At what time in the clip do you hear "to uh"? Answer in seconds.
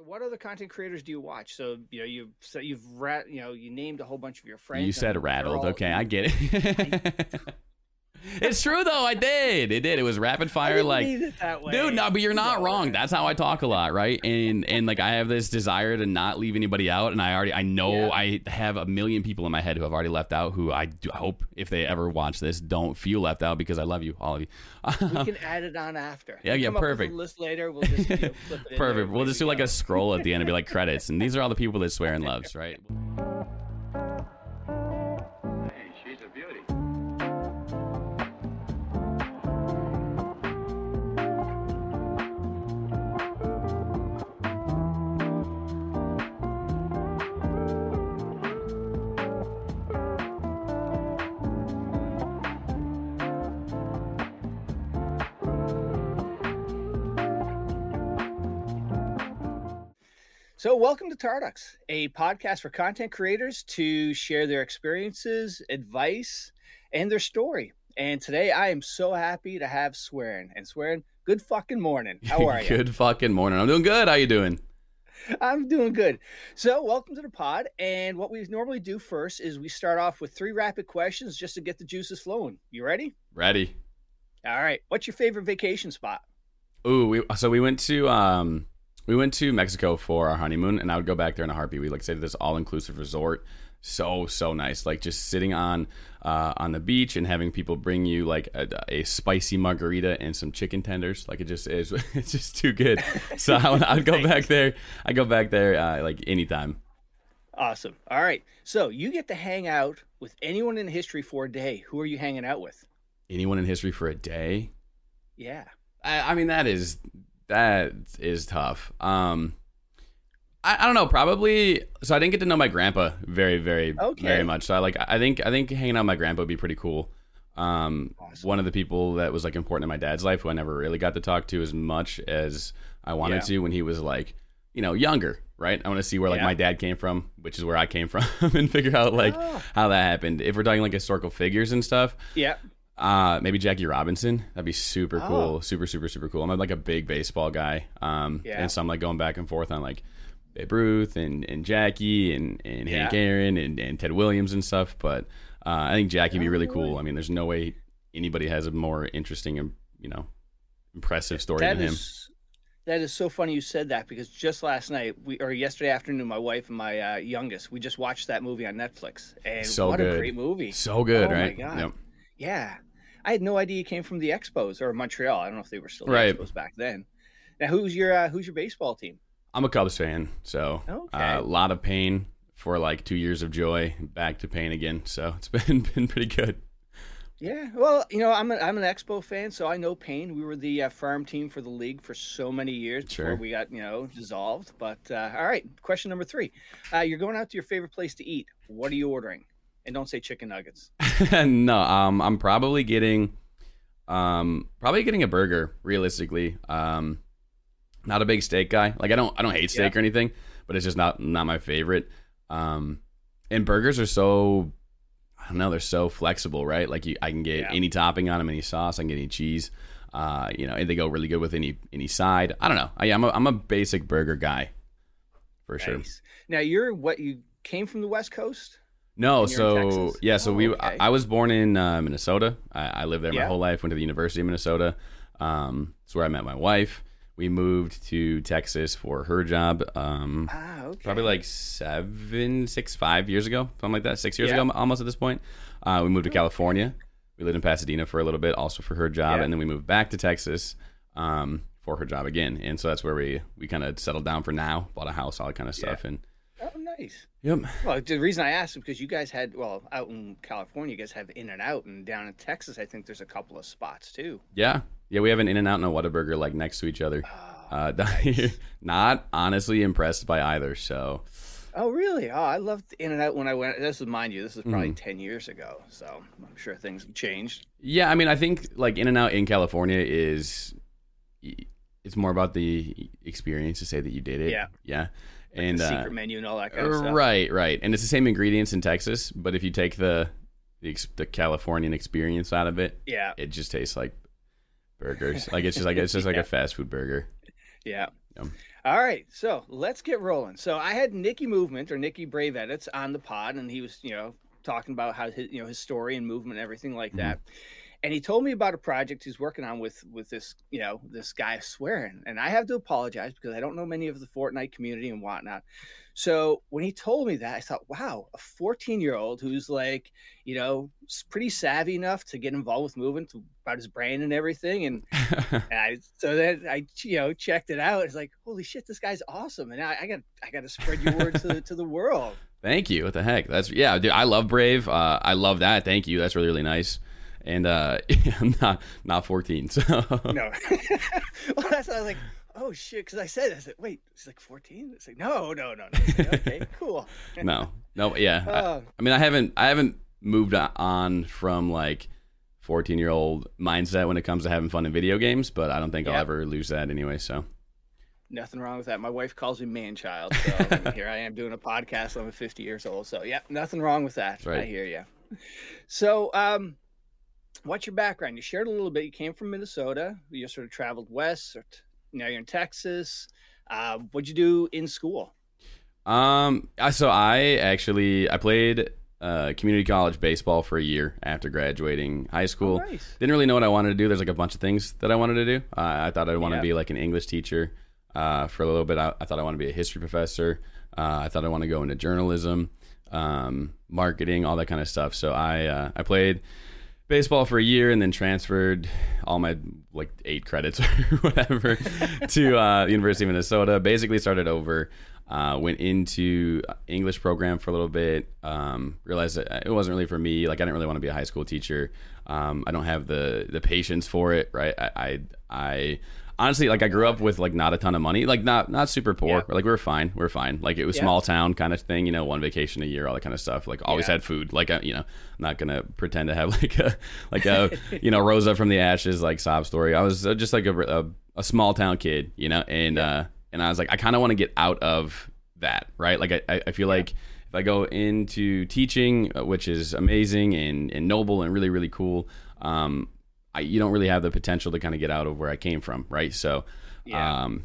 402.28-402.86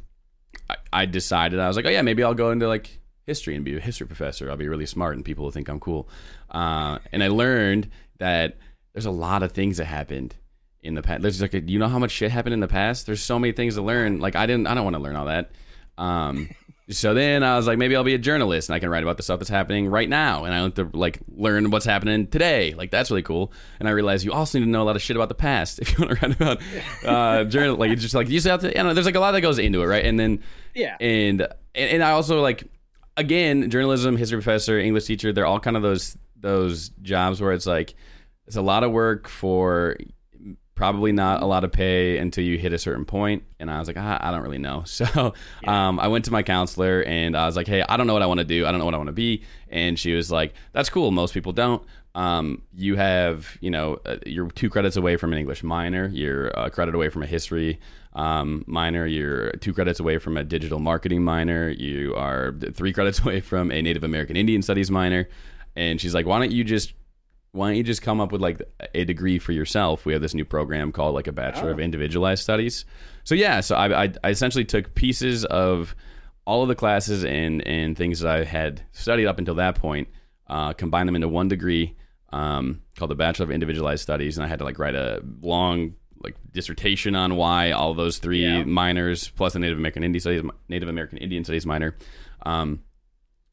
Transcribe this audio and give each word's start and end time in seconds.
I, 0.69 0.75
I 0.93 1.05
decided 1.05 1.59
I 1.59 1.67
was 1.67 1.75
like, 1.75 1.85
oh 1.85 1.89
yeah, 1.89 2.01
maybe 2.01 2.23
I'll 2.23 2.33
go 2.33 2.51
into 2.51 2.67
like 2.67 2.99
history 3.27 3.55
and 3.55 3.63
be 3.65 3.75
a 3.77 3.79
history 3.79 4.07
professor. 4.07 4.49
I'll 4.49 4.57
be 4.57 4.67
really 4.67 4.85
smart 4.85 5.15
and 5.15 5.23
people 5.25 5.43
will 5.43 5.51
think 5.51 5.67
I'm 5.69 5.79
cool. 5.79 6.07
Uh, 6.49 6.99
and 7.11 7.23
I 7.23 7.27
learned 7.27 7.89
that 8.19 8.57
there's 8.93 9.05
a 9.05 9.11
lot 9.11 9.43
of 9.43 9.51
things 9.51 9.77
that 9.77 9.85
happened 9.85 10.35
in 10.81 10.93
the 10.95 11.01
past. 11.01 11.21
There's 11.21 11.41
like, 11.41 11.53
a, 11.53 11.61
you 11.61 11.79
know 11.79 11.87
how 11.87 11.99
much 11.99 12.11
shit 12.11 12.31
happened 12.31 12.53
in 12.53 12.59
the 12.61 12.67
past. 12.67 13.05
There's 13.05 13.21
so 13.21 13.37
many 13.37 13.51
things 13.51 13.75
to 13.75 13.81
learn. 13.81 14.19
Like 14.19 14.35
I 14.35 14.45
didn't, 14.45 14.67
I 14.67 14.73
don't 14.73 14.83
want 14.85 14.95
to 14.95 15.01
learn 15.01 15.15
all 15.15 15.25
that. 15.25 15.51
Um, 15.97 16.49
so 16.89 17.15
then 17.15 17.43
I 17.43 17.55
was 17.57 17.65
like, 17.65 17.79
maybe 17.79 17.95
I'll 17.95 18.03
be 18.03 18.13
a 18.13 18.19
journalist 18.19 18.69
and 18.69 18.75
I 18.75 18.79
can 18.79 18.89
write 18.89 19.01
about 19.01 19.17
the 19.17 19.23
stuff 19.23 19.39
that's 19.39 19.49
happening 19.49 19.89
right 19.89 20.07
now. 20.07 20.43
And 20.43 20.53
I 20.53 20.61
want 20.61 20.75
to 20.75 20.89
like 20.93 21.19
learn 21.35 21.71
what's 21.71 21.85
happening 21.85 22.27
today. 22.27 22.75
Like 22.75 22.91
that's 22.91 23.09
really 23.09 23.23
cool. 23.23 23.51
And 23.79 23.89
I 23.89 23.91
realized 23.91 24.23
you 24.23 24.31
also 24.31 24.59
need 24.59 24.65
to 24.65 24.71
know 24.71 24.83
a 24.83 24.85
lot 24.85 24.95
of 24.95 25.01
shit 25.01 25.15
about 25.15 25.29
the 25.29 25.35
past 25.35 25.79
if 25.81 25.97
you 25.97 26.05
want 26.05 26.19
to 26.19 26.27
write 26.27 26.35
about 26.35 26.61
uh, 27.03 27.43
journal. 27.45 27.77
Like 27.77 27.89
it's 27.89 28.03
just 28.03 28.13
like 28.13 28.27
you 28.27 28.35
just 28.35 28.47
have 28.47 28.61
to. 28.61 28.67
You 28.67 28.83
know, 28.83 28.93
there's 28.93 29.07
like 29.07 29.15
a 29.15 29.19
lot 29.19 29.31
that 29.31 29.41
goes 29.41 29.57
into 29.57 29.81
it, 29.81 29.87
right? 29.87 30.05
And 30.05 30.19
then 30.19 30.43
yeah. 30.75 30.95
and 30.99 31.41
and, 31.41 31.49
and 31.73 32.03
I 32.03 32.11
also 32.11 32.41
like 32.41 32.65
again 33.17 33.71
journalism, 33.71 34.15
history 34.15 34.37
professor, 34.37 34.77
English 34.77 35.05
teacher. 35.05 35.33
They're 35.33 35.47
all 35.47 35.59
kind 35.59 35.75
of 35.75 35.81
those 35.81 36.15
those 36.35 36.89
jobs 37.01 37.41
where 37.41 37.53
it's 37.53 37.65
like 37.65 37.95
it's 38.45 38.57
a 38.57 38.61
lot 38.61 38.83
of 38.83 38.91
work 38.91 39.27
for 39.27 39.97
probably 40.75 41.13
not 41.13 41.41
a 41.41 41.45
lot 41.45 41.63
of 41.63 41.71
pay 41.71 42.17
until 42.17 42.43
you 42.43 42.57
hit 42.57 42.73
a 42.73 42.77
certain 42.77 43.05
point. 43.05 43.43
And 43.59 43.71
i 43.71 43.79
was 43.79 43.87
like 43.87 43.97
ah, 43.97 44.17
i 44.21 44.29
don't 44.31 44.41
really 44.41 44.57
know. 44.57 44.83
So 44.95 45.33
um, 45.65 45.99
i 45.99 46.07
went 46.07 46.25
to 46.25 46.31
my 46.31 46.43
counselor 46.43 47.01
and 47.03 47.35
i 47.35 47.45
was 47.45 47.55
like 47.55 47.67
hey 47.67 47.83
i 47.87 47.97
don't 47.97 48.07
know 48.07 48.13
what 48.13 48.21
i 48.21 48.25
want 48.25 48.39
to 48.39 48.45
do. 48.45 48.65
I 48.65 48.71
don't 48.71 48.79
know 48.79 48.85
what 48.85 48.93
i 48.93 48.97
want 48.97 49.07
to 49.07 49.13
be. 49.13 49.43
And 49.69 49.97
she 49.97 50.13
was 50.13 50.31
like 50.31 50.53
that's 50.73 50.89
cool. 50.89 51.11
Most 51.11 51.33
people 51.33 51.53
don't. 51.53 51.83
Um, 52.13 52.61
you 52.73 52.95
have 52.95 53.57
you 53.59 53.69
know 53.69 53.99
uh, 54.05 54.17
you're 54.25 54.49
two 54.49 54.69
credits 54.69 54.95
away 54.95 55.17
from 55.17 55.33
an 55.33 55.39
english 55.39 55.63
minor. 55.63 56.07
You're 56.07 56.47
a 56.49 56.69
credit 56.69 56.95
away 56.95 57.09
from 57.09 57.23
a 57.23 57.25
history 57.25 57.79
um, 58.13 58.63
minor. 58.67 59.05
You're 59.05 59.51
two 59.53 59.73
credits 59.73 59.99
away 59.99 60.17
from 60.17 60.37
a 60.37 60.43
digital 60.43 60.79
marketing 60.79 61.23
minor. 61.23 61.69
You 61.69 62.15
are 62.15 62.53
three 62.73 62.93
credits 62.93 63.19
away 63.23 63.41
from 63.41 63.71
a 63.71 63.81
native 63.81 64.03
american 64.03 64.37
indian 64.37 64.61
studies 64.61 64.91
minor. 64.91 65.27
And 65.75 65.99
she's 65.99 66.13
like 66.13 66.25
why 66.25 66.39
don't 66.39 66.51
you 66.51 66.63
just 66.63 66.93
why 67.55 67.67
don't 67.69 67.77
you 67.77 67.83
just 67.83 68.01
come 68.01 68.19
up 68.21 68.31
with 68.31 68.41
like 68.41 68.61
a 68.93 69.05
degree 69.05 69.39
for 69.39 69.51
yourself? 69.53 70.05
We 70.05 70.13
have 70.13 70.21
this 70.21 70.33
new 70.33 70.45
program 70.45 70.91
called 70.91 71.15
like 71.15 71.27
a 71.27 71.31
Bachelor 71.31 71.71
of 71.71 71.79
Oh. 71.79 71.81
Individualized 71.81 72.43
Studies. 72.43 72.85
So 73.23 73.33
yeah, 73.35 73.61
so 73.61 73.75
I, 73.75 74.03
I, 74.05 74.13
I 74.23 74.29
essentially 74.29 74.65
took 74.65 74.93
pieces 74.95 75.45
of 75.45 75.95
all 76.45 76.61
of 76.61 76.67
the 76.67 76.75
classes 76.75 77.23
and 77.25 77.65
and 77.67 77.97
things 77.97 78.19
that 78.19 78.31
I 78.35 78.43
had 78.43 78.83
studied 78.91 79.25
up 79.27 79.39
until 79.39 79.55
that 79.55 79.75
point, 79.75 80.07
uh, 80.47 80.73
combined 80.73 81.07
them 81.07 81.15
into 81.15 81.27
one 81.27 81.47
degree 81.47 81.95
um, 82.33 82.81
called 82.97 83.09
the 83.11 83.15
Bachelor 83.15 83.45
of 83.45 83.51
Individualized 83.51 84.01
Studies, 84.03 84.37
and 84.37 84.45
I 84.45 84.47
had 84.49 84.59
to 84.59 84.65
like 84.65 84.77
write 84.77 84.95
a 84.95 85.23
long 85.41 85.93
like 86.23 86.35
dissertation 86.51 87.15
on 87.15 87.35
why 87.35 87.71
all 87.71 87.93
those 87.93 88.17
three 88.19 88.43
Yeah. 88.43 88.63
minors 88.63 89.29
plus 89.29 89.53
the 89.53 89.59
Native 89.59 89.77
American 89.77 90.03
Indian 90.03 90.19
Studies 90.21 90.43
Native 90.69 90.89
American 90.89 91.17
Indian 91.19 91.43
Studies 91.43 91.65
minor. 91.65 91.95
Um, 92.45 92.81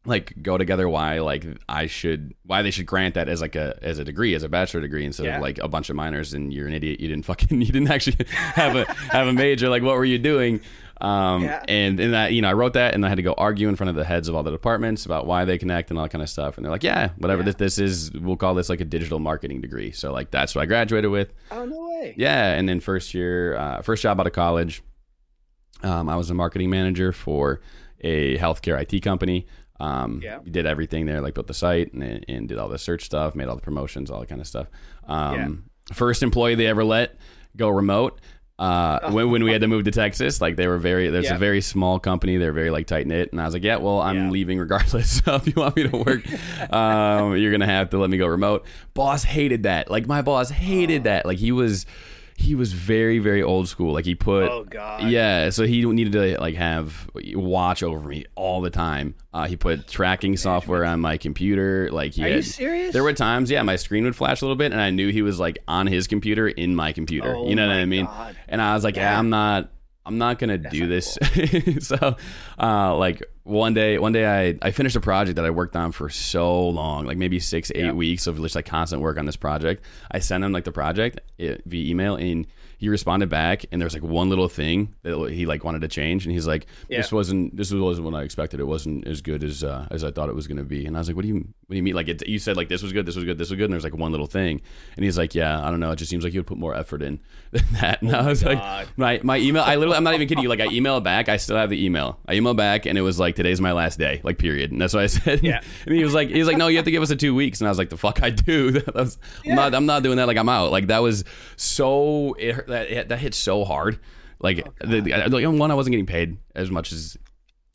like 0.04 0.34
go 0.42 0.58
together 0.58 0.88
why 0.88 1.20
like 1.20 1.46
I 1.68 1.86
should 1.86 2.34
why 2.44 2.62
they 2.62 2.72
should 2.72 2.86
grant 2.86 3.14
that 3.14 3.28
as 3.28 3.40
like 3.40 3.54
a 3.54 3.78
as 3.82 3.98
a 4.00 4.04
degree 4.04 4.34
as 4.34 4.42
a 4.42 4.48
bachelor 4.48 4.80
degree 4.80 5.04
instead 5.06 5.26
Yeah. 5.26 5.36
of 5.36 5.42
like 5.42 5.58
a 5.58 5.68
bunch 5.68 5.90
of 5.90 5.96
minors 5.96 6.34
and 6.34 6.52
you're 6.52 6.66
an 6.66 6.74
idiot 6.74 6.98
you 6.98 7.06
didn't 7.08 7.24
fucking 7.24 7.60
you 7.60 7.66
didn't 7.70 7.90
actually 7.90 8.26
have 8.28 8.74
a 8.74 8.84
have 9.12 9.28
a 9.28 9.32
major 9.32 9.68
like 9.68 9.82
what 9.84 9.94
were 9.96 10.04
you 10.04 10.18
doing 10.18 10.60
um 11.00 11.44
Yeah. 11.44 11.62
and 11.68 12.00
and 12.00 12.14
that 12.14 12.32
you 12.32 12.42
know 12.42 12.48
I 12.48 12.52
wrote 12.54 12.72
that 12.72 12.94
and 12.94 13.06
I 13.06 13.08
had 13.08 13.14
to 13.16 13.22
go 13.22 13.32
argue 13.34 13.68
in 13.68 13.76
front 13.76 13.90
of 13.90 13.94
the 13.94 14.04
heads 14.04 14.26
of 14.28 14.34
all 14.34 14.42
the 14.42 14.50
departments 14.50 15.06
about 15.06 15.24
why 15.26 15.44
they 15.44 15.56
connect 15.56 15.90
and 15.90 15.98
all 16.00 16.04
that 16.04 16.10
kind 16.10 16.22
of 16.22 16.28
stuff 16.28 16.56
and 16.56 16.64
they're 16.64 16.72
like 16.72 16.82
yeah 16.82 17.10
whatever 17.18 17.42
Yeah. 17.42 17.52
this 17.52 17.54
this 17.54 17.78
is 17.78 18.12
we'll 18.12 18.36
call 18.36 18.54
this 18.54 18.68
like 18.68 18.80
a 18.80 18.84
digital 18.84 19.20
marketing 19.20 19.60
degree 19.60 19.92
so 19.92 20.12
like 20.12 20.32
that's 20.32 20.52
what 20.56 20.62
I 20.62 20.66
graduated 20.66 21.12
with 21.12 21.32
Oh 21.52 21.64
no 21.64 21.78
way. 21.90 22.14
yeah, 22.16 22.54
and 22.54 22.68
then 22.68 22.80
first 22.80 23.14
year, 23.14 23.56
uh, 23.56 23.82
first 23.82 24.02
job 24.02 24.18
out 24.18 24.26
of 24.26 24.32
college, 24.32 24.82
um, 25.84 26.08
I 26.08 26.16
was 26.16 26.28
a 26.30 26.34
marketing 26.34 26.70
manager 26.70 27.12
for 27.12 27.60
a 28.00 28.36
healthcare 28.38 28.80
IT 28.82 29.00
company. 29.02 29.46
Um, 29.82 30.20
Yeah. 30.22 30.38
did 30.48 30.64
everything 30.66 31.06
there, 31.06 31.20
like 31.20 31.34
built 31.34 31.48
the 31.48 31.54
site 31.54 31.92
and, 31.92 32.24
and 32.28 32.48
did 32.48 32.56
all 32.58 32.68
the 32.68 32.78
search 32.78 33.04
stuff, 33.04 33.34
made 33.34 33.48
all 33.48 33.56
the 33.56 33.62
promotions, 33.62 34.10
all 34.10 34.20
that 34.20 34.28
kind 34.28 34.40
of 34.40 34.46
stuff. 34.46 34.68
Um, 35.06 35.64
First 35.92 36.22
employee 36.22 36.54
they 36.54 36.68
ever 36.68 36.84
let 36.84 37.16
go 37.56 37.68
remote. 37.68 38.20
Uh, 38.58 39.10
when, 39.10 39.30
when 39.32 39.42
we 39.42 39.50
had 39.50 39.60
to 39.62 39.66
move 39.66 39.82
to 39.84 39.90
Texas, 39.90 40.40
like 40.40 40.54
they 40.54 40.68
were 40.68 40.78
very, 40.78 41.08
there's 41.08 41.24
Yeah. 41.24 41.34
a 41.34 41.38
very 41.38 41.60
small 41.60 41.98
company. 41.98 42.36
They're 42.36 42.52
very 42.52 42.70
like 42.70 42.86
tight 42.86 43.08
knit. 43.08 43.32
And 43.32 43.40
I 43.40 43.44
was 43.44 43.54
like, 43.54 43.64
yeah, 43.64 43.78
well, 43.78 44.00
I'm 44.00 44.16
Yeah. 44.26 44.30
leaving 44.30 44.58
regardless. 44.60 45.20
So 45.24 45.34
if 45.34 45.46
you 45.48 45.54
want 45.56 45.74
me 45.74 45.88
to 45.88 45.96
work, 45.96 46.22
um, 46.72 47.36
you're 47.36 47.50
going 47.50 47.60
to 47.60 47.66
have 47.66 47.90
to 47.90 47.98
let 47.98 48.08
me 48.10 48.18
go 48.18 48.26
remote. 48.26 48.64
Boss 48.94 49.24
hated 49.24 49.64
that. 49.64 49.90
Like 49.90 50.06
my 50.06 50.22
boss 50.22 50.50
hated 50.50 51.04
that. 51.04 51.26
Like 51.26 51.38
he 51.38 51.50
was, 51.50 51.86
he 52.42 52.54
was 52.54 52.72
very 52.72 53.18
very 53.18 53.42
old 53.42 53.68
school. 53.68 53.92
Like 53.92 54.04
he 54.04 54.14
put 54.14 54.50
oh 54.50 54.64
God. 54.64 55.08
yeah, 55.08 55.50
so 55.50 55.64
he 55.64 55.84
needed 55.84 56.12
to 56.12 56.40
like 56.40 56.56
have 56.56 57.08
watch 57.34 57.82
over 57.82 58.08
me 58.08 58.24
all 58.34 58.60
the 58.60 58.70
time. 58.70 59.14
Uh, 59.32 59.46
he 59.46 59.56
put 59.56 59.88
tracking 59.88 60.36
software 60.36 60.84
on 60.84 61.00
my 61.00 61.16
computer. 61.16 61.88
Like 61.90 62.14
he 62.14 62.24
Are 62.24 62.28
you 62.28 62.42
serious? 62.42 62.92
there 62.92 63.02
were 63.02 63.12
times, 63.12 63.50
yeah, 63.50 63.62
my 63.62 63.76
screen 63.76 64.04
would 64.04 64.16
flash 64.16 64.42
a 64.42 64.44
little 64.44 64.56
bit, 64.56 64.72
and 64.72 64.80
I 64.80 64.90
knew 64.90 65.10
he 65.10 65.22
was 65.22 65.38
like 65.40 65.58
on 65.66 65.86
his 65.86 66.06
computer 66.06 66.48
in 66.48 66.74
my 66.74 66.92
computer. 66.92 67.34
Oh 67.34 67.48
you 67.48 67.54
know 67.54 67.66
what 67.66 67.76
I 67.76 67.84
mean? 67.86 68.06
God. 68.06 68.36
And 68.48 68.60
I 68.60 68.74
was 68.74 68.84
like, 68.84 68.96
yeah, 68.96 69.12
Yeah. 69.12 69.18
I'm 69.18 69.30
not, 69.30 69.70
I'm 70.04 70.18
not 70.18 70.38
gonna 70.38 70.58
do 70.58 70.80
not 70.80 70.88
this. 70.88 71.16
so, 71.86 72.16
uh, 72.58 72.96
like 72.96 73.22
one 73.44 73.72
day, 73.74 73.98
one 73.98 74.12
day 74.12 74.26
I 74.26 74.58
I 74.60 74.70
finished 74.72 74.96
a 74.96 75.00
project 75.00 75.36
that 75.36 75.44
I 75.44 75.50
worked 75.50 75.76
on 75.76 75.92
for 75.92 76.08
so 76.08 76.68
long, 76.68 77.06
like 77.06 77.16
maybe 77.16 77.38
six, 77.40 77.70
eight 77.74 77.84
Yeah. 77.84 77.92
weeks 77.92 78.26
of 78.26 78.38
just 78.40 78.54
like 78.54 78.66
constant 78.66 79.00
work 79.02 79.16
on 79.18 79.26
this 79.26 79.36
project. 79.36 79.84
I 80.10 80.18
sent 80.18 80.42
him 80.44 80.52
like 80.52 80.64
the 80.64 80.72
project 80.72 81.20
eh, 81.38 81.56
via 81.66 81.90
email, 81.90 82.16
and 82.16 82.46
he 82.78 82.88
responded 82.88 83.28
back, 83.28 83.64
and 83.70 83.80
there 83.80 83.86
was 83.86 83.94
like 83.94 84.02
one 84.02 84.28
little 84.28 84.48
thing 84.48 84.92
that 85.04 85.30
he 85.30 85.46
like 85.46 85.62
wanted 85.62 85.82
to 85.82 85.88
change, 85.88 86.26
and 86.26 86.32
he's 86.34 86.48
like, 86.48 86.66
"This 86.88 87.12
Yeah. 87.12 87.16
wasn't 87.16 87.56
this 87.56 87.72
wasn't 87.72 88.04
what 88.10 88.14
I 88.14 88.22
expected. 88.24 88.58
It 88.58 88.66
wasn't 88.66 89.06
as 89.06 89.20
good 89.20 89.44
as 89.44 89.62
uh, 89.62 89.86
as 89.92 90.02
I 90.02 90.10
thought 90.10 90.28
it 90.28 90.34
was 90.34 90.48
going 90.48 90.58
to 90.58 90.64
be." 90.64 90.84
And 90.84 90.96
I 90.96 90.98
was 91.00 91.06
like, 91.08 91.14
"What 91.14 91.22
do 91.22 91.28
you 91.28 91.46
what 91.72 91.74
do 91.74 91.78
you 91.78 91.82
mean? 91.82 91.94
Like 91.94 92.08
it, 92.08 92.28
you 92.28 92.38
said 92.38 92.58
like 92.58 92.68
this 92.68 92.82
was 92.82 92.92
good, 92.92 93.06
this 93.06 93.16
was 93.16 93.24
good, 93.24 93.38
this 93.38 93.48
was 93.48 93.56
good." 93.56 93.64
And 93.64 93.72
there's 93.72 93.82
like 93.82 93.96
one 93.96 94.10
little 94.10 94.26
thing, 94.26 94.60
and 94.94 95.04
he's 95.04 95.16
like, 95.16 95.34
"Yeah, 95.34 95.58
I 95.66 95.70
don't 95.70 95.80
know. 95.80 95.90
It 95.90 95.96
just 95.96 96.10
seems 96.10 96.22
like 96.22 96.34
you 96.34 96.40
would 96.40 96.46
put 96.46 96.58
more 96.58 96.74
effort 96.74 97.00
in 97.00 97.18
than 97.50 97.64
that." 97.80 98.02
And 98.02 98.14
I 98.14 98.26
was 98.28 98.44
oh 98.44 98.52
God. 98.52 98.58
like, 98.58 98.98
"My 98.98 99.20
my 99.22 99.38
email. 99.38 99.62
I 99.62 99.76
literally, 99.76 99.96
I'm 99.96 100.04
not 100.04 100.12
even 100.12 100.28
kidding 100.28 100.42
you. 100.42 100.50
Like 100.50 100.60
I 100.60 100.68
emailed 100.68 101.02
back. 101.02 101.30
I 101.30 101.38
still 101.38 101.56
have 101.56 101.70
the 101.70 101.82
email. 101.82 102.20
I 102.28 102.34
emailed 102.34 102.58
back, 102.58 102.84
and 102.84 102.98
it 102.98 103.00
was 103.00 103.18
like 103.18 103.36
today's 103.36 103.58
my 103.58 103.72
last 103.72 103.98
day, 103.98 104.20
like 104.22 104.36
period. 104.36 104.70
And 104.70 104.78
that's 104.78 104.92
what 104.92 105.02
I 105.02 105.06
said. 105.06 105.42
Yeah. 105.42 105.62
And 105.86 105.94
he 105.94 106.04
was 106.04 106.12
like, 106.12 106.28
he 106.28 106.38
was 106.38 106.46
like, 106.46 106.58
"No, 106.58 106.68
you 106.68 106.76
have 106.76 106.84
to 106.84 106.90
give 106.90 107.02
us 107.02 107.10
a 107.10 107.16
two 107.16 107.34
weeks." 107.34 107.62
And 107.62 107.68
I 107.68 107.70
was 107.70 107.78
like, 107.78 107.88
"The 107.88 107.96
fuck 107.96 108.22
I 108.22 108.28
do? 108.28 108.72
That 108.82 108.94
was, 108.94 109.16
I'm 109.48 109.54
not 109.54 109.74
I'm 109.74 109.86
not 109.86 110.02
doing 110.02 110.18
that. 110.18 110.26
Like 110.26 110.36
I'm 110.36 110.50
out. 110.50 110.72
Like 110.72 110.88
that 110.88 110.98
was 110.98 111.24
so 111.56 112.34
it 112.34 112.66
that 112.66 113.08
that 113.08 113.18
hit 113.18 113.32
so 113.32 113.64
hard. 113.64 113.98
Like 114.40 114.66
Oh, 114.66 114.86
the, 114.86 115.00
the, 115.00 115.28
like, 115.28 115.46
one, 115.46 115.70
I 115.70 115.74
wasn't 115.74 115.92
getting 115.92 116.06
paid 116.06 116.36
as 116.54 116.70
much 116.70 116.92
as 116.92 117.16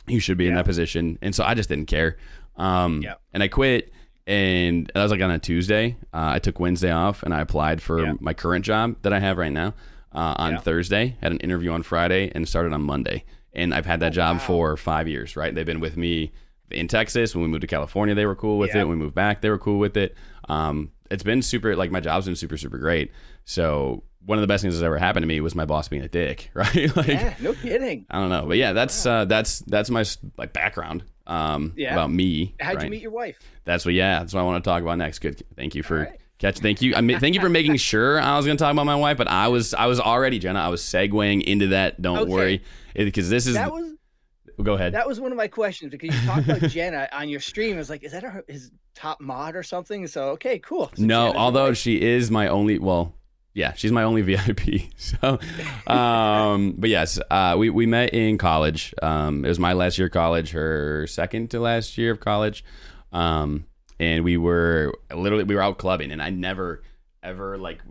you 0.08 0.20
should 0.20 0.38
be 0.38 0.48
in 0.48 0.56
that 0.56 0.66
position, 0.66 1.18
and 1.22 1.34
so 1.34 1.44
I 1.44 1.54
just 1.54 1.70
didn't 1.70 1.88
care. 1.88 2.18
Um, 2.58 3.02
Yeah. 3.02 3.16
and 3.34 3.42
I 3.44 3.48
quit. 3.48 3.92
And 4.26 4.92
that 4.94 5.02
was 5.02 5.12
like 5.12 5.22
on 5.22 5.32
a 5.32 5.40
Tuesday. 5.40 5.96
Uh, 6.14 6.32
I 6.36 6.40
took 6.40 6.60
Wednesday 6.60 6.92
off, 6.92 7.24
and 7.24 7.34
I 7.34 7.40
applied 7.40 7.82
for 7.82 8.04
Yeah. 8.04 8.14
my 8.20 8.34
current 8.34 8.66
job 8.66 8.96
that 9.04 9.14
I 9.14 9.20
have 9.20 9.38
right 9.38 9.54
now 9.54 9.74
uh, 10.14 10.36
on 10.38 10.54
Yeah. 10.54 10.58
Thursday. 10.60 11.16
Had 11.22 11.32
an 11.32 11.38
interview 11.40 11.72
on 11.72 11.82
Friday, 11.84 12.30
and 12.36 12.48
started 12.48 12.74
on 12.74 12.82
Monday. 12.82 13.24
And 13.54 13.74
I've 13.74 13.86
had 13.86 14.02
that 14.02 14.12
job 14.14 14.36
Oh, 14.36 14.40
wow. 14.40 14.46
for 14.46 14.78
five 14.78 15.08
years. 15.08 15.36
Right? 15.38 15.56
They've 15.56 15.66
been 15.66 15.80
with 15.80 15.96
me 15.96 16.34
in 16.72 16.88
Texas. 16.90 17.34
When 17.34 17.44
we 17.44 17.48
moved 17.50 17.62
to 17.62 17.68
California, 17.68 18.14
they 18.16 18.26
were 18.26 18.36
cool 18.36 18.58
with 18.58 18.76
Yeah. 18.76 18.82
it. 18.82 18.88
When 18.88 18.98
we 19.00 19.04
moved 19.04 19.16
back, 19.16 19.40
they 19.42 19.50
were 19.50 19.58
cool 19.58 19.80
with 19.80 19.96
it. 19.96 20.16
Um, 20.50 20.92
it's 21.10 21.24
been 21.24 21.42
super. 21.42 21.76
Like 21.76 21.92
my 21.92 22.02
job's 22.02 22.26
been 22.26 22.36
super, 22.36 22.58
super 22.58 22.78
great. 22.78 23.12
So 23.46 24.04
one 24.28 24.38
of 24.38 24.42
the 24.42 24.48
best 24.48 24.62
things 24.62 24.76
that's 24.76 24.84
ever 24.84 24.98
happened 24.98 25.24
to 25.24 25.28
me 25.28 25.40
was 25.40 25.56
my 25.56 25.64
boss 25.64 25.88
being 25.88 26.04
a 26.04 26.08
dick. 26.08 26.52
Right? 26.58 26.96
like 26.96 27.08
Yeah, 27.08 27.34
no 27.40 27.54
kidding. 27.54 28.06
I 28.10 28.20
don't 28.20 28.30
know, 28.30 28.46
but 28.46 28.58
yeah, 28.58 28.74
that's 28.74 29.06
uh, 29.06 29.26
that's 29.26 29.60
that's 29.60 29.90
my 29.90 30.04
like 30.38 30.54
background 30.54 31.04
um, 31.26 31.74
Yeah. 31.76 31.94
about 31.94 32.12
me. 32.12 32.56
How'd 32.60 32.76
right? 32.76 32.86
you 32.86 32.90
meet 32.90 33.02
your 33.02 33.12
wife? 33.12 33.40
That's 33.64 33.86
what. 33.86 33.94
Yeah, 33.94 34.20
that's 34.20 34.34
what 34.34 34.42
I 34.42 34.44
want 34.44 34.64
to 34.64 34.70
talk 34.70 34.82
about 34.82 34.98
next. 34.98 35.20
Good. 35.20 35.44
Thank 35.56 35.76
you 35.76 35.84
for 35.84 36.00
right. 36.00 36.20
catch. 36.40 36.60
Thank 36.60 36.82
you. 36.82 36.96
I 36.96 37.02
mean, 37.02 37.20
thank 37.20 37.36
you 37.36 37.42
for 37.42 37.50
making 37.50 37.76
sure 37.92 38.20
I 38.20 38.36
was 38.36 38.46
going 38.46 38.58
to 38.58 38.64
talk 38.64 38.74
about 38.74 38.86
my 38.86 38.96
wife, 38.96 39.18
but 39.18 39.30
I 39.30 39.48
was 39.48 39.74
I 39.74 39.86
was 39.86 40.00
already 40.00 40.40
Jenna. 40.40 40.60
I 40.60 40.70
was 40.70 40.82
segueing 40.82 41.44
into 41.44 41.68
that. 41.68 42.02
Don't 42.02 42.20
Okay. 42.20 42.32
worry, 42.32 42.64
because 42.96 43.30
this 43.30 43.48
is. 43.48 43.54
That 43.54 43.72
was 43.72 43.94
go 44.62 44.74
ahead. 44.74 44.94
that 44.94 45.08
was 45.08 45.20
one 45.20 45.32
of 45.32 45.38
my 45.38 45.48
questions 45.48 45.92
because 45.92 46.20
you 46.20 46.28
talked 46.28 46.50
about 46.50 46.70
Jenna 46.70 47.08
on 47.14 47.30
your 47.30 47.40
stream. 47.40 47.76
I 47.76 47.78
was 47.78 47.90
like, 47.90 48.04
is 48.04 48.12
that 48.12 48.24
her, 48.24 48.44
his 48.48 48.72
top 48.96 49.22
mod 49.22 49.56
or 49.56 49.64
something? 49.64 50.08
So 50.08 50.30
okay, 50.32 50.60
cool. 50.60 50.92
So 50.96 51.04
no, 51.04 51.28
Jenna's 51.28 51.38
although 51.38 51.74
she 51.74 52.02
is 52.02 52.30
my 52.32 52.48
only. 52.48 52.80
Well, 52.80 53.14
yeah, 53.58 53.74
she's 53.74 53.92
my 53.92 54.04
only 54.04 54.22
VIP. 54.30 54.84
So, 54.98 55.40
um, 55.88 56.76
but 56.78 56.90
yes, 56.90 57.20
uh, 57.32 57.56
we 57.58 57.70
we 57.70 57.86
met 57.88 58.14
in 58.14 58.38
college. 58.38 58.94
Um, 59.02 59.44
it 59.44 59.48
was 59.48 59.60
my 59.60 59.74
last 59.74 59.98
year 59.98 60.08
of 60.08 60.14
college, 60.14 60.52
her 60.52 61.08
second 61.08 61.50
to 61.52 61.60
last 61.60 61.98
year 61.98 62.12
of 62.12 62.20
college. 62.20 62.64
Um, 63.12 63.66
and 64.00 64.24
we 64.24 64.38
were 64.38 64.94
literally 65.14 65.44
we 65.44 65.56
were 65.56 65.62
out 65.64 65.78
clubbing, 65.80 66.12
and 66.12 66.22
I 66.22 66.30
never 66.30 66.84
ever 67.24 67.58
like 67.58 67.82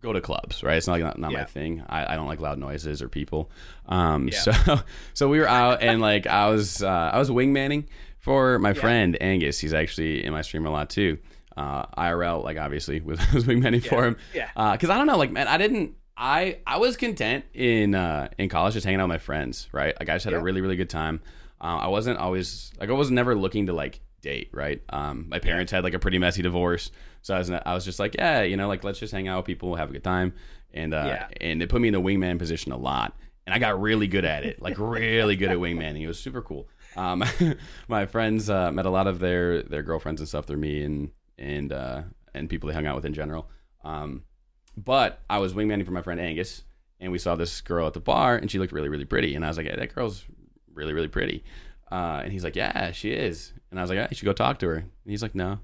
go 0.00 0.12
to 0.12 0.20
clubs, 0.20 0.64
right? 0.64 0.76
It's 0.76 0.88
not 0.88 0.94
like 0.94 1.02
not, 1.04 1.18
not 1.18 1.32
my 1.32 1.44
thing. 1.44 1.84
I, 1.88 2.14
I 2.14 2.16
don't 2.16 2.26
like 2.26 2.40
loud 2.40 2.58
noises 2.58 3.00
or 3.02 3.08
people. 3.08 3.50
Um, 3.86 4.28
Yeah. 4.28 4.38
so 4.40 4.80
so 5.14 5.28
we 5.28 5.38
were 5.38 5.48
out, 5.48 5.80
and 5.82 6.00
like 6.00 6.26
I 6.26 6.48
was 6.48 6.82
uh, 6.82 7.10
I 7.14 7.18
was 7.20 7.30
wingmanning 7.30 7.86
for 8.18 8.58
my 8.58 8.70
Yeah. 8.70 8.80
friend 8.80 9.16
Angus. 9.20 9.60
He's 9.60 9.74
actually 9.74 10.24
in 10.24 10.32
my 10.32 10.42
stream 10.42 10.66
a 10.66 10.70
lot 10.70 10.90
too. 10.90 11.18
Uh, 11.56 11.86
IRL, 11.98 12.42
like 12.42 12.56
obviously, 12.58 13.00
was, 13.00 13.18
was 13.32 13.44
wingmanning 13.44 13.84
for 13.86 14.04
him. 14.06 14.16
Yeah. 14.34 14.48
Because 14.72 14.90
I 14.90 14.96
don't 14.98 15.06
know, 15.06 15.18
like 15.18 15.30
man, 15.30 15.48
I 15.48 15.58
didn't. 15.58 15.96
I 16.16 16.58
I 16.66 16.78
was 16.78 16.96
content 16.96 17.44
in 17.54 17.94
uh, 17.94 18.28
in 18.38 18.48
college 18.48 18.74
just 18.74 18.84
hanging 18.84 19.00
out 19.00 19.04
with 19.04 19.14
my 19.14 19.18
friends, 19.18 19.68
right? 19.72 19.94
Like 19.98 20.08
I 20.08 20.14
just 20.14 20.24
had 20.24 20.34
a 20.34 20.40
really 20.40 20.60
really 20.60 20.76
good 20.76 20.90
time. 20.90 21.20
Uh, 21.60 21.78
I 21.80 21.88
wasn't 21.88 22.18
always 22.18 22.70
like 22.78 22.90
I 22.90 22.92
was 22.92 23.10
never 23.10 23.34
looking 23.34 23.66
to 23.66 23.72
like 23.72 24.00
date, 24.20 24.50
right? 24.52 24.82
Um, 24.90 25.26
my 25.28 25.38
parents 25.38 25.72
had 25.72 25.84
like 25.84 25.94
a 25.94 25.98
pretty 25.98 26.18
messy 26.18 26.42
divorce, 26.42 26.90
so 27.22 27.34
I 27.34 27.38
was 27.38 27.50
I 27.50 27.74
was 27.74 27.84
just 27.84 27.98
like, 27.98 28.14
yeah, 28.16 28.42
you 28.42 28.56
know, 28.56 28.68
like 28.68 28.84
let's 28.84 28.98
just 28.98 29.12
hang 29.12 29.26
out 29.26 29.38
with 29.38 29.46
people, 29.46 29.74
have 29.76 29.88
a 29.90 29.92
good 29.92 30.04
time, 30.04 30.34
and 30.72 30.92
uh, 30.94 31.04
Yeah. 31.06 31.28
and 31.40 31.62
it 31.62 31.68
put 31.70 31.80
me 31.80 31.88
in 31.88 31.94
the 31.94 32.00
wingman 32.00 32.38
position 32.38 32.72
a 32.72 32.76
lot, 32.78 33.16
and 33.46 33.54
I 33.54 33.58
got 33.58 33.80
really 33.80 34.06
good 34.06 34.24
at 34.26 34.44
it, 34.44 34.60
like 34.60 34.78
really 34.78 35.36
good 35.36 35.50
at 35.50 35.56
wingmanning. 35.58 36.02
It 36.02 36.08
was 36.08 36.18
super 36.20 36.42
cool. 36.42 36.68
Um, 36.96 37.24
my 37.88 38.04
friends 38.06 38.50
uh, 38.50 38.70
met 38.70 38.84
a 38.86 38.90
lot 38.90 39.06
of 39.06 39.18
their 39.18 39.62
their 39.62 39.82
girlfriends 39.82 40.20
and 40.20 40.28
stuff 40.28 40.44
through 40.44 40.58
me, 40.58 40.82
and 40.82 41.10
and 41.42 41.72
uh, 41.72 42.02
and 42.34 42.48
people 42.48 42.68
they 42.68 42.74
hung 42.74 42.86
out 42.86 42.96
with 42.96 43.04
in 43.04 43.14
general. 43.14 43.48
Um, 43.84 44.22
but 44.76 45.20
I 45.28 45.38
was 45.38 45.52
wingmanning 45.52 45.84
for 45.84 45.90
my 45.92 46.02
friend 46.02 46.20
Angus, 46.20 46.62
and 47.00 47.12
we 47.12 47.18
saw 47.18 47.34
this 47.34 47.60
girl 47.60 47.86
at 47.86 47.92
the 47.92 48.00
bar, 48.00 48.36
and 48.36 48.50
she 48.50 48.58
looked 48.58 48.72
really, 48.72 48.88
really 48.88 49.04
pretty. 49.04 49.34
And 49.34 49.44
I 49.44 49.48
was 49.48 49.56
like, 49.56 49.66
hey, 49.66 49.76
that 49.76 49.94
girl's 49.94 50.24
really, 50.72 50.94
really 50.94 51.08
pretty. 51.08 51.44
Uh, 51.90 52.22
and 52.24 52.32
he's 52.32 52.44
like, 52.44 52.56
yeah, 52.56 52.90
she 52.92 53.10
is. 53.10 53.52
And 53.70 53.78
I 53.78 53.82
was 53.82 53.90
like, 53.90 54.10
you 54.10 54.16
should 54.16 54.24
go 54.24 54.32
talk 54.32 54.58
to 54.60 54.68
her. 54.68 54.76
And 54.76 54.90
he's 55.04 55.20
like, 55.20 55.34
no, 55.34 55.58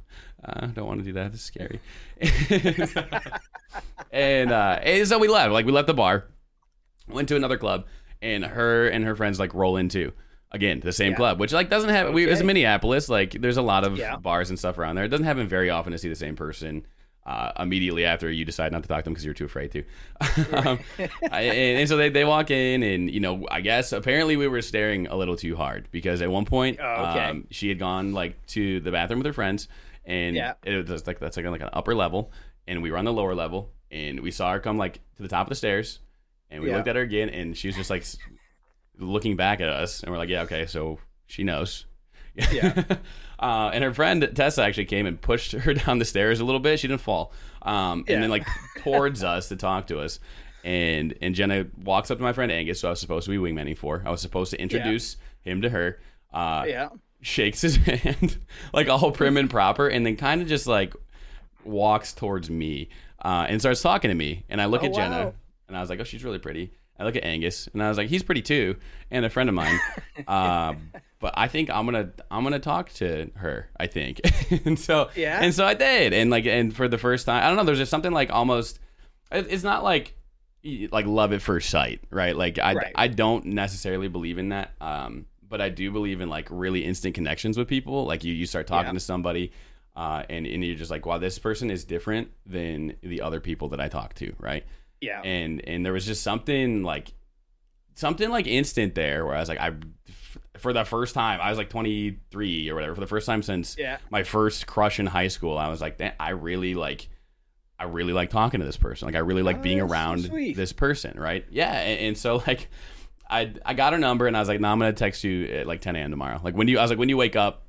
I 0.45 0.67
don't 0.67 0.87
want 0.87 1.01
to 1.01 1.05
do 1.05 1.13
that. 1.15 1.33
It's 1.33 1.43
scary. 1.43 1.81
and, 4.11 4.53
uh, 4.53 4.79
and 4.83 5.09
so 5.09 5.19
we 5.19 5.29
left. 5.29 5.53
Like, 5.53 5.65
we 5.65 5.73
left 5.73 5.87
the 5.87 5.95
bar, 5.95 6.27
went 7.09 7.29
to 7.29 7.37
another 7.37 7.57
club, 7.57 7.87
and 8.21 8.45
her 8.45 8.89
and 8.89 9.05
her 9.05 9.17
friends, 9.17 9.39
like, 9.39 9.55
roll 9.55 9.79
into. 9.79 10.13
Again, 10.50 10.81
the 10.81 10.93
same 10.93 11.11
Yeah. 11.11 11.17
club, 11.17 11.40
which 11.40 11.52
like 11.52 11.69
doesn't 11.69 11.90
have. 11.90 12.12
We 12.14 12.25
it's 12.25 12.38
Okay. 12.40 12.47
Minneapolis. 12.47 13.09
Like, 13.09 13.33
there's 13.33 13.59
a 13.59 13.62
lot 13.62 13.85
of 13.85 13.99
Yeah. 13.99 14.17
bars 14.17 14.49
and 14.49 14.59
stuff 14.59 14.78
around 14.78 14.95
there. 14.97 15.05
It 15.05 15.09
doesn't 15.09 15.26
happen 15.26 15.47
very 15.47 15.69
often 15.69 15.93
to 15.93 15.99
see 15.99 16.09
the 16.09 16.14
same 16.17 16.37
person 16.37 16.87
uh, 17.26 17.52
immediately 17.59 18.07
after 18.07 18.31
you 18.31 18.43
decide 18.47 18.73
not 18.73 18.83
to 18.83 18.88
talk 18.88 19.00
to 19.00 19.05
them 19.05 19.12
because 19.12 19.23
you're 19.26 19.35
too 19.35 19.45
afraid 19.45 19.71
to. 19.71 19.85
um, 20.55 20.78
and, 21.31 21.78
and 21.78 21.87
so 21.88 21.99
they, 21.99 22.09
they 22.09 22.25
walk 22.25 22.50
in, 22.50 22.83
and 22.83 23.11
you 23.11 23.21
know, 23.21 23.47
I 23.50 23.61
guess 23.61 23.93
apparently 23.93 24.38
we 24.38 24.49
were 24.49 24.62
staring 24.62 25.07
a 25.09 25.14
little 25.17 25.37
too 25.37 25.55
hard 25.55 25.88
because 25.90 26.23
at 26.23 26.31
one 26.31 26.47
point, 26.47 26.78
Oh, 26.83 27.05
okay. 27.11 27.25
um, 27.26 27.47
she 27.50 27.69
had 27.69 27.78
gone 27.78 28.14
like 28.14 28.47
to 28.47 28.81
the 28.81 28.90
bathroom 28.90 29.19
with 29.19 29.26
her 29.26 29.35
friends, 29.35 29.69
and 30.07 30.35
Yeah. 30.35 30.55
it 30.64 30.88
was 30.88 31.07
like 31.07 31.19
that's 31.19 31.37
like 31.37 31.45
on 31.45 31.52
like 31.52 31.61
an 31.61 31.69
upper 31.75 31.95
level, 31.95 32.33
and 32.67 32.83
we 32.83 32.90
were 32.90 32.97
on 32.97 33.05
the 33.05 33.12
lower 33.12 33.35
level, 33.35 33.71
and 33.90 34.21
we 34.21 34.31
saw 34.31 34.52
her 34.52 34.59
come 34.61 34.78
like 34.78 34.95
to 35.17 35.23
the 35.23 35.28
top 35.28 35.47
of 35.47 35.50
the 35.50 35.55
stairs, 35.57 35.99
and 36.50 36.62
we 36.62 36.71
Yeah. 36.71 36.76
looked 36.76 36.88
at 36.88 36.97
her 36.97 37.02
again, 37.02 37.28
and 37.28 37.55
she 37.55 37.69
was 37.69 37.76
just 37.76 37.90
like 37.90 38.07
looking 38.99 39.37
back 39.37 39.61
at 39.61 39.69
us, 39.69 40.02
and 40.02 40.11
we're 40.12 40.19
like, 40.19 40.28
yeah, 40.28 40.43
okay, 40.43 40.67
so 40.67 40.99
she 41.26 41.45
knows. 41.45 41.87
Yeah. 42.52 42.85
uh, 43.38 43.71
and 43.73 43.83
her 43.85 43.93
friend 43.93 44.31
Tessa 44.35 44.62
actually 44.62 44.85
came 44.87 45.07
and 45.07 45.21
pushed 45.21 45.52
her 45.52 45.75
down 45.87 45.99
the 45.99 46.05
stairs 46.05 46.40
a 46.40 46.45
little 46.45 46.61
bit. 46.61 46.78
She 46.81 46.88
didn't 46.88 47.00
fall. 47.00 47.33
Um, 47.62 48.05
Yeah. 48.07 48.14
And 48.14 48.23
then 48.23 48.31
like 48.31 48.47
towards 48.78 49.25
us 49.25 49.49
to 49.49 49.57
talk 49.57 49.88
to 49.88 50.00
us. 50.00 50.21
And 50.64 51.14
and 51.23 51.35
Jenna 51.35 51.67
walks 51.85 52.11
up 52.11 52.19
to 52.19 52.23
my 52.25 52.33
friend 52.33 52.50
Angus, 52.52 52.81
who 52.83 52.88
I 52.88 52.90
was 52.90 53.00
supposed 53.00 53.25
to 53.26 53.31
be 53.31 53.37
wingmanning 53.38 53.76
for. 53.78 54.02
I 54.05 54.11
was 54.11 54.21
supposed 54.21 54.50
to 54.52 54.61
introduce 54.61 55.17
him 55.43 55.62
to 55.62 55.69
her. 55.71 56.00
Uh, 56.33 56.64
yeah. 56.69 56.88
Shakes 57.23 57.61
his 57.61 57.76
hand, 57.76 58.38
like 58.73 58.88
all 58.88 59.11
prim 59.12 59.37
and 59.37 59.49
proper, 59.50 59.88
and 59.88 60.05
then 60.07 60.17
kind 60.17 60.43
of 60.43 60.49
just 60.49 60.67
like 60.67 60.95
walks 61.64 62.12
towards 62.12 62.50
me 62.50 62.88
uh, 63.25 63.47
and 63.49 63.61
starts 63.61 63.83
talking 63.83 64.09
to 64.09 64.14
me. 64.14 64.45
And 64.49 64.61
I 64.61 64.67
look 64.67 64.83
Oh, 64.83 64.87
at 64.87 64.95
Jenna, 64.95 65.33
and 65.69 65.76
I 65.76 65.81
was 65.81 65.90
like, 65.90 66.00
"Oh, 66.00 66.05
she's 66.05 66.23
really 66.25 66.38
pretty." 66.38 66.73
I 66.99 67.05
look 67.05 67.17
at 67.17 67.25
Angus, 67.25 67.69
and 67.73 67.83
I 67.83 67.88
was 67.88 67.97
like, 67.99 68.09
"He's 68.09 68.23
pretty 68.23 68.43
too," 68.43 68.76
and 69.11 69.25
a 69.25 69.31
friend 69.31 69.49
of 69.49 69.55
mine. 69.55 69.78
uh, 70.26 70.75
but 71.21 71.35
I 71.37 71.49
think 71.49 71.71
I'm 71.71 71.85
gonna 71.85 72.11
I'm 72.31 72.43
gonna 72.43 72.59
talk 72.59 72.90
to 72.95 73.31
her. 73.37 73.69
I 73.78 73.87
think, 73.87 74.21
and 74.67 74.78
so 74.78 75.11
Yeah? 75.14 75.38
and 75.43 75.55
so 75.55 75.64
I 75.67 75.75
did, 75.75 76.12
and 76.12 76.31
like 76.31 76.47
and 76.47 76.75
for 76.75 76.88
the 76.88 76.99
first 76.99 77.26
time, 77.26 77.43
I 77.45 77.49
don't 77.49 77.57
know. 77.57 77.64
There's 77.64 77.78
just 77.78 77.90
something 77.90 78.12
like 78.12 78.31
almost. 78.33 78.78
It's 79.31 79.62
not 79.64 79.85
like 79.85 80.14
like 80.90 81.07
love 81.07 81.33
at 81.33 81.40
first 81.43 81.71
sight, 81.71 82.00
right? 82.11 82.35
Like 82.37 82.59
I 82.59 82.75
Right. 82.75 82.93
I 82.95 83.09
don't 83.09 83.45
necessarily 83.47 84.09
believe 84.09 84.38
in 84.38 84.49
that. 84.50 84.73
Um, 84.81 85.26
but 85.49 85.61
I 85.61 85.69
do 85.69 85.90
believe 85.90 86.21
in 86.21 86.28
like 86.28 86.49
really 86.50 86.85
instant 86.85 87.14
connections 87.14 87.57
with 87.57 87.69
people. 87.69 88.05
Like 88.07 88.25
you 88.25 88.35
you 88.35 88.45
start 88.47 88.67
talking 88.67 88.88
Yeah. 88.88 88.93
to 88.95 89.00
somebody. 89.00 89.52
Uh, 89.97 90.23
and, 90.31 90.47
and 90.47 90.64
you're 90.64 90.76
just 90.76 90.93
like, 90.93 91.05
wow, 91.07 91.19
this 91.19 91.40
person 91.40 91.73
is 91.73 91.85
different 91.85 92.31
than 92.47 92.95
the 93.02 93.21
other 93.21 93.40
people 93.40 93.69
that 93.71 93.81
I 93.81 93.88
talk 93.88 94.14
to, 94.14 94.33
right? 94.38 94.64
Yeah. 95.00 95.21
and 95.23 95.61
and 95.67 95.85
there 95.87 95.93
was 95.93 96.05
just 96.07 96.23
something 96.23 96.83
like 96.83 97.12
something 97.95 98.31
like 98.31 98.47
instant 98.47 98.95
there 98.95 99.25
where 99.26 99.35
I 99.37 99.40
was 99.40 99.49
like 99.49 99.61
I 99.61 99.73
for 100.59 100.73
the 100.73 100.85
first 100.85 101.14
time 101.14 101.40
I 101.40 101.50
was 101.50 101.59
like 101.59 101.69
23 101.71 102.71
or 102.71 102.75
whatever 102.75 102.95
for 102.95 103.00
the 103.00 103.07
first 103.07 103.26
time 103.26 103.43
since 103.43 103.76
Yeah. 103.78 103.99
my 104.11 104.23
first 104.23 104.67
crush 104.67 104.99
in 105.00 105.07
high 105.07 105.28
school 105.28 105.57
I 105.59 105.69
was 105.69 105.81
like 105.81 105.99
"Damn, 105.99 106.12
I 106.19 106.31
really 106.31 106.75
like 106.75 107.09
I 107.81 107.85
really 107.85 108.12
like 108.12 108.31
talking 108.31 108.59
to 108.59 108.67
this 108.67 108.76
person. 108.76 109.07
Like 109.07 109.14
I 109.14 109.21
really 109.21 109.43
like 109.43 109.59
Oh, 109.59 109.62
being 109.62 109.81
ah, 109.81 109.87
so 109.87 109.93
around 109.93 110.25
this 110.57 110.73
person, 110.73 111.17
right? 111.17 111.47
Yeah, 111.49 111.73
and, 111.73 112.00
and 112.00 112.19
so 112.19 112.37
like 112.47 112.69
I 113.31 113.52
I 113.64 113.75
got 113.75 113.93
her 113.93 113.99
number 114.00 114.26
and 114.26 114.37
I 114.37 114.40
was 114.40 114.49
like, 114.49 114.59
no, 114.61 114.69
I'm 114.73 114.78
gonna 114.81 114.93
text 114.93 115.23
you 115.23 115.45
at 115.47 115.67
like 115.69 115.81
10 115.81 115.95
a.m. 115.95 116.11
tomorrow. 116.11 116.40
Like 116.43 116.55
when 116.57 116.67
do 116.67 116.73
you 116.73 116.78
I 116.78 116.83
was 116.83 116.90
like, 116.90 116.99
when 116.99 117.07
do 117.07 117.12
you 117.12 117.17
wake 117.17 117.37
up? 117.37 117.62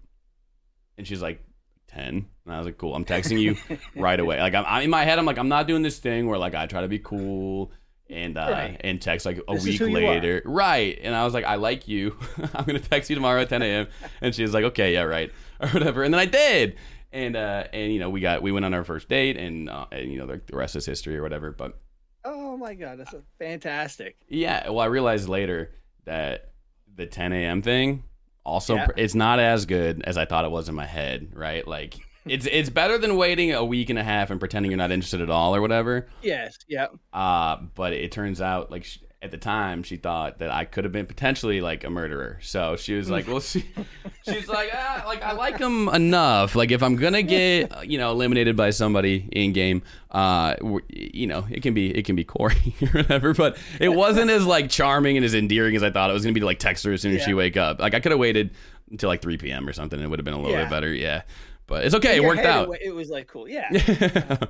And 0.97 1.05
she's 1.07 1.21
like, 1.21 1.43
10. 1.89 2.07
And 2.07 2.27
I 2.47 2.57
was 2.57 2.65
like, 2.65 2.77
cool. 2.77 2.95
I'm 2.95 3.05
texting 3.05 3.39
you 3.39 3.55
right 3.95 4.19
away. 4.19 4.39
Like 4.39 4.53
I'm, 4.55 4.65
I'm 4.67 4.83
in 4.83 4.89
my 4.89 5.03
head, 5.03 5.19
I'm 5.19 5.25
like, 5.25 5.37
I'm 5.37 5.49
not 5.49 5.67
doing 5.67 5.81
this 5.83 5.99
thing 5.99 6.27
where 6.27 6.37
like 6.39 6.55
I 6.55 6.65
try 6.67 6.81
to 6.81 6.87
be 6.87 6.99
cool 6.99 7.71
and 8.09 8.37
uh 8.37 8.47
Right. 8.51 8.81
and 8.83 8.99
text 9.01 9.25
like 9.25 9.39
a 9.47 9.53
This 9.53 9.63
week 9.65 9.79
who 9.79 9.87
you 9.87 9.97
are. 9.97 10.01
later. 10.01 10.41
Right. 10.45 10.97
And 11.01 11.13
I 11.15 11.23
was 11.25 11.33
like, 11.33 11.45
I 11.45 11.55
like 11.55 11.87
you. 11.87 12.17
I'm 12.53 12.65
gonna 12.65 12.79
text 12.79 13.09
you 13.09 13.15
tomorrow 13.15 13.41
at 13.41 13.49
10 13.49 13.61
a.m. 13.61 13.87
And 14.21 14.33
she 14.33 14.41
was 14.41 14.53
like, 14.53 14.63
okay, 14.65 14.93
yeah, 14.93 15.01
right. 15.03 15.31
Or 15.61 15.67
whatever. 15.69 16.03
And 16.03 16.13
then 16.13 16.19
I 16.21 16.25
did. 16.25 16.77
And 17.11 17.35
uh 17.35 17.65
and 17.73 17.91
you 17.93 17.99
know, 17.99 18.09
we 18.09 18.19
got 18.21 18.41
we 18.41 18.51
went 18.51 18.65
on 18.65 18.73
our 18.73 18.83
first 18.83 19.09
date 19.09 19.35
and 19.37 19.69
uh, 19.69 19.85
and 19.91 20.11
you 20.11 20.17
know, 20.17 20.25
the, 20.27 20.41
the 20.45 20.55
rest 20.57 20.75
is 20.75 20.85
history 20.85 21.17
or 21.17 21.21
whatever. 21.23 21.51
But 21.51 21.77
Oh 22.25 22.55
my 22.57 22.73
god, 22.75 22.99
that's 22.99 23.13
fantastic. 23.39 24.17
yeah, 24.27 24.69
well 24.69 24.79
I 24.79 24.85
realized 24.85 25.27
later 25.29 25.71
that 26.05 26.51
the 26.95 27.05
10 27.05 27.31
a.m. 27.33 27.61
thing 27.61 28.03
also 28.45 28.75
Yeah. 28.75 28.87
it's 28.97 29.15
not 29.15 29.39
as 29.39 29.65
good 29.65 30.01
as 30.05 30.17
I 30.17 30.25
thought 30.25 30.45
it 30.45 30.51
was 30.51 30.69
in 30.69 30.75
my 30.75 30.85
head, 30.85 31.29
right? 31.33 31.67
Like 31.67 31.95
it's 32.25 32.45
it's 32.45 32.69
better 32.69 32.97
than 32.97 33.15
waiting 33.15 33.53
a 33.53 33.63
week 33.63 33.89
and 33.89 33.97
a 33.97 34.03
half 34.03 34.29
and 34.29 34.39
pretending 34.39 34.71
you're 34.71 34.77
not 34.77 34.91
interested 34.91 35.21
at 35.21 35.29
all 35.29 35.55
or 35.55 35.61
whatever. 35.61 36.07
Yes, 36.21 36.57
yeah. 36.67 36.87
Uh, 37.13 37.57
but 37.75 37.93
it 37.93 38.11
turns 38.11 38.41
out, 38.41 38.71
like 38.71 38.85
at 39.21 39.31
the 39.31 39.37
time, 39.37 39.83
she 39.83 39.97
thought 39.97 40.39
that 40.39 40.49
I 40.49 40.63
could 40.63 40.85
have 40.85 40.93
been 40.93 41.05
potentially 41.05 41.59
like 41.59 41.83
a 41.83 41.89
murderer. 41.89 42.39
So 42.41 42.77
she 42.77 42.93
was 42.93 43.09
like, 43.09 43.27
"Well, 43.27 43.41
she, 43.41 43.65
she's 44.25 44.47
like, 44.47 44.69
ah, 44.73 45.03
like 45.05 45.21
I 45.21 45.33
like 45.33 45.57
him 45.59 45.89
enough. 45.89 46.55
Like 46.55 46.71
if 46.71 46.81
I'm 46.81 46.95
gonna 46.95 47.21
get, 47.21 47.85
you 47.85 47.97
know, 47.97 48.11
eliminated 48.11 48.55
by 48.55 48.69
somebody 48.69 49.27
in 49.33 49.51
game, 49.51 49.81
uh, 50.11 50.55
you 50.87 51.27
know, 51.27 51.45
it 51.51 51.61
can 51.63 51.73
be 51.73 51.89
it 51.93 52.05
can 52.05 52.15
be 52.15 52.23
Corey 52.23 52.75
or 52.81 52.87
whatever. 53.01 53.33
But 53.33 53.57
it 53.79 53.89
wasn't 53.89 54.31
as 54.31 54.45
like 54.45 54.69
charming 54.69 55.17
and 55.17 55.25
as 55.25 55.33
endearing 55.33 55.75
as 55.75 55.83
I 55.83 55.91
thought 55.91 56.09
it 56.09 56.13
was 56.13 56.23
gonna 56.23 56.33
be 56.33 56.39
to 56.39 56.45
like 56.45 56.59
text 56.59 56.85
her 56.85 56.93
as 56.93 57.01
soon 57.01 57.13
as 57.15 57.21
she 57.23 57.33
wake 57.33 57.57
up. 57.57 57.79
Like 57.81 57.93
I 57.93 57.99
could 57.99 58.13
have 58.13 58.19
waited 58.19 58.51
until 58.89 59.09
like 59.09 59.21
3 59.21 59.37
p.m. 59.37 59.67
or 59.67 59.73
something. 59.73 59.99
and 59.99 60.05
It 60.05 60.09
would 60.09 60.19
have 60.19 60.25
been 60.25 60.33
a 60.33 60.37
little 60.39 60.51
Yeah. 60.57 60.63
bit 60.63 60.69
better. 60.71 60.93
Yeah, 60.93 61.23
but 61.67 61.83
it's 61.83 61.93
okay. 61.95 62.17
In 62.17 62.23
It 62.23 62.27
worked 62.27 62.45
out. 62.45 62.69
It, 62.75 62.83
it 62.85 62.91
was 62.95 63.09
like 63.09 63.27
cool. 63.27 63.49
Yeah. 63.49 63.67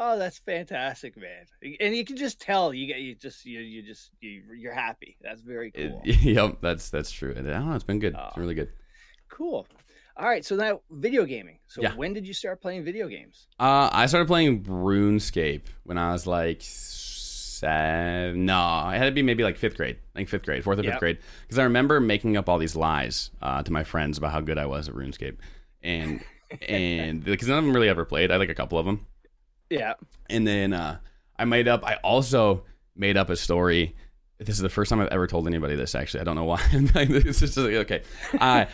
oh, 0.00 0.18
that's 0.18 0.38
fantastic, 0.38 1.16
man. 1.16 1.44
And 1.78 1.94
you 1.94 2.04
can 2.04 2.16
just 2.16 2.40
tell 2.40 2.74
you 2.74 2.86
get 2.88 2.98
you 3.00 3.14
just 3.14 3.44
you 3.44 3.60
you 3.60 3.82
just 3.82 4.10
you, 4.20 4.42
you're 4.56 4.72
happy. 4.74 5.16
That's 5.20 5.42
very 5.42 5.70
cool. 5.70 6.00
yep, 6.04 6.56
that's 6.60 6.90
that's 6.90 7.10
true. 7.12 7.30
I 7.32 7.42
don't 7.42 7.68
know. 7.68 7.74
It's 7.74 7.84
been 7.84 8.00
good. 8.00 8.14
It's 8.14 8.22
Oh. 8.36 8.40
really 8.40 8.54
good. 8.54 8.70
Cool. 9.28 9.66
All 10.16 10.26
right, 10.28 10.44
so 10.44 10.56
now 10.56 10.80
video 10.90 11.24
gaming. 11.24 11.58
So 11.68 11.80
Yeah. 11.82 11.94
when 11.94 12.12
did 12.12 12.26
you 12.26 12.34
start 12.34 12.60
playing 12.60 12.84
video 12.84 13.06
games? 13.08 13.46
Uh, 13.58 13.88
I 13.92 14.06
started 14.06 14.26
playing 14.26 14.64
RuneScape 14.64 15.62
when 15.84 15.96
I 15.98 16.12
was 16.12 16.26
like 16.26 16.58
seven. 16.62 18.44
No, 18.46 18.88
it 18.90 18.98
had 18.98 19.04
to 19.06 19.12
be 19.12 19.22
maybe 19.22 19.42
like 19.44 19.56
fifth 19.56 19.76
grade. 19.76 19.96
I 20.14 20.18
think 20.18 20.28
fifth 20.28 20.44
grade, 20.44 20.64
fourth 20.64 20.78
or 20.78 20.82
fifth 20.82 20.98
grade. 20.98 21.18
Because 21.42 21.58
I 21.58 21.64
remember 21.64 22.00
making 22.00 22.36
up 22.36 22.48
all 22.48 22.58
these 22.58 22.76
lies 22.76 23.30
uh, 23.40 23.62
to 23.62 23.72
my 23.72 23.84
friends 23.84 24.18
about 24.18 24.32
how 24.32 24.40
good 24.40 24.58
I 24.58 24.66
was 24.66 24.88
at 24.88 24.94
RuneScape, 24.94 25.36
and 25.82 26.22
and 26.68 27.22
because 27.24 27.48
none 27.48 27.58
of 27.58 27.64
them 27.64 27.74
really 27.74 27.88
ever 27.88 28.04
played. 28.04 28.30
I 28.30 28.36
like 28.36 28.48
a 28.48 28.54
couple 28.54 28.78
of 28.78 28.84
them, 28.86 29.06
Yeah. 29.70 29.94
and 30.28 30.46
then 30.46 30.72
uh, 30.72 30.98
I 31.38 31.44
made 31.44 31.68
up. 31.68 31.84
I 31.86 31.94
also 31.96 32.64
made 32.96 33.16
up 33.16 33.30
a 33.30 33.36
story. 33.36 33.94
This 34.38 34.56
is 34.56 34.58
the 34.60 34.70
first 34.70 34.88
time 34.88 35.00
I've 35.00 35.08
ever 35.08 35.26
told 35.26 35.46
anybody 35.46 35.76
this. 35.76 35.94
Actually, 35.94 36.22
I 36.22 36.24
don't 36.24 36.34
know 36.36 36.44
why. 36.44 36.60
This 36.72 37.42
is 37.42 37.54
just, 37.54 37.58
okay. 37.58 38.02
I 38.34 38.66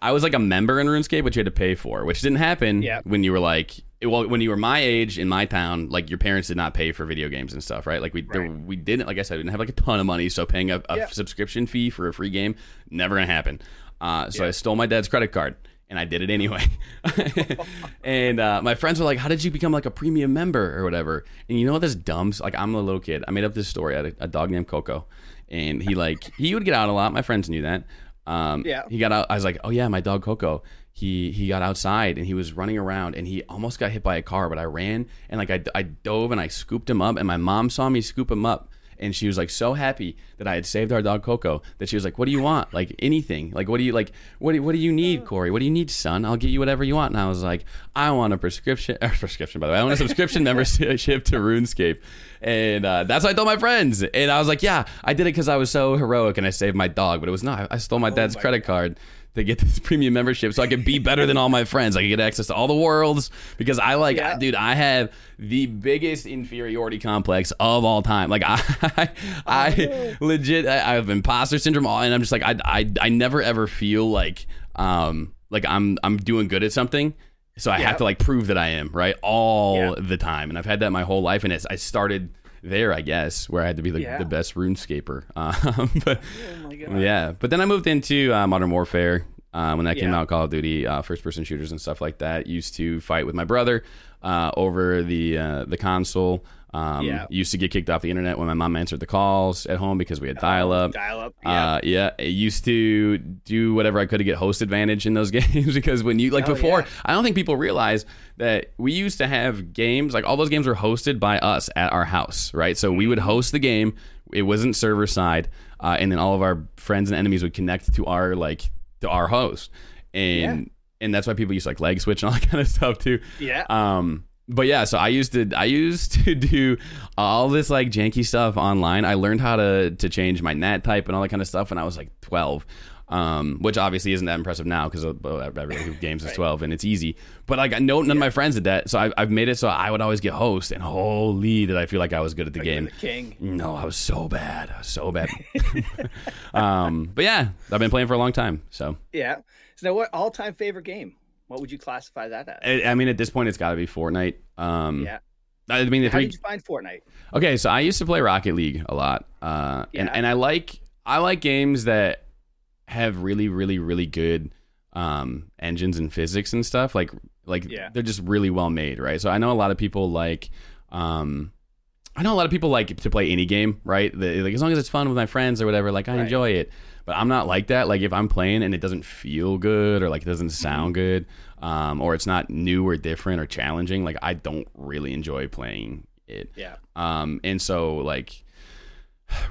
I 0.00 0.12
was 0.12 0.22
like 0.22 0.34
a 0.34 0.38
member 0.38 0.78
in 0.80 0.86
RuneScape, 0.86 1.24
which 1.24 1.36
you 1.36 1.40
had 1.40 1.46
to 1.46 1.50
pay 1.50 1.74
for, 1.74 2.04
which 2.04 2.20
didn't 2.22 2.38
happen 2.38 2.82
Yep. 2.82 3.04
when 3.06 3.24
you 3.24 3.32
were 3.32 3.40
like, 3.40 3.72
well, 4.04 4.28
when 4.28 4.40
you 4.40 4.50
were 4.50 4.56
my 4.56 4.78
age 4.78 5.18
in 5.18 5.28
my 5.28 5.44
town, 5.44 5.88
like 5.88 6.08
your 6.08 6.18
parents 6.20 6.46
did 6.48 6.56
not 6.56 6.72
pay 6.72 6.92
for 6.92 7.04
video 7.04 7.28
games 7.28 7.52
and 7.52 7.62
stuff, 7.64 7.84
right? 7.86 8.00
Like 8.00 8.14
we 8.14 8.22
there, 8.22 8.48
we 8.48 8.76
didn't, 8.76 9.06
like 9.06 9.18
I 9.18 9.22
said, 9.22 9.36
we 9.38 9.42
didn't 9.42 9.50
have 9.50 9.60
like 9.60 9.68
a 9.70 9.72
ton 9.72 9.98
of 9.98 10.06
money, 10.06 10.28
so 10.28 10.46
paying 10.46 10.70
a, 10.70 10.80
a 10.88 10.96
Yep. 10.98 11.12
subscription 11.12 11.66
fee 11.66 11.90
for 11.90 12.06
a 12.06 12.14
free 12.14 12.30
game 12.30 12.54
never 12.88 13.16
gonna 13.16 13.26
happen. 13.26 13.60
Uh, 14.00 14.30
so 14.30 14.46
I 14.46 14.52
stole 14.52 14.76
my 14.76 14.86
dad's 14.86 15.08
credit 15.08 15.32
card. 15.32 15.56
And 15.90 15.98
I 15.98 16.04
did 16.04 16.20
it 16.22 16.28
anyway. 16.30 16.62
and 18.04 18.40
uh, 18.40 18.60
my 18.62 18.74
friends 18.74 18.98
were 18.98 19.06
like, 19.06 19.18
"How 19.18 19.28
did 19.28 19.42
you 19.42 19.50
become 19.50 19.72
like 19.72 19.86
a 19.86 19.90
premium 19.90 20.32
member 20.32 20.78
or 20.78 20.84
whatever?" 20.84 21.24
And 21.48 21.58
you 21.58 21.66
know 21.66 21.72
what? 21.72 21.80
This 21.80 21.94
dumb. 21.94 22.32
Like 22.40 22.54
I'm 22.58 22.74
a 22.74 22.80
little 22.80 23.00
kid. 23.00 23.24
I 23.26 23.30
made 23.30 23.44
up 23.44 23.54
this 23.54 23.68
story. 23.68 23.94
I 23.94 23.96
had 23.98 24.06
a, 24.06 24.24
a 24.24 24.28
dog 24.28 24.50
named 24.50 24.68
Coco, 24.68 25.06
and 25.48 25.82
he 25.82 25.94
like 25.94 26.24
he 26.36 26.54
would 26.54 26.64
get 26.64 26.74
out 26.74 26.88
a 26.88 26.92
lot. 26.92 27.12
My 27.12 27.22
friends 27.22 27.48
knew 27.48 27.62
that. 27.62 27.84
Um, 28.26 28.64
Yeah. 28.66 28.82
He 28.90 28.98
got 28.98 29.12
out. 29.12 29.26
I 29.30 29.34
was 29.34 29.44
like, 29.44 29.58
"Oh 29.64 29.70
yeah, 29.70 29.88
my 29.88 30.00
dog 30.00 30.22
Coco." 30.22 30.62
He 30.92 31.30
he 31.30 31.46
got 31.46 31.62
outside 31.62 32.18
and 32.18 32.26
he 32.26 32.34
was 32.34 32.52
running 32.52 32.76
around 32.76 33.14
and 33.14 33.24
he 33.24 33.44
almost 33.44 33.78
got 33.78 33.92
hit 33.92 34.02
by 34.02 34.16
a 34.16 34.22
car. 34.22 34.48
But 34.48 34.58
I 34.58 34.64
ran 34.64 35.06
and 35.30 35.38
like 35.38 35.48
I, 35.50 35.62
I 35.72 35.82
dove 35.82 36.32
and 36.32 36.40
I 36.40 36.48
scooped 36.48 36.90
him 36.90 37.00
up. 37.00 37.16
And 37.16 37.26
my 37.26 37.36
mom 37.36 37.70
saw 37.70 37.88
me 37.88 38.00
scoop 38.00 38.30
him 38.30 38.44
up. 38.44 38.68
And 39.00 39.14
she 39.14 39.26
was 39.26 39.38
like 39.38 39.50
so 39.50 39.74
happy 39.74 40.16
that 40.38 40.46
I 40.46 40.54
had 40.54 40.66
saved 40.66 40.92
our 40.92 41.02
dog 41.02 41.22
Coco 41.22 41.62
that 41.78 41.88
she 41.88 41.96
was 41.96 42.04
like, 42.04 42.18
"What 42.18 42.26
do 42.26 42.32
you 42.32 42.40
want? 42.40 42.72
Like 42.72 42.94
anything? 42.98 43.50
Like 43.50 43.68
what 43.68 43.78
do 43.78 43.84
you 43.84 43.92
like? 43.92 44.12
What 44.38 44.52
do, 44.52 44.62
what 44.62 44.72
do 44.72 44.78
you 44.78 44.92
need, 44.92 45.24
Corey? 45.24 45.50
What 45.50 45.60
do 45.60 45.64
you 45.64 45.70
need, 45.70 45.90
son? 45.90 46.24
I'll 46.24 46.36
get 46.36 46.48
you 46.50 46.58
whatever 46.58 46.84
you 46.84 46.94
want." 46.94 47.12
And 47.12 47.20
I 47.20 47.28
was 47.28 47.42
like, 47.42 47.64
"I 47.94 48.10
want 48.10 48.32
a 48.32 48.38
prescription, 48.38 48.98
or 49.02 49.08
prescription 49.08 49.60
by 49.60 49.68
the 49.68 49.72
way. 49.72 49.78
I 49.78 49.82
want 49.82 49.94
a 49.94 49.98
subscription 49.98 50.44
membership 50.44 51.24
to 51.24 51.36
RuneScape." 51.36 52.00
And 52.40 52.84
uh, 52.84 53.04
that's 53.04 53.24
what 53.24 53.30
I 53.30 53.34
told 53.34 53.46
my 53.46 53.56
friends. 53.56 54.02
And 54.02 54.30
I 54.30 54.38
was 54.38 54.48
like, 54.48 54.62
"Yeah, 54.62 54.84
I 55.04 55.14
did 55.14 55.22
it 55.22 55.30
because 55.30 55.48
I 55.48 55.56
was 55.56 55.70
so 55.70 55.96
heroic 55.96 56.38
and 56.38 56.46
I 56.46 56.50
saved 56.50 56.76
my 56.76 56.88
dog." 56.88 57.20
But 57.20 57.28
it 57.28 57.32
was 57.32 57.42
not. 57.42 57.68
I 57.70 57.78
stole 57.78 57.98
my 57.98 58.10
dad's 58.10 58.34
my 58.36 58.40
credit 58.40 58.64
card 58.64 58.98
to 59.34 59.44
get 59.44 59.58
this 59.60 59.78
premium 59.78 60.14
membership 60.14 60.52
so 60.54 60.62
I 60.62 60.66
could 60.66 60.84
be 60.84 60.98
better 60.98 61.26
than 61.26 61.36
all 61.36 61.48
my 61.48 61.64
friends. 61.64 61.96
I 61.96 62.00
could 62.02 62.08
get 62.08 62.20
access 62.20 62.48
to 62.48 62.54
all 62.54 62.66
the 62.66 62.74
worlds 62.74 63.30
because 63.56 63.78
I 63.78 63.94
like, 63.94 64.16
Yeah. 64.16 64.36
dude, 64.38 64.54
I 64.54 64.74
have 64.74 65.12
the 65.38 65.66
biggest 65.66 66.26
inferiority 66.26 66.98
complex 66.98 67.50
of 67.60 67.84
all 67.84 68.02
time. 68.02 68.30
Like 68.30 68.42
I, 68.46 69.10
I 69.46 70.16
legit, 70.20 70.66
I, 70.66 70.94
have 70.94 71.08
imposter 71.10 71.58
syndrome, 71.58 71.86
all- 71.86 72.00
and 72.02 72.12
I'm 72.12 72.20
just 72.20 72.32
like, 72.32 72.42
I, 72.42 72.56
I, 72.64 72.90
I 73.00 73.08
never 73.10 73.42
ever 73.42 73.66
feel 73.66 74.10
like, 74.10 74.46
um, 74.76 75.34
like 75.50 75.64
I'm, 75.66 75.98
I'm 76.02 76.16
doing 76.16 76.48
good 76.48 76.62
at 76.62 76.72
something. 76.72 77.14
So 77.56 77.70
I 77.70 77.78
Yeah. 77.78 77.88
have 77.88 77.96
to 77.98 78.04
like 78.04 78.18
prove 78.18 78.48
that 78.48 78.58
I 78.58 78.68
am 78.68 78.90
right 78.92 79.16
all 79.22 79.76
Yeah. 79.76 79.94
the 79.98 80.16
time, 80.16 80.48
and 80.50 80.58
I've 80.58 80.66
had 80.66 80.80
that 80.80 80.90
my 80.90 81.02
whole 81.02 81.22
life. 81.22 81.42
And 81.44 81.52
it's, 81.52 81.66
I 81.68 81.74
started 81.76 82.32
there, 82.62 82.92
I 82.92 83.00
guess, 83.02 83.48
where 83.48 83.62
I 83.62 83.66
had 83.66 83.76
to 83.76 83.82
be 83.82 83.90
the, 83.90 84.00
Yeah. 84.00 84.18
the 84.18 84.24
best 84.24 84.54
RuneScaper. 84.54 85.24
Um, 85.36 85.90
but 86.04 86.20
Oh 86.64 86.67
god. 86.78 87.00
yeah, 87.00 87.32
but 87.32 87.50
then 87.50 87.60
I 87.60 87.64
moved 87.66 87.86
into 87.86 88.32
uh, 88.32 88.46
Modern 88.46 88.70
Warfare 88.70 89.24
uh, 89.54 89.74
when 89.74 89.84
that 89.86 89.96
came 89.96 90.12
out, 90.14 90.28
Call 90.28 90.44
of 90.44 90.50
Duty, 90.50 90.86
uh, 90.86 91.02
first-person 91.02 91.44
shooters 91.44 91.70
and 91.70 91.80
stuff 91.80 92.00
like 92.00 92.18
that. 92.18 92.46
Used 92.46 92.74
to 92.76 93.00
fight 93.00 93.26
with 93.26 93.34
my 93.34 93.44
brother 93.44 93.82
uh, 94.22 94.50
over 94.56 95.02
the 95.02 95.38
uh, 95.38 95.64
the 95.64 95.76
console. 95.76 96.44
Um, 96.74 97.06
Yeah. 97.06 97.26
Used 97.30 97.52
to 97.52 97.58
get 97.58 97.70
kicked 97.70 97.88
off 97.88 98.02
the 98.02 98.10
internet 98.10 98.36
when 98.36 98.46
my 98.46 98.52
mom 98.52 98.76
answered 98.76 99.00
the 99.00 99.06
calls 99.06 99.64
at 99.64 99.78
home 99.78 99.96
because 99.96 100.20
we 100.20 100.28
had 100.28 100.36
dial-up. 100.36 100.92
Dial 100.92 101.18
up. 101.18 101.34
Yeah. 101.42 101.72
Uh, 101.76 101.80
yeah, 101.82 102.10
I 102.18 102.22
used 102.24 102.66
to 102.66 103.16
do 103.16 103.72
whatever 103.72 103.98
I 103.98 104.04
could 104.04 104.18
to 104.18 104.24
get 104.24 104.36
host 104.36 104.60
advantage 104.60 105.06
in 105.06 105.14
those 105.14 105.30
games 105.38 105.72
because 105.72 106.02
when 106.02 106.18
you 106.18 106.30
like 106.30 106.46
Oh, 106.46 106.52
before, 106.54 106.80
yeah. 106.80 106.86
I 107.06 107.14
don't 107.14 107.24
think 107.24 107.36
people 107.36 107.56
realize 107.56 108.04
that 108.36 108.72
we 108.76 108.92
used 108.92 109.16
to 109.18 109.26
have 109.26 109.72
games 109.72 110.12
like 110.12 110.26
all 110.26 110.36
those 110.36 110.50
games 110.50 110.66
were 110.66 110.74
hosted 110.76 111.18
by 111.18 111.38
us 111.38 111.70
at 111.74 111.90
our 111.90 112.04
house, 112.04 112.52
right? 112.52 112.76
So 112.76 112.92
we 112.92 113.06
would 113.06 113.18
host 113.20 113.52
the 113.52 113.58
game. 113.58 113.94
It 114.32 114.42
wasn't 114.42 114.76
server 114.76 115.06
side, 115.06 115.48
uh, 115.80 115.96
and 115.98 116.10
then 116.10 116.18
all 116.18 116.34
of 116.34 116.42
our 116.42 116.66
friends 116.76 117.10
and 117.10 117.18
enemies 117.18 117.42
would 117.42 117.54
connect 117.54 117.94
to 117.94 118.06
our 118.06 118.34
like 118.34 118.70
to 119.00 119.08
our 119.08 119.28
host, 119.28 119.70
and 120.14 120.70
and 121.00 121.14
that's 121.14 121.26
why 121.26 121.34
people 121.34 121.54
used 121.54 121.66
like 121.66 121.80
lag 121.80 122.00
switch 122.00 122.22
and 122.22 122.28
all 122.32 122.38
that 122.38 122.48
kind 122.48 122.60
of 122.60 122.68
stuff 122.68 122.98
too. 122.98 123.20
yeah. 123.38 123.64
Um, 123.68 124.24
but 124.48 124.66
yeah, 124.66 124.84
so 124.84 124.96
I 124.98 125.08
used 125.08 125.32
to 125.34 125.50
I 125.54 125.64
used 125.64 126.12
to 126.24 126.34
do 126.34 126.78
all 127.16 127.48
this 127.48 127.70
like 127.70 127.90
janky 127.90 128.24
stuff 128.24 128.56
online. 128.56 129.04
I 129.04 129.14
learned 129.14 129.40
how 129.40 129.56
to 129.56 129.90
to 129.90 130.08
change 130.08 130.42
my 130.42 130.54
NAT 130.54 130.84
type 130.84 131.06
and 131.08 131.16
all 131.16 131.22
that 131.22 131.28
kind 131.28 131.42
of 131.42 131.48
stuff 131.48 131.70
when 131.70 131.78
I 131.78 131.84
was 131.84 131.96
like 131.96 132.10
twelve. 132.20 132.66
Um, 133.10 133.56
which 133.62 133.78
obviously 133.78 134.12
isn't 134.12 134.26
that 134.26 134.34
impressive 134.34 134.66
now 134.66 134.86
because 134.86 135.02
everybody 135.02 135.76
who 135.82 135.94
games 135.94 136.22
is 136.22 136.26
Right. 136.28 136.36
twelve 136.36 136.62
and 136.62 136.74
it's 136.74 136.84
easy. 136.84 137.16
But 137.46 137.56
like, 137.56 137.70
no, 137.80 138.02
none 138.02 138.10
of 138.10 138.20
my 138.20 138.28
friends 138.28 138.54
did 138.56 138.64
that, 138.64 138.90
so 138.90 138.98
I, 138.98 139.12
I've 139.16 139.30
made 139.30 139.48
it 139.48 139.56
so 139.56 139.66
I 139.68 139.90
would 139.90 140.02
always 140.02 140.20
get 140.20 140.34
host, 140.34 140.72
and 140.72 140.82
holy, 140.82 141.64
did 141.64 141.76
I 141.78 141.86
feel 141.86 142.00
like 142.00 142.12
I 142.12 142.20
was 142.20 142.34
good 142.34 142.46
at 142.46 142.52
the 142.52 142.60
game. 142.60 142.84
the 142.84 142.90
king. 142.90 143.34
No, 143.40 143.74
I 143.74 143.86
was 143.86 143.96
so 143.96 144.28
bad, 144.28 144.70
I 144.70 144.78
was 144.78 144.88
so 144.88 145.10
bad. 145.10 145.30
um, 146.54 147.10
but 147.14 147.24
yeah, 147.24 147.48
I've 147.72 147.78
been 147.78 147.90
playing 147.90 148.08
for 148.08 148.14
a 148.14 148.18
long 148.18 148.32
time, 148.32 148.62
so 148.70 148.96
Yeah. 149.12 149.36
So 149.76 149.86
now, 149.88 149.94
what 149.94 150.10
all-time 150.12 150.54
favorite 150.54 150.84
game? 150.84 151.14
What 151.46 151.60
would 151.60 151.70
you 151.72 151.78
classify 151.78 152.28
that 152.28 152.48
as? 152.62 152.82
I, 152.84 152.90
I 152.90 152.94
mean, 152.94 153.08
at 153.08 153.16
this 153.16 153.30
point, 153.30 153.48
it's 153.48 153.56
got 153.56 153.70
to 153.70 153.76
be 153.76 153.86
Fortnite. 153.86 154.34
Um, 154.58 155.04
yeah. 155.04 155.18
I 155.70 155.84
mean, 155.84 156.02
the 156.02 156.08
How 156.08 156.18
three 156.18 156.24
did 156.26 156.34
you 156.34 156.40
find 156.40 156.62
Fortnite? 156.64 157.00
Okay, 157.32 157.56
so 157.56 157.70
I 157.70 157.80
used 157.80 157.98
to 157.98 158.06
play 158.06 158.20
Rocket 158.20 158.54
League 158.54 158.84
a 158.88 158.94
lot, 158.94 159.26
uh, 159.40 159.84
and 159.94 160.10
and 160.10 160.26
I 160.26 160.32
like 160.32 160.80
I 161.06 161.18
like 161.18 161.40
games 161.40 161.84
that 161.84 162.24
have 162.88 163.22
really 163.22 163.48
really 163.48 163.78
really 163.78 164.06
good 164.06 164.50
um, 164.94 165.50
engines 165.58 165.98
and 165.98 166.12
physics 166.12 166.52
and 166.52 166.64
stuff. 166.64 166.94
Like 166.94 167.10
like 167.46 167.64
Yeah. 167.70 167.90
they're 167.92 168.02
just 168.02 168.20
really 168.24 168.50
well 168.50 168.70
made, 168.70 168.98
right? 168.98 169.20
So 169.20 169.30
I 169.30 169.38
know 169.38 169.52
a 169.52 169.54
lot 169.54 169.70
of 169.70 169.76
people 169.76 170.10
like 170.10 170.50
um, 170.90 171.52
I 172.16 172.22
know 172.22 172.32
a 172.32 172.36
lot 172.36 172.46
of 172.46 172.50
people 172.50 172.70
like 172.70 172.96
to 172.96 173.10
play 173.10 173.30
any 173.30 173.46
game, 173.46 173.80
right? 173.84 174.12
The, 174.18 174.42
like 174.42 174.54
as 174.54 174.60
long 174.62 174.72
as 174.72 174.78
it's 174.78 174.88
fun 174.88 175.06
with 175.08 175.16
my 175.16 175.26
friends 175.26 175.62
or 175.62 175.66
whatever, 175.66 175.92
like 175.92 176.08
I 176.08 176.14
Right. 176.16 176.22
enjoy 176.22 176.50
it. 176.50 176.70
But 177.04 177.16
I'm 177.16 177.28
not 177.28 177.46
like 177.46 177.68
that. 177.68 177.88
Like 177.88 178.02
if 178.02 178.12
I'm 178.12 178.28
playing 178.28 178.62
and 178.62 178.74
it 178.74 178.80
doesn't 178.80 179.04
feel 179.04 179.56
good 179.56 180.02
or 180.02 180.08
like 180.10 180.22
it 180.22 180.26
doesn't 180.26 180.50
sound 180.50 180.94
good, 180.94 181.26
um, 181.62 182.00
or 182.02 182.14
it's 182.14 182.26
not 182.26 182.50
new 182.50 182.86
or 182.86 182.96
different 182.96 183.40
or 183.40 183.46
challenging, 183.46 184.04
like 184.04 184.16
I 184.20 184.34
don't 184.34 184.66
really 184.74 185.12
enjoy 185.14 185.46
playing 185.48 186.06
it. 186.26 186.50
Yeah. 186.56 186.76
Um, 186.96 187.40
and 187.44 187.62
so 187.62 187.96
like 187.98 188.42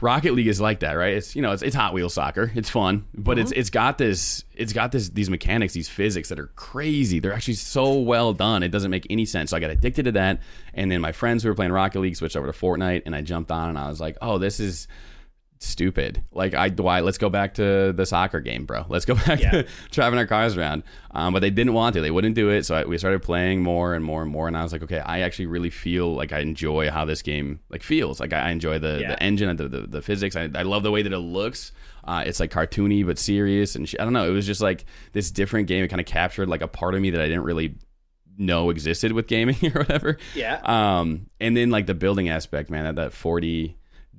Rocket 0.02 0.34
League 0.34 0.48
is 0.48 0.62
like 0.62 0.80
that, 0.80 0.94
right? 0.94 1.14
It's 1.14 1.36
you 1.36 1.42
know 1.42 1.52
it's, 1.52 1.64
it's 1.64 1.76
Hot 1.76 1.94
Wheel 1.94 2.10
soccer. 2.10 2.52
It's 2.56 2.70
fun, 2.70 3.06
but 3.14 3.40
it's 3.40 3.52
uh-huh. 3.52 3.60
it's 3.60 3.70
got 3.70 3.98
this 3.98 4.44
it's 4.54 4.74
got 4.74 4.92
this 4.92 5.10
these 5.10 5.30
mechanics, 5.30 5.74
these 5.74 5.90
physics 5.90 6.30
that 6.30 6.40
are 6.40 6.48
crazy. 6.56 7.20
They're 7.20 7.34
actually 7.34 7.56
so 7.56 7.94
well 7.94 8.34
done. 8.34 8.64
It 8.64 8.70
doesn't 8.70 8.92
make 8.92 9.08
any 9.10 9.26
sense. 9.26 9.52
So 9.52 9.58
I 9.58 9.60
got 9.60 9.72
addicted 9.72 10.04
to 10.04 10.12
that, 10.14 10.40
and 10.74 10.92
then 10.92 11.02
my 11.02 11.12
friends 11.12 11.44
who 11.44 11.50
were 11.50 11.56
playing 11.56 11.72
Rocket 11.72 12.00
League 12.00 12.16
switched 12.16 12.36
over 12.36 12.52
to 12.52 12.58
Fortnite, 12.58 13.04
and 13.06 13.16
I 13.16 13.22
jumped 13.22 13.52
on, 13.52 13.70
and 13.70 13.78
I 13.78 13.90
was 13.90 14.00
like, 14.00 14.18
oh, 14.22 14.38
this 14.38 14.60
is 14.60 14.88
stupid. 15.60 16.24
Like 16.32 16.54
I 16.54 16.70
why 16.70 17.00
let's 17.02 17.18
go 17.18 17.30
back 17.30 17.56
to 17.56 17.94
the 17.94 18.06
soccer 18.06 18.40
game, 18.40 18.66
bro. 18.66 18.86
Let's 18.90 19.06
go 19.06 19.16
back 19.26 19.42
Yeah. 19.42 19.52
to 19.52 19.68
driving 19.92 20.20
our 20.20 20.28
cars 20.28 20.56
around. 20.58 20.84
Um, 21.12 21.34
but 21.34 21.40
they 21.40 21.50
didn't 21.50 21.74
want 21.74 21.96
to. 21.96 22.02
They 22.02 22.12
wouldn't 22.12 22.36
do 22.36 22.50
it. 22.50 22.64
So 22.66 22.76
I, 22.76 22.84
we 22.86 22.98
started 22.98 23.24
playing 23.24 23.64
more 23.64 23.94
and 23.96 24.06
more 24.06 24.22
and 24.22 24.32
more. 24.32 24.48
And 24.48 24.56
I 24.56 24.62
was 24.64 24.72
like, 24.72 24.84
okay, 24.84 25.00
I 25.00 25.22
actually 25.22 25.48
really 25.48 25.70
feel 25.72 26.14
like 26.14 26.32
I 26.32 26.40
enjoy 26.40 26.92
how 26.92 27.06
this 27.06 27.22
game 27.22 27.60
like 27.70 27.82
feels. 27.84 28.20
Like 28.20 28.34
I 28.34 28.52
enjoy 28.52 28.78
the, 28.80 29.00
Yeah. 29.02 29.10
the 29.10 29.24
engine, 29.24 29.56
the, 29.56 29.68
the 29.68 29.82
the 29.88 30.02
physics. 30.02 30.36
I, 30.36 30.50
I 30.54 30.62
love 30.64 30.84
the 30.84 30.92
way 30.92 31.02
that 31.02 31.12
it 31.14 31.18
looks. 31.20 31.72
Uh, 32.04 32.24
it's 32.26 32.40
like 32.40 32.52
cartoony 32.52 33.06
but 33.06 33.20
serious, 33.20 33.76
and 33.76 33.92
I 34.00 34.04
don't 34.06 34.14
know. 34.14 34.26
It 34.26 34.32
was 34.32 34.46
just 34.46 34.62
like 34.62 34.86
this 35.12 35.30
different 35.30 35.68
game. 35.68 35.84
It 35.84 35.90
kind 35.90 36.00
of 36.00 36.06
captured 36.06 36.48
like 36.48 36.62
a 36.62 36.68
part 36.68 36.96
of 36.96 37.02
me 37.02 37.10
that 37.10 37.20
I 37.20 37.26
didn't 37.28 37.44
really 37.44 37.76
know 38.38 38.70
existed 38.70 39.12
with 39.12 39.28
gaming 39.28 39.58
or 39.76 39.80
whatever. 39.80 40.18
Yeah. 40.36 40.62
Um, 40.64 41.26
and 41.42 41.58
then 41.58 41.70
like 41.72 41.86
the 41.88 41.96
building 41.96 42.30
aspect, 42.30 42.70
man, 42.70 42.84
that, 42.86 42.96
that 42.96 43.12
40 43.14 43.76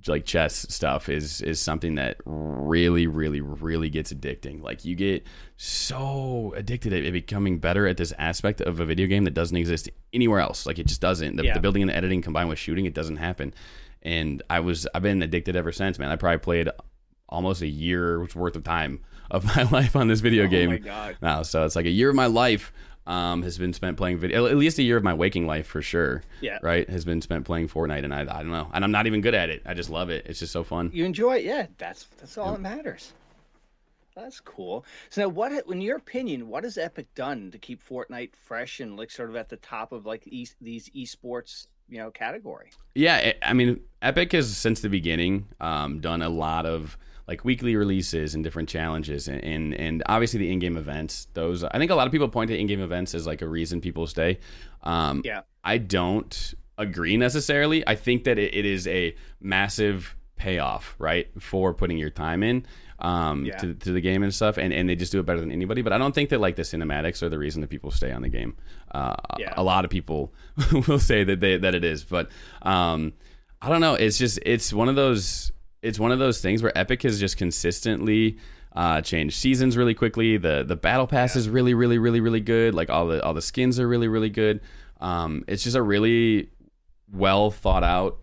like 0.09 0.25
chess 0.25 0.67
stuff 0.69 1.09
is 1.09 1.41
is 1.43 1.61
something 1.61 1.97
that 1.97 2.17
really, 2.25 3.07
really, 3.07 3.41
really 3.41 3.91
gets 3.91 4.13
addicting. 4.13 4.63
Like 4.63 4.85
you 4.85 4.95
get 4.95 5.25
so 5.57 6.53
addicted 6.57 6.93
at 6.93 7.13
becoming 7.13 7.59
better 7.59 7.87
at 7.87 7.97
this 7.97 8.13
aspect 8.19 8.61
of 8.61 8.81
a 8.81 8.85
video 8.85 9.07
game 9.07 9.25
that 9.25 9.35
doesn't 9.35 9.57
exist 9.57 9.91
anywhere 10.13 10.41
else. 10.41 10.67
Like 10.67 10.79
it 10.79 10.87
just 10.87 11.01
doesn't. 11.01 11.37
The, 11.37 11.45
Yeah. 11.45 11.55
the 11.55 11.61
building 11.61 11.83
and 11.83 11.91
the 11.91 11.97
editing 11.97 12.23
combined 12.23 12.49
with 12.49 12.59
shooting, 12.59 12.87
it 12.87 12.95
doesn't 12.95 13.17
happen. 13.17 13.53
And 14.03 14.43
I 14.49 14.61
was 14.61 14.87
I've 14.95 15.03
been 15.03 15.23
addicted 15.23 15.57
ever 15.57 15.73
since, 15.73 15.99
man. 15.99 16.11
I 16.11 16.17
probably 16.17 16.39
played 16.39 16.69
almost 17.29 17.61
a 17.61 17.67
year's 17.67 18.35
worth 18.35 18.57
of 18.57 18.65
time 18.65 19.01
of 19.31 19.45
my 19.57 19.65
life 19.65 19.95
on 19.97 20.09
this 20.09 20.21
video 20.21 20.45
Oh 20.45 20.49
game 20.49 20.71
my 20.71 20.79
God. 20.79 21.17
now. 21.21 21.43
So 21.43 21.65
it's 21.65 21.77
like 21.77 21.87
a 21.87 21.91
year 21.91 22.09
of 22.11 22.17
my 22.17 22.27
life 22.27 22.73
um, 23.09 23.43
has 23.43 23.59
been 23.59 23.73
spent 23.73 23.97
playing 23.97 24.19
video. 24.19 24.47
At 24.47 24.57
least 24.57 24.79
a 24.79 24.83
year 24.83 24.99
of 24.99 25.03
my 25.03 25.15
waking 25.15 25.47
life 25.47 25.67
for 25.67 25.83
sure. 25.83 26.23
Yeah. 26.41 26.59
Right. 26.63 26.89
Has 26.89 27.05
been 27.05 27.23
spent 27.23 27.45
playing 27.47 27.69
Fortnite, 27.69 28.05
and 28.05 28.15
I, 28.15 28.21
I 28.21 28.43
don't 28.43 28.51
know, 28.51 28.71
and 28.73 28.85
I'm 28.85 28.93
not 28.93 29.07
even 29.07 29.23
good 29.23 29.35
at 29.35 29.49
it. 29.51 29.63
I 29.67 29.75
just 29.75 29.91
love 29.91 30.11
it. 30.11 30.27
It's 30.27 30.39
just 30.39 30.53
so 30.53 30.63
fun. 30.63 30.91
You 30.93 31.05
enjoy 31.05 31.39
it, 31.39 31.45
yeah. 31.45 31.67
That's 31.79 32.05
that's 32.21 32.39
all 32.39 32.53
that 32.53 32.61
matters. 32.61 33.13
That's 34.15 34.41
cool. 34.41 34.85
So 35.11 35.23
now, 35.23 35.29
what, 35.29 35.53
in 35.69 35.81
your 35.81 35.97
opinion, 35.97 36.49
what 36.49 36.65
has 36.65 36.77
Epic 36.77 37.07
done 37.15 37.53
to 37.53 37.59
keep 37.59 37.87
Fortnite 37.87 38.35
fresh 38.35 38.81
and 38.81 38.97
like 38.97 39.11
sort 39.13 39.31
of 39.31 39.37
at 39.37 39.49
the 39.49 39.57
top 39.57 39.93
of 39.93 40.07
like 40.07 40.27
e- 40.27 40.49
these 40.61 40.91
esports, 40.91 41.69
you 41.89 41.99
know, 41.99 42.11
category? 42.11 42.71
Yeah, 42.97 43.19
it, 43.19 43.39
I 43.43 43.53
mean, 43.53 43.81
Epic 44.03 44.33
has 44.33 44.57
since 44.57 44.81
the 44.81 44.89
beginning 44.89 45.47
um, 45.61 46.01
done 46.01 46.21
a 46.23 46.29
lot 46.29 46.67
of 46.67 46.99
like 47.29 47.45
weekly 47.45 47.77
releases 47.77 48.35
and 48.35 48.43
different 48.43 48.69
challenges, 48.69 49.29
and, 49.29 49.45
and 49.45 49.75
and 49.75 50.03
obviously 50.07 50.39
the 50.41 50.51
in-game 50.51 50.77
events. 50.77 51.29
Those 51.35 51.63
I 51.63 51.79
think 51.79 51.91
a 51.91 51.95
lot 51.95 52.07
of 52.07 52.13
people 52.13 52.29
point 52.29 52.49
to 52.49 52.59
in-game 52.59 52.81
events 52.81 53.15
as 53.15 53.27
like 53.27 53.43
a 53.43 53.47
reason 53.49 53.81
people 53.81 54.07
stay. 54.07 54.39
Um, 54.83 55.23
Yeah. 55.25 55.43
I 55.63 55.77
don't 55.79 56.55
agree 56.79 57.17
necessarily. 57.17 57.87
I 57.87 57.95
think 57.97 58.25
that 58.25 58.39
it, 58.39 58.55
it 58.55 58.65
is 58.65 58.87
a 58.89 59.15
massive 59.41 60.17
payoff, 60.37 60.95
right, 60.99 61.29
for 61.41 61.75
putting 61.75 61.99
your 61.99 62.11
time 62.11 62.43
in 62.43 62.65
um, 63.01 63.45
Yeah. 63.45 63.57
to, 63.59 63.75
to 63.75 63.93
the 63.93 64.01
game 64.01 64.23
and 64.23 64.33
stuff, 64.35 64.57
and, 64.57 64.73
and 64.73 64.89
they 64.89 64.95
just 64.97 65.13
do 65.13 65.21
it 65.21 65.27
better 65.27 65.41
than 65.41 65.51
anybody. 65.53 65.83
But 65.83 65.93
I 65.93 65.99
don't 65.99 66.15
think 66.15 66.31
that 66.31 66.41
like 66.41 66.57
the 66.57 66.63
cinematics 66.63 67.23
are 67.23 67.29
the 67.29 67.39
reason 67.39 67.61
that 67.61 67.69
people 67.69 67.91
stay 67.91 68.13
on 68.13 68.23
the 68.23 68.29
game. 68.29 68.57
Uh, 68.93 69.15
Yeah. 69.39 69.53
A 69.57 69.63
lot 69.63 69.85
of 69.85 69.91
people 69.91 70.33
will 70.89 70.99
say 71.01 71.25
that 71.25 71.41
they 71.41 71.59
that 71.59 71.75
it 71.75 71.85
is, 71.85 72.05
but 72.05 72.31
um, 72.63 73.13
I 73.61 73.69
don't 73.69 73.81
know. 73.81 73.95
It's 73.95 74.17
just 74.17 74.39
it's 74.47 74.73
one 74.73 74.89
of 74.89 74.95
those 74.97 75.53
it's 75.83 75.99
one 75.99 76.13
of 76.13 76.19
those 76.19 76.41
things 76.41 76.63
where 76.63 76.77
Epic 76.77 77.03
has 77.03 77.21
just 77.21 77.37
consistently 77.37 78.39
uh, 78.75 79.01
changed 79.01 79.37
seasons 79.37 79.77
really 79.77 79.95
quickly. 79.95 80.37
The 80.37 80.65
the 80.67 80.77
battle 80.77 81.07
pass 81.07 81.37
is 81.37 81.49
really 81.49 81.75
really 81.75 81.99
really 81.99 82.21
really 82.21 82.41
good. 82.41 82.75
Like 82.75 82.91
all 82.91 83.07
the 83.07 83.23
all 83.25 83.35
the 83.35 83.43
skins 83.43 83.79
are 83.81 83.89
really 83.89 84.09
really 84.09 84.31
good. 84.31 84.61
Um, 85.01 85.45
it's 85.49 85.63
just 85.65 85.77
a 85.77 85.83
really 85.83 86.51
well 87.13 87.51
thought 87.51 87.85
out 87.85 88.19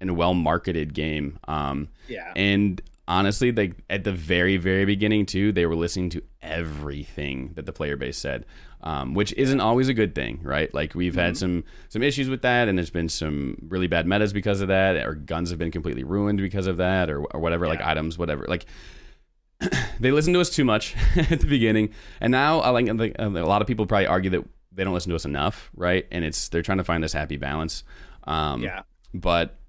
and 0.00 0.16
well 0.16 0.34
marketed 0.34 0.94
game. 0.94 1.38
Um, 1.46 1.88
Yeah. 2.08 2.32
and 2.36 2.80
honestly, 3.10 3.50
like 3.50 3.74
at 3.90 4.04
the 4.04 4.12
very, 4.12 4.56
very 4.56 4.84
beginning 4.84 5.26
too, 5.26 5.50
they 5.52 5.66
were 5.66 5.74
listening 5.74 6.08
to 6.10 6.22
everything 6.40 7.50
that 7.54 7.66
the 7.66 7.72
player 7.72 7.96
base 7.96 8.16
said, 8.16 8.46
um, 8.82 9.14
which 9.14 9.32
isn't 9.34 9.60
always 9.60 9.88
a 9.88 9.94
good 9.94 10.14
thing, 10.14 10.40
right? 10.42 10.72
Like 10.72 10.94
we've 10.94 11.16
had 11.16 11.36
some 11.36 11.64
some 11.88 12.02
issues 12.02 12.30
with 12.30 12.42
that, 12.42 12.68
and 12.68 12.78
there's 12.78 12.90
been 12.90 13.08
some 13.08 13.58
really 13.68 13.88
bad 13.88 14.06
metas 14.06 14.32
because 14.32 14.60
of 14.60 14.68
that, 14.68 14.96
or 15.06 15.14
guns 15.14 15.50
have 15.50 15.58
been 15.58 15.72
completely 15.72 16.04
ruined 16.04 16.38
because 16.40 16.66
of 16.66 16.76
that, 16.78 17.10
or, 17.10 17.24
or 17.24 17.40
whatever, 17.40 17.66
like 17.66 17.82
items, 17.82 18.16
whatever. 18.16 18.46
Like 18.48 18.64
they 20.00 20.12
listened 20.12 20.34
to 20.34 20.40
us 20.40 20.50
too 20.50 20.64
much 20.64 20.94
at 21.16 21.40
the 21.40 21.46
beginning, 21.46 21.90
and 22.20 22.30
now 22.30 22.60
I 22.60 22.70
like 22.70 22.88
I 22.88 22.96
think, 22.96 23.16
uh, 23.18 23.28
a 23.28 23.44
lot 23.44 23.60
of 23.60 23.66
people 23.66 23.86
probably 23.86 24.06
argue 24.06 24.30
that 24.30 24.44
they 24.72 24.84
don't 24.84 24.94
listen 24.94 25.10
to 25.10 25.16
us 25.16 25.24
enough, 25.24 25.70
right? 25.74 26.06
And 26.12 26.24
it's 26.24 26.48
they're 26.48 26.62
trying 26.62 26.78
to 26.78 26.84
find 26.84 27.02
this 27.02 27.12
happy 27.12 27.36
balance. 27.36 27.82
Um, 28.24 28.62
Yeah. 28.62 28.82
but 29.12 29.59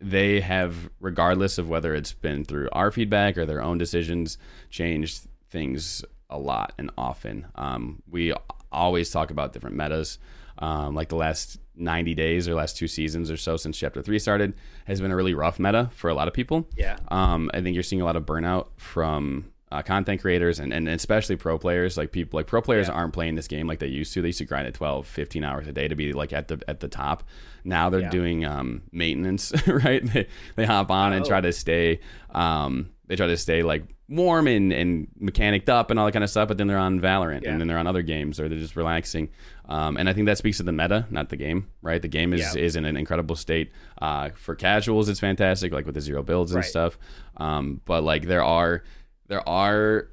they 0.00 0.40
have, 0.40 0.90
regardless 1.00 1.58
of 1.58 1.68
whether 1.68 1.94
it's 1.94 2.12
been 2.12 2.44
through 2.44 2.68
our 2.72 2.90
feedback 2.90 3.36
or 3.36 3.46
their 3.46 3.62
own 3.62 3.78
decisions, 3.78 4.38
changed 4.70 5.26
things 5.50 6.04
a 6.30 6.38
lot 6.38 6.72
and 6.78 6.90
often. 6.96 7.46
Um, 7.54 8.02
we 8.08 8.32
always 8.70 9.10
talk 9.10 9.30
about 9.30 9.52
different 9.52 9.76
metas. 9.76 10.18
Um, 10.60 10.94
like 10.96 11.08
the 11.08 11.16
last 11.16 11.60
90 11.76 12.14
days 12.14 12.48
or 12.48 12.54
last 12.54 12.76
two 12.76 12.88
seasons 12.88 13.30
or 13.30 13.36
so 13.36 13.56
since 13.56 13.78
Chapter 13.78 14.02
3 14.02 14.18
started 14.18 14.54
has 14.86 15.00
been 15.00 15.12
a 15.12 15.16
really 15.16 15.34
rough 15.34 15.60
meta 15.60 15.88
for 15.94 16.10
a 16.10 16.14
lot 16.14 16.26
of 16.26 16.34
people. 16.34 16.68
Yeah. 16.76 16.96
Um, 17.08 17.48
I 17.54 17.60
think 17.60 17.74
you're 17.74 17.84
seeing 17.84 18.02
a 18.02 18.04
lot 18.04 18.16
of 18.16 18.26
burnout 18.26 18.66
from 18.76 19.52
uh, 19.70 19.82
content 19.82 20.20
creators 20.20 20.58
and, 20.60 20.72
and 20.72 20.88
especially 20.88 21.36
pro 21.36 21.58
players. 21.58 21.96
Like 21.96 22.10
people, 22.12 22.38
like 22.38 22.46
pro 22.46 22.62
players 22.62 22.88
Yeah. 22.88 22.94
aren't 22.94 23.12
playing 23.12 23.34
this 23.34 23.48
game 23.48 23.66
like 23.66 23.78
they 23.80 23.86
used 23.86 24.12
to. 24.14 24.22
They 24.22 24.28
used 24.28 24.38
to 24.38 24.44
grind 24.46 24.66
at 24.66 24.74
12, 24.74 25.06
15 25.06 25.44
hours 25.44 25.68
a 25.68 25.72
day 25.72 25.88
to 25.88 25.94
be 25.94 26.12
like 26.12 26.32
at 26.32 26.48
the 26.48 26.60
at 26.68 26.80
the 26.80 26.88
top. 26.88 27.22
Now 27.64 27.90
they're 27.90 28.00
Yeah. 28.00 28.10
doing 28.10 28.44
um, 28.44 28.82
maintenance, 28.92 29.52
right? 29.66 30.04
They, 30.04 30.26
they 30.56 30.64
hop 30.66 30.90
on 30.90 31.12
and 31.12 31.24
Oh. 31.24 31.28
try 31.28 31.40
to 31.40 31.52
stay. 31.52 32.00
Um, 32.30 32.90
they 33.06 33.16
try 33.16 33.26
to 33.26 33.36
stay 33.36 33.62
like 33.62 33.84
warm 34.10 34.46
and, 34.46 34.72
and 34.72 35.06
mechanicked 35.18 35.68
up 35.68 35.90
and 35.90 35.98
all 36.00 36.06
that 36.06 36.12
kind 36.12 36.24
of 36.24 36.30
stuff. 36.30 36.48
But 36.48 36.56
then 36.56 36.66
they're 36.66 36.78
on 36.78 36.98
Valorant 37.00 37.42
Yeah. 37.42 37.50
and 37.50 37.60
then 37.60 37.68
they're 37.68 37.76
on 37.78 37.86
other 37.86 38.00
games 38.02 38.40
or 38.40 38.48
they're 38.48 38.58
just 38.58 38.76
relaxing. 38.76 39.28
Um, 39.68 39.98
and 39.98 40.08
I 40.08 40.14
think 40.14 40.26
that 40.26 40.38
speaks 40.38 40.56
to 40.58 40.62
the 40.62 40.72
meta, 40.72 41.06
not 41.10 41.28
the 41.28 41.36
game, 41.36 41.68
right? 41.82 42.00
The 42.00 42.08
game 42.08 42.32
is 42.32 42.56
is 42.56 42.74
in 42.74 42.86
an 42.86 42.96
incredible 42.96 43.36
state. 43.36 43.70
Uh, 44.00 44.30
for 44.34 44.54
casuals, 44.54 45.10
it's 45.10 45.20
fantastic, 45.20 45.72
like 45.74 45.84
with 45.84 45.94
the 45.94 46.00
zero 46.00 46.22
builds 46.22 46.52
and 46.52 46.56
Right. 46.62 46.64
stuff. 46.70 46.98
Um, 47.36 47.82
but 47.84 48.02
like 48.02 48.26
there 48.26 48.42
are 48.42 48.82
there 49.28 49.46
are 49.48 50.08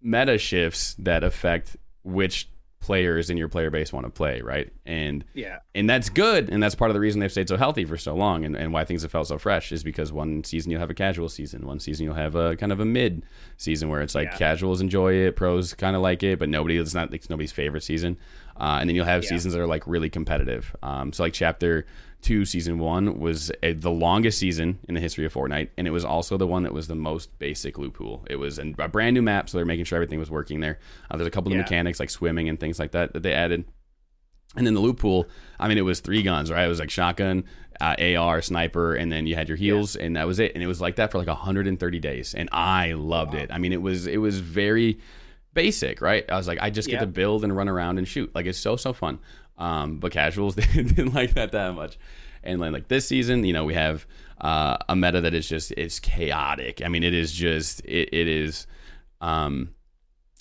meta 0.00 0.38
shifts 0.38 0.94
that 0.98 1.24
affect 1.24 1.76
which 2.02 2.48
players 2.80 3.28
in 3.28 3.36
your 3.36 3.48
player 3.48 3.70
base 3.70 3.92
want 3.92 4.06
to 4.06 4.10
play, 4.10 4.40
right? 4.40 4.72
And 4.86 5.24
Yeah. 5.34 5.58
and 5.74 5.90
that's 5.90 6.08
good, 6.08 6.48
and 6.48 6.62
that's 6.62 6.76
part 6.76 6.90
of 6.90 6.94
the 6.94 7.00
reason 7.00 7.20
they've 7.20 7.30
stayed 7.30 7.48
so 7.48 7.56
healthy 7.56 7.84
for 7.84 7.96
so 7.98 8.14
long, 8.14 8.44
and, 8.44 8.56
and 8.56 8.72
why 8.72 8.84
things 8.84 9.02
have 9.02 9.10
felt 9.10 9.26
so 9.26 9.36
fresh 9.36 9.72
is 9.72 9.82
because 9.82 10.12
one 10.12 10.44
season 10.44 10.70
you'll 10.70 10.80
have 10.80 10.88
a 10.88 10.94
casual 10.94 11.28
season, 11.28 11.66
one 11.66 11.80
season 11.80 12.04
you'll 12.06 12.14
have 12.14 12.36
a 12.36 12.54
kind 12.56 12.70
of 12.70 12.78
a 12.78 12.84
mid 12.84 13.24
season 13.56 13.88
where 13.88 14.00
it's 14.00 14.14
like 14.14 14.28
Yeah. 14.30 14.38
casuals 14.38 14.80
enjoy 14.80 15.14
it, 15.14 15.34
pros 15.34 15.74
kind 15.74 15.96
of 15.96 16.02
like 16.02 16.22
it, 16.22 16.38
but 16.38 16.48
nobody 16.48 16.76
it's 16.78 16.94
not 16.94 17.12
it's 17.12 17.28
nobody's 17.28 17.52
favorite 17.52 17.82
season, 17.82 18.16
uh, 18.58 18.78
and 18.80 18.88
then 18.88 18.96
you'll 18.96 19.04
have 19.04 19.22
Yeah. 19.24 19.28
seasons 19.30 19.54
that 19.54 19.60
are 19.60 19.66
like 19.66 19.86
really 19.86 20.10
competitive. 20.10 20.74
Um, 20.82 21.12
so 21.12 21.22
like 21.22 21.32
chapter 21.32 21.86
two, 22.20 22.44
season 22.44 22.78
one 22.80 23.18
was 23.20 23.52
a, 23.62 23.72
the 23.74 23.90
longest 23.92 24.38
season 24.40 24.78
in 24.88 24.94
the 24.94 25.00
history 25.00 25.24
of 25.24 25.32
Fortnite, 25.32 25.68
and 25.78 25.86
it 25.86 25.90
was 25.92 26.04
also 26.04 26.36
the 26.36 26.46
one 26.48 26.64
that 26.64 26.72
was 26.72 26.88
the 26.88 26.96
most 26.96 27.38
basic 27.38 27.78
loot 27.78 27.94
pool. 27.94 28.24
It 28.28 28.36
was 28.36 28.58
a 28.58 28.64
brand 28.88 29.14
new 29.14 29.22
map, 29.22 29.48
so 29.48 29.56
they're 29.58 29.64
making 29.64 29.84
sure 29.84 29.96
everything 29.96 30.18
was 30.18 30.30
working 30.30 30.58
there. 30.60 30.78
Uh, 31.10 31.16
there's 31.16 31.28
a 31.28 31.30
couple 31.30 31.52
of 31.52 31.56
Yeah. 31.56 31.62
mechanics 31.62 32.00
like 32.00 32.10
swimming 32.10 32.48
and 32.48 32.58
things 32.58 32.78
like 32.80 32.90
that 32.92 33.12
that 33.12 33.22
they 33.22 33.32
added. 33.32 33.64
And 34.56 34.66
then 34.66 34.72
the 34.74 34.80
loot 34.80 34.96
pool, 34.96 35.28
I 35.60 35.68
mean, 35.68 35.76
it 35.78 35.82
was 35.82 36.00
three 36.00 36.22
guns, 36.22 36.50
right? 36.50 36.64
It 36.64 36.68
was 36.68 36.80
like 36.80 36.90
shotgun, 36.90 37.44
uh, 37.82 37.94
AR, 38.00 38.40
sniper, 38.40 38.94
and 38.94 39.12
then 39.12 39.26
you 39.26 39.34
had 39.34 39.46
your 39.46 39.58
heals, 39.58 39.94
and 39.94 40.16
that 40.16 40.26
was 40.26 40.40
it. 40.40 40.52
And 40.54 40.62
it 40.64 40.66
was 40.66 40.80
like 40.80 40.96
that 40.96 41.12
for 41.12 41.18
like 41.18 41.28
130 41.28 42.00
days, 42.00 42.34
and 42.34 42.48
I 42.50 42.92
loved 42.94 43.34
it. 43.34 43.50
I 43.52 43.58
mean, 43.58 43.72
it 43.74 43.82
was 43.82 44.06
it 44.06 44.16
was 44.16 44.40
very 44.40 44.98
basic, 45.58 46.00
right? 46.00 46.24
I 46.30 46.36
was 46.36 46.46
like, 46.46 46.58
I 46.60 46.70
just 46.70 46.88
get 46.88 47.00
to 47.00 47.06
build 47.06 47.42
and 47.42 47.56
run 47.56 47.68
around 47.68 47.98
and 47.98 48.06
shoot. 48.06 48.30
Like 48.34 48.46
it's 48.46 48.58
so 48.58 48.76
so 48.76 48.92
fun. 48.92 49.18
Um, 49.56 49.98
but 49.98 50.12
casuals 50.12 50.54
didn't 50.74 51.14
like 51.14 51.34
that 51.34 51.50
that 51.52 51.74
much. 51.74 51.98
And 52.44 52.62
then 52.62 52.72
like 52.72 52.86
this 52.86 53.08
season, 53.08 53.44
you 53.44 53.52
know, 53.52 53.64
we 53.64 53.74
have 53.74 54.06
uh, 54.40 54.76
a 54.88 54.94
meta 54.94 55.20
that 55.20 55.34
is 55.34 55.48
just 55.48 55.72
it's 55.72 55.98
chaotic. 55.98 56.80
I 56.84 56.88
mean, 56.88 57.02
it 57.02 57.12
is 57.12 57.32
just 57.32 57.80
it, 57.84 58.08
it 58.12 58.28
is. 58.28 58.68
Um, 59.20 59.74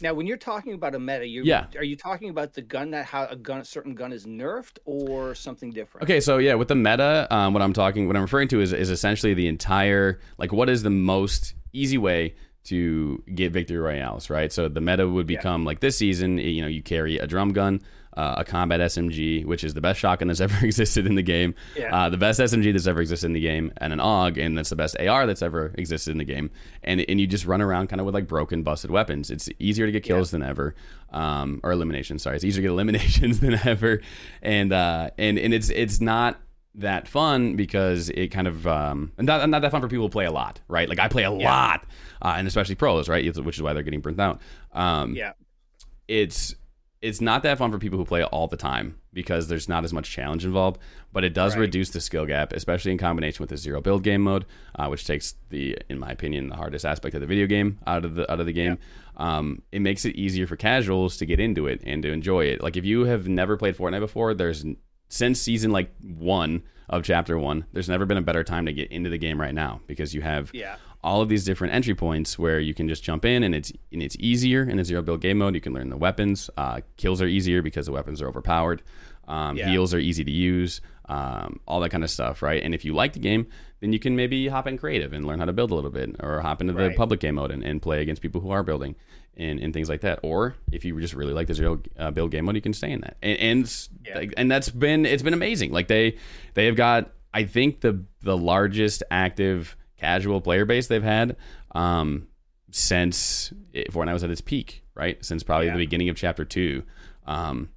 Now, 0.01 0.13
when 0.13 0.27
you're 0.27 0.38
talking 0.38 0.73
about 0.73 0.93
a 0.93 0.99
meta, 0.99 1.25
you 1.25 1.41
Yeah. 1.43 1.65
are 1.75 1.84
you 1.84 1.95
talking 1.95 2.30
about 2.30 2.53
the 2.53 2.62
gun 2.62 2.91
that 2.91 3.06
how 3.06 3.25
a 3.25 3.36
gun 3.36 3.60
a 3.60 3.65
certain 3.65 3.95
gun 3.95 4.13
is 4.13 4.27
nerfed 4.27 4.77
or 4.86 5.34
something 5.34 5.71
different? 5.71 6.03
Okay, 6.03 6.19
so 6.19 6.38
yeah, 6.38 6.53
with 6.53 6.67
the 6.67 6.75
meta, 6.75 7.27
um, 7.32 7.53
what 7.53 7.63
I'm 7.63 7.73
talking, 7.73 8.06
what 8.06 8.15
I'm 8.15 8.21
referring 8.21 8.49
to 8.49 8.62
is 8.62 8.71
is 8.71 8.91
essentially 8.91 9.34
the 9.34 9.47
entire 9.47 10.19
like 10.38 10.53
what 10.53 10.69
is 10.69 10.84
the 10.84 10.91
most 10.91 11.56
easy 11.73 11.97
way 11.97 12.36
to 12.67 13.23
get 13.34 13.51
victory 13.51 13.77
royales, 13.77 14.30
right? 14.30 14.51
So 14.51 14.67
the 14.69 14.82
meta 14.82 15.08
would 15.08 15.30
Yeah. 15.30 15.38
become 15.38 15.65
like 15.65 15.80
this 15.80 15.97
season, 15.97 16.38
you 16.38 16.62
know, 16.62 16.67
you 16.67 16.82
carry 16.82 17.17
a 17.17 17.27
drum 17.27 17.53
gun, 17.53 17.82
uh, 18.15 18.36
a 18.38 18.43
combat 18.43 18.80
SMG, 18.82 19.45
which 19.45 19.63
is 19.63 19.73
the 19.75 19.82
best 19.82 19.99
shotgun 19.99 20.27
that's 20.27 20.39
ever 20.47 20.65
existed 20.65 21.06
in 21.06 21.15
the 21.15 21.21
game, 21.21 21.53
Yeah. 21.77 21.95
uh, 21.95 22.10
the 22.10 22.17
best 22.17 22.39
SMG 22.39 22.71
that's 22.73 22.88
ever 22.88 22.99
existed 23.01 23.27
in 23.27 23.34
the 23.34 23.39
game, 23.39 23.71
and 23.77 23.93
an 23.93 23.99
AUG, 23.99 24.38
and 24.43 24.58
that's 24.58 24.69
the 24.69 24.75
best 24.75 24.97
AR 24.99 25.25
that's 25.27 25.41
ever 25.43 25.71
existed 25.77 26.12
in 26.12 26.17
the 26.17 26.25
game. 26.25 26.49
And 26.84 27.01
and 27.08 27.21
you 27.21 27.27
just 27.27 27.45
run 27.45 27.62
around 27.62 27.88
kind 27.88 27.99
of 27.99 28.06
with 28.06 28.15
like 28.15 28.27
broken, 28.27 28.63
busted 28.63 28.89
weapons. 28.91 29.30
It's 29.30 29.49
easier 29.60 29.86
to 29.86 29.91
get 29.91 30.03
kills 30.03 30.32
than 30.32 30.41
ever, 30.41 30.73
um, 31.12 31.60
or 31.63 31.71
eliminations. 31.71 32.23
Sorry, 32.23 32.36
it's 32.36 32.43
easier 32.45 32.62
to 32.63 32.67
get 32.67 32.71
eliminations 32.77 33.39
than 33.39 33.53
ever, 33.65 34.01
and 34.41 34.73
uh, 34.73 35.12
and 35.17 35.38
and 35.38 35.53
it's 35.53 35.69
it's 35.69 36.01
not 36.01 36.39
that 36.77 37.07
fun 37.07 37.55
because 37.55 38.09
it 38.09 38.27
kind 38.27 38.47
of 38.47 38.65
um 38.67 39.11
not, 39.17 39.49
not 39.49 39.61
that 39.63 39.71
fun 39.71 39.81
for 39.81 39.87
people 39.87 40.05
who 40.05 40.09
play 40.09 40.25
a 40.25 40.31
lot 40.31 40.59
right? 40.67 40.87
Like 40.87 40.99
i 40.99 41.07
play 41.07 41.23
a 41.23 41.31
lot 41.31 41.85
uh, 42.21 42.35
and 42.37 42.47
especially 42.47 42.75
pros 42.75 43.09
right? 43.09 43.25
Which 43.37 43.57
is 43.57 43.61
why 43.61 43.73
they're 43.73 43.83
getting 43.83 44.01
burnt 44.01 44.19
out. 44.19 44.39
Um 44.71 45.15
Yeah. 45.15 45.33
it's 46.07 46.55
it's 46.99 47.21
not 47.21 47.43
that 47.43 47.59
fun 47.59 47.71
for 47.71 47.77
people 47.77 47.99
who 47.99 48.05
play 48.05 48.23
all 48.23 48.47
the 48.47 48.57
time 48.57 48.97
because 49.13 49.47
there's 49.47 49.69
not 49.69 49.83
as 49.83 49.93
much 49.93 50.09
challenge 50.09 50.43
involved 50.45 50.79
but 51.13 51.23
it 51.23 51.33
does 51.33 51.53
Right. 51.55 51.61
reduce 51.61 51.89
the 51.91 52.01
skill 52.01 52.25
gap 52.25 52.53
especially 52.53 52.91
in 52.91 52.97
combination 52.97 53.41
with 53.43 53.49
the 53.49 53.57
zero 53.57 53.81
build 53.81 54.03
game 54.03 54.21
mode 54.21 54.45
uh, 54.75 54.87
which 54.87 55.05
takes 55.05 55.35
the 55.49 55.77
in 55.89 55.99
my 55.99 56.09
opinion 56.11 56.49
the 56.49 56.55
hardest 56.55 56.85
aspect 56.85 57.13
of 57.15 57.21
the 57.21 57.27
video 57.27 57.45
game 57.47 57.79
out 57.87 58.03
of 58.05 58.15
the 58.15 58.31
out 58.31 58.39
of 58.39 58.45
the 58.45 58.53
game. 58.53 58.77
Um, 59.19 59.63
it 59.71 59.79
makes 59.81 60.05
it 60.05 60.15
easier 60.15 60.45
for 60.45 60.55
casuals 60.55 61.17
to 61.17 61.25
get 61.25 61.39
into 61.39 61.65
it 61.65 61.81
and 61.83 62.03
to 62.03 62.11
enjoy 62.11 62.45
it. 62.45 62.61
Like 62.61 62.77
if 62.77 62.85
you 62.85 63.05
have 63.05 63.27
never 63.27 63.57
played 63.57 63.75
fortnite 63.75 63.99
before 64.01 64.35
there's 64.35 64.63
since 65.10 65.39
season 65.41 65.72
like 65.72 65.91
one 66.02 66.63
of 66.89 67.04
chapter 67.04 67.38
one 67.38 67.65
there's 67.74 67.89
never 67.89 68.06
been 68.06 68.17
a 68.17 68.22
better 68.22 68.43
time 68.43 68.65
to 68.65 68.74
get 68.74 68.89
into 68.91 69.10
the 69.10 69.17
game 69.17 69.39
right 69.39 69.54
now 69.54 69.82
because 69.88 70.13
you 70.13 70.22
have 70.22 70.52
Yeah. 70.54 70.76
all 71.04 71.22
of 71.22 71.30
these 71.30 71.43
different 71.46 71.74
entry 71.74 71.96
points 71.96 72.39
where 72.39 72.60
you 72.60 72.74
can 72.74 72.88
just 72.88 73.04
jump 73.04 73.26
in 73.26 73.43
and 73.43 73.54
it's 73.54 73.72
and 73.91 74.02
it's 74.02 74.15
easier 74.20 74.63
in 74.63 74.78
the 74.78 74.86
zero 74.86 75.02
build 75.02 75.22
game 75.22 75.38
mode. 75.39 75.54
You 75.56 75.62
can 75.62 75.74
learn 75.74 75.89
the 75.89 75.98
weapons. 75.98 76.50
Uh, 76.58 76.82
kills 76.98 77.22
are 77.22 77.28
easier 77.28 77.62
because 77.62 77.86
the 77.86 77.91
weapons 77.91 78.22
are 78.22 78.28
overpowered. 78.28 78.82
Um, 79.28 79.58
Yeah. 79.58 79.70
Heals 79.70 79.93
are 79.93 80.00
easy 80.00 80.24
to 80.24 80.32
use. 80.32 80.80
Um, 81.10 81.62
all 81.65 81.80
that 81.82 81.89
kind 81.89 82.04
of 82.04 82.10
stuff, 82.10 82.41
right? 82.41 82.62
And 82.62 82.74
if 82.74 82.84
you 82.84 82.93
like 82.93 83.13
the 83.13 83.20
game, 83.20 83.48
then 83.80 83.93
you 83.93 84.00
can 84.00 84.15
maybe 84.17 84.48
hop 84.50 84.67
in 84.67 84.78
creative 84.78 85.13
and 85.13 85.26
learn 85.26 85.39
how 85.39 85.46
to 85.46 85.54
build 85.54 85.72
a 85.72 85.76
little 85.76 85.89
bit, 85.89 86.15
or 86.20 86.41
hop 86.41 86.60
into 86.60 86.74
the 86.74 86.88
Right. 86.89 86.98
public 86.98 87.22
game 87.22 87.36
mode 87.36 87.50
and, 87.52 87.63
and 87.63 87.82
play 87.82 88.02
against 88.02 88.22
people 88.22 88.41
who 88.41 88.50
are 88.52 88.62
building 88.63 88.96
and, 89.38 89.60
and 89.60 89.73
things 89.73 89.88
like 89.88 90.02
that. 90.02 90.19
Or 90.23 90.56
if 90.71 90.84
you 90.84 91.00
just 91.00 91.13
really 91.13 91.34
like 91.34 91.47
the 91.47 91.54
zero 91.54 91.80
uh, 91.97 92.12
build 92.12 92.32
game 92.32 92.45
mode, 92.45 92.56
you 92.56 92.62
can 92.62 92.73
stay 92.73 92.91
in 92.91 93.02
that. 93.02 93.17
And 93.21 93.39
and, 93.39 93.88
Yeah. 94.06 94.26
and 94.36 94.52
that's 94.52 94.69
been 94.69 95.06
it's 95.06 95.23
been 95.23 95.34
amazing. 95.34 95.71
Like 95.71 95.88
they 95.88 96.17
they 96.56 96.65
have 96.65 96.76
got 96.76 97.12
I 97.34 97.43
think 97.45 97.82
the 97.82 98.04
the 98.21 98.36
largest 98.38 99.04
active 99.12 99.76
casual 99.97 100.41
player 100.41 100.65
base 100.65 100.88
they've 100.88 101.02
had 101.04 101.36
um, 101.73 102.28
since 102.71 103.54
it, 103.73 103.95
I 103.95 104.13
was 104.13 104.23
at 104.23 104.30
its 104.30 104.41
peak, 104.41 104.84
right? 104.95 105.23
Since 105.23 105.43
probably 105.43 105.67
Yeah. 105.67 105.73
the 105.73 105.80
beginning 105.86 106.10
of 106.10 106.15
chapter 106.15 106.45
two. 106.45 106.84
Um, 107.26 107.69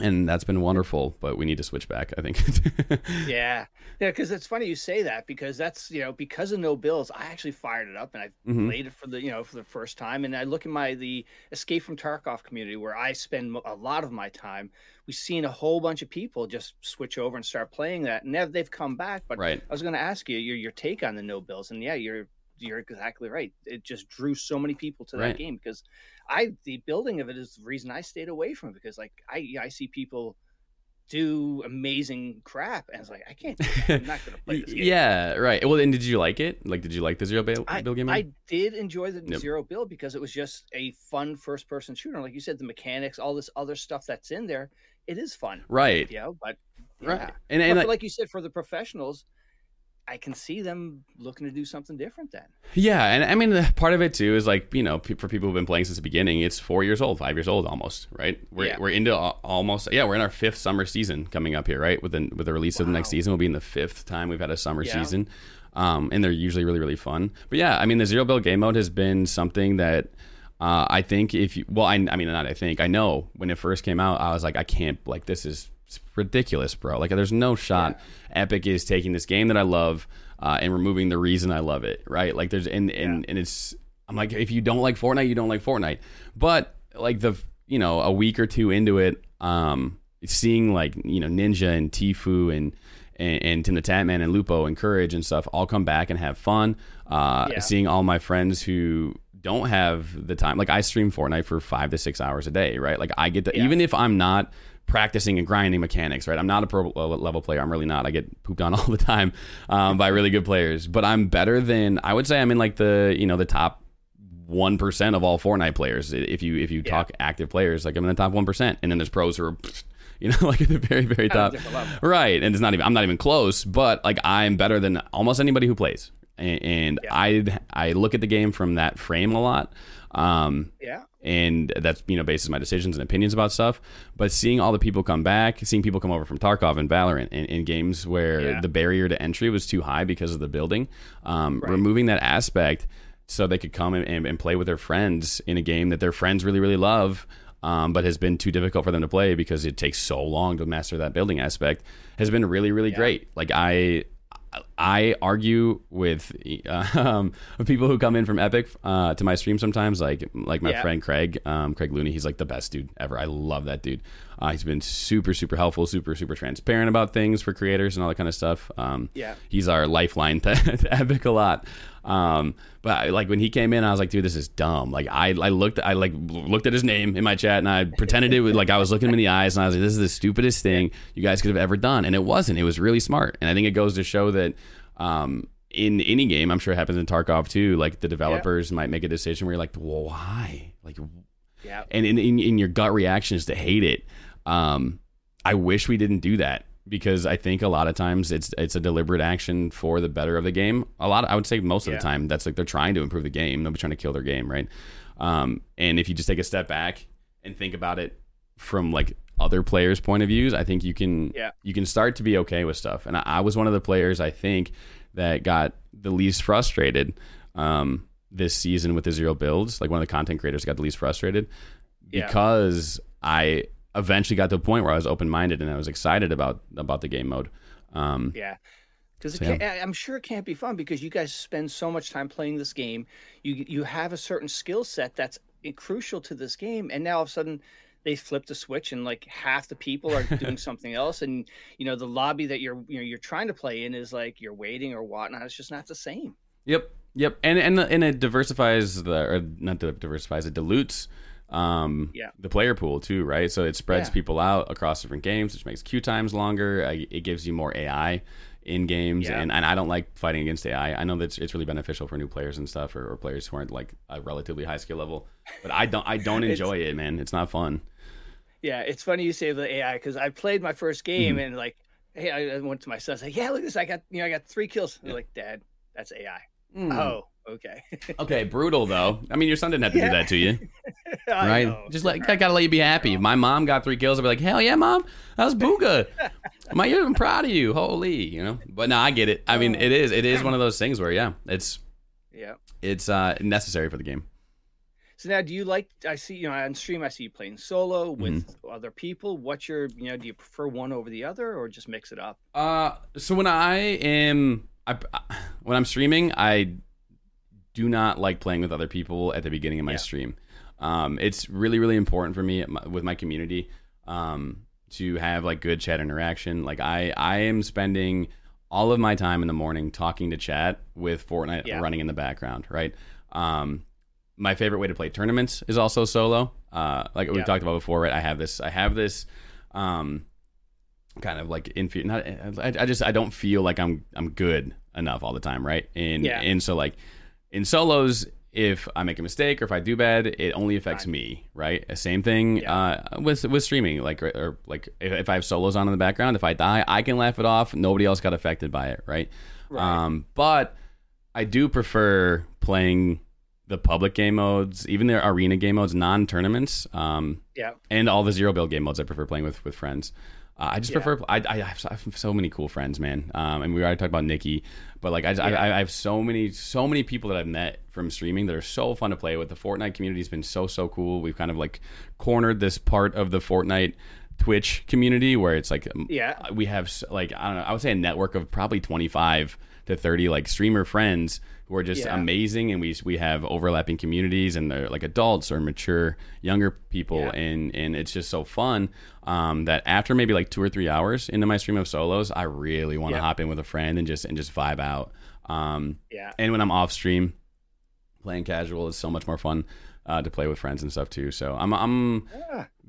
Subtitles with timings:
[0.00, 2.38] and that's been wonderful, but we need to switch back, I think.
[3.26, 3.66] Yeah,
[4.00, 7.10] yeah, because it's funny you say that because that's you know because of no builds,
[7.10, 8.66] I actually fired it up and I Mhm.
[8.68, 10.94] played it for the you know for the first time, and I look at my
[10.94, 14.70] the Escape from Tarkov community where I spend a lot of my time.
[15.06, 18.34] We've seen a whole bunch of people just switch over and start playing that, and
[18.34, 19.24] they've- they've come back.
[19.28, 19.60] But right.
[19.60, 21.94] I was going to ask you your your take on the no builds, and yeah,
[21.94, 22.28] you're
[22.60, 23.52] you're exactly right.
[23.66, 25.36] It just drew so many people to that Right.
[25.36, 25.82] game because
[26.28, 29.12] I the building of it is the reason I stayed away from it because like
[29.28, 30.36] I I see people
[31.08, 33.58] do amazing crap and it's like I can't.
[33.90, 34.84] I'm not going to play this game.
[34.84, 35.64] yeah, right.
[35.68, 36.64] Well, and did you like it?
[36.64, 38.08] Like, did you like the zero build, I, build game?
[38.08, 39.40] I did enjoy the Yep.
[39.40, 42.20] zero build because it was just a fun first person shooter.
[42.20, 44.70] Like you said, the mechanics, all this other stuff that's in there,
[45.08, 45.64] it is fun.
[45.68, 46.08] right.
[46.10, 46.56] You know, but
[47.00, 47.18] Right.
[47.18, 47.30] yeah.
[47.48, 49.24] And, But and like, like you said, for the professionals,
[50.10, 52.46] I can see them looking to do something different then.
[52.74, 55.28] Yeah, and I mean, the- part of it too is like you know, pe- for
[55.28, 58.08] people who've been playing since the beginning, it's four years old, five years old almost,
[58.10, 58.40] right?
[58.50, 58.76] We're, Yeah.
[58.80, 62.02] we're into al- almost yeah, we're in our fifth summer season coming up here, right?
[62.02, 64.28] With the with the release of the next season, we'll be in the fifth time
[64.28, 65.00] we've had a summer Yeah.
[65.02, 65.28] season,
[65.74, 67.30] um, and they're usually really really fun.
[67.48, 70.08] But yeah, I mean, the zero build game mode has been something that.
[70.62, 73.48] Uh, I think if you, well, I, I mean, not I think, I know when
[73.48, 75.70] it first came out, I was like, I can't, like, this is
[76.14, 76.98] ridiculous, bro.
[76.98, 77.98] Like, there's no shot
[78.30, 80.06] Epic is taking this game that I love
[80.38, 82.34] uh, and removing the reason I love it, right?
[82.36, 83.74] Like, there's, and, and, and it's,
[84.08, 85.98] I'm like, if you don't like Fortnite, you don't like Fortnite.
[86.36, 87.34] But, like, the,
[87.66, 91.90] you know, a week or two into it, um, seeing, like, you know, Ninja and
[91.90, 92.74] Tfue and,
[93.16, 96.18] and, and Tim the Tatman and Lupo and Courage and stuff all come back and
[96.18, 96.76] have fun.
[97.06, 97.58] Uh, Yeah.
[97.60, 101.90] Seeing all my friends who don't have the time, like I stream Fortnite for five
[101.90, 102.98] to six hours a day, right?
[102.98, 103.64] Like I get to, Yeah.
[103.64, 104.52] even if I'm not
[104.90, 106.38] practicing and grinding mechanics, right?
[106.38, 107.60] I'm not a pro level player.
[107.60, 108.06] I'm really not.
[108.06, 109.32] I get pooped on all the time
[109.68, 112.40] um, by really good players, but I'm better than I would say.
[112.40, 113.82] I'm in like the you know the top
[114.46, 116.12] one percent of all Fortnite players.
[116.12, 116.90] If you if you Yeah.
[116.90, 119.44] talk active players, like I'm in the top one percent, and then there's pros who
[119.44, 119.56] are.
[120.22, 121.54] You know, like at the very, very top,
[122.02, 122.42] right?
[122.42, 122.84] And it's not even.
[122.84, 126.12] I'm not even close, but like I'm better than almost anybody who plays.
[126.36, 127.14] And, and Yeah.
[127.14, 129.72] I, I look at the game from that frame a lot.
[130.10, 131.04] Um, Yeah.
[131.22, 133.80] And that's you know bases my decisions and opinions about stuff.
[134.16, 137.28] But seeing all the people come back, seeing people come over from Tarkov and Valorant
[137.28, 138.60] in, in games where Yeah.
[138.60, 140.88] the barrier to entry was too high because of the building,
[141.24, 141.70] um, Right.
[141.72, 142.86] removing that aspect
[143.26, 146.10] so they could come and, and, play with their friends in a game that their
[146.12, 147.26] friends really really love.
[147.62, 150.56] Um, but has been too difficult for them to play because it takes so long
[150.56, 151.82] to master that building aspect
[152.18, 152.96] has been really really Yeah.
[152.96, 153.28] great.
[153.36, 154.04] Like I
[154.82, 156.32] I argue with
[156.96, 157.32] um,
[157.66, 160.80] people who come in from Epic uh, to my stream sometimes, like like my Yeah.
[160.82, 162.10] friend Craig, um, Craig Looney.
[162.12, 163.18] He's like the best dude ever.
[163.18, 164.00] I love that dude.
[164.38, 168.08] Uh, he's been super super helpful, super super transparent about things for creators and all
[168.08, 168.70] that kind of stuff.
[168.78, 169.34] Um, Yeah.
[169.50, 171.66] he's our lifeline to, to Epic a lot.
[172.02, 174.90] Um, but I, like when he came in, I was like, dude, this is dumb.
[174.90, 177.84] Like I, I looked, I like looked at his name in my chat and I
[177.84, 179.82] pretended it was like I was looking him in the eyes and I was like,
[179.82, 182.06] this is the stupidest thing you guys could have ever done.
[182.06, 182.58] And it wasn't.
[182.58, 183.36] It was really smart.
[183.42, 184.54] And I think it goes to show that,
[185.00, 187.76] um, in any game, I'm sure it happens in Tarkov too.
[187.76, 190.72] Like the developers might make a decision where you're like, well, why?
[190.84, 190.96] Like,
[191.64, 191.84] Yeah.
[191.90, 194.04] and in, in, in your gut reaction is to hate it.
[194.46, 195.00] Um,
[195.44, 198.74] I wish we didn't do that because I think a lot of times it's it's
[198.74, 200.86] a deliberate action for the better of the game.
[200.98, 201.98] A lot, I would say, most of Yeah.
[201.98, 203.62] the time, that's like they're trying to improve the game.
[203.62, 204.66] Nobody's trying to kill their game, right?
[205.18, 207.06] Um, and if you just take a step back
[207.44, 208.20] and think about it
[208.56, 211.50] from like other players' point of views, I think you can Yeah.
[211.62, 213.06] you can start to be okay with stuff.
[213.06, 214.72] And I, I was one of the players I think
[215.14, 217.14] that got the least frustrated
[217.54, 219.80] um, this season with the zero builds.
[219.80, 221.48] Like one of the content creators got the least frustrated
[222.12, 222.26] Yeah.
[222.26, 223.64] because I
[223.96, 226.62] eventually got to a point where I was open minded and I was excited about
[226.76, 227.48] about the game mode.
[227.92, 228.56] Um, Yeah.
[229.18, 232.28] Because So, I'm sure it can't be fun because you guys spend so much time
[232.28, 233.06] playing this game.
[233.42, 235.38] You you have a certain skill set that's
[235.76, 237.60] crucial to this game, and now all of a sudden
[238.04, 241.86] they flip the switch and like half the people are doing something else, and you
[241.86, 244.54] know the lobby that you're you know you're trying to play in is like you're
[244.54, 245.42] waiting or whatnot.
[245.42, 246.34] It's just not the same.
[246.64, 251.08] Yep, yep, and and and it diversifies the or not diversifies it dilutes
[251.50, 252.30] um Yeah.
[252.38, 253.50] the player pool too, right?
[253.50, 254.14] So it spreads Yeah.
[254.14, 256.84] people out across different games, which makes queue times longer.
[256.84, 258.22] Uh, It gives you more AI
[258.62, 259.40] in games, Yeah.
[259.40, 260.92] and, and I don't like fighting against AI.
[260.94, 263.46] I know that it's, it's really beneficial for new players and stuff, or, or players
[263.46, 265.26] who aren't like a relatively high skill level.
[265.62, 267.18] But I don't I don't enjoy it, man.
[267.18, 267.80] It's not fun.
[268.62, 271.44] Yeah, it's funny you say the AI because I played my first game Mm-hmm.
[271.46, 271.76] and like,
[272.14, 273.86] hey, I I went to my son, I was like, yeah, look at this, I
[273.86, 274.98] got you know I got three kills.
[275.02, 275.14] Yeah.
[275.14, 275.62] like, Dad,
[275.96, 276.40] that's AI.
[276.76, 276.92] Mm.
[276.96, 277.82] Oh, okay.
[278.18, 279.20] Okay, brutal though.
[279.30, 280.04] I mean, your son didn't have to Yeah.
[280.06, 280.58] do that to you.
[281.28, 281.66] Right?
[281.66, 281.86] know.
[281.90, 283.14] Just like I gotta let you be happy.
[283.14, 285.04] If my mom got three kills, I'd be like, hell yeah, mom,
[285.36, 286.06] that was booga.
[286.72, 287.72] My, I'm proud of you.
[287.74, 288.58] Holy, you know.
[288.68, 289.42] But no, I get it.
[289.48, 291.80] I mean, it is it is one of those things where yeah, it's
[292.32, 292.54] yeah.
[292.82, 294.24] it's uh necessary for the game.
[295.16, 295.88] So now, do you like?
[296.08, 297.02] I see you know on stream.
[297.02, 298.70] I see you playing solo with Mm-hmm.
[298.70, 299.36] other people.
[299.36, 300.16] What's your you know?
[300.16, 302.38] Do you prefer one over the other, or just mix it up?
[302.54, 304.96] Uh, so when I am I,
[305.62, 306.76] when I'm streaming, I
[307.74, 309.98] do not like playing with other people at the beginning of my Yeah.
[309.98, 310.36] stream.
[310.78, 313.70] Um, it's really really important for me with my community
[314.06, 316.64] um, to have like good chat interaction.
[316.64, 318.28] Like I I am spending
[318.70, 321.80] all of my time in the morning talking to chat with Fortnite Yeah.
[321.80, 322.94] running in the background, right?
[323.32, 323.84] Um,
[324.36, 326.52] my favorite way to play tournaments is also solo.
[326.72, 328.12] Uh, like we've talked about before, right?
[328.12, 329.26] I have this I have this
[329.72, 330.24] um,
[331.20, 332.06] kind of like inferior.
[332.06, 332.26] Not,
[332.58, 335.88] I, I just I don't feel like I'm I'm good enough all the time, right?
[335.94, 336.40] And Yeah.
[336.40, 336.94] and so like
[337.52, 341.06] in solos, if I make a mistake or if I do bad, it only affects
[341.06, 341.12] Right.
[341.12, 341.84] me, right?
[341.98, 342.74] Same thing Yeah.
[342.74, 345.92] uh, with with streaming, like or, or like if, if I have solos on in
[345.92, 347.74] the background, if I die, I can laugh it off.
[347.74, 349.28] Nobody else got affected by it, right?
[349.68, 349.82] Right.
[350.04, 350.76] Um, but
[351.34, 353.20] I do prefer playing
[353.68, 356.88] the public game modes, even the arena game modes, non tournaments.
[356.92, 357.72] Um, Yeah.
[357.88, 360.12] and all the zero build game modes I prefer playing with with friends.
[360.60, 361.00] Uh, I just Yeah.
[361.00, 361.24] prefer.
[361.28, 363.30] I, I, have so, I have so many cool friends, man.
[363.34, 364.62] Um, and we already talked about Nikki,
[365.00, 365.62] but like I, I, Yeah.
[365.76, 368.94] I have so many so many people that I've met from streaming that are so
[368.94, 369.48] fun to play with.
[369.48, 371.22] The Fortnite community's been so so cool.
[371.22, 371.80] We've kind of like
[372.18, 373.94] cornered this part of the Fortnite
[374.38, 376.50] Twitch community where it's like Yeah.
[376.52, 377.62] we have like I don't know.
[377.62, 381.40] I would say a network of probably twenty five to thirty like streamer friends
[381.70, 382.14] who are just Yeah.
[382.14, 387.20] amazing, and we we have overlapping communities, and they're like adults or mature younger people,
[387.20, 387.30] Yeah.
[387.30, 388.90] and and it's just so fun
[389.22, 392.42] um, that after maybe like two or three hours into my stream of solos, I
[392.42, 393.22] really want to Yeah.
[393.22, 395.12] hop in with a friend and just and just vibe out.
[395.48, 396.32] Um, Yeah.
[396.38, 397.32] and when I'm off stream,
[398.22, 399.64] playing casual is so much more fun
[400.06, 401.30] uh, to play with friends and stuff too.
[401.30, 402.28] So I'm I'm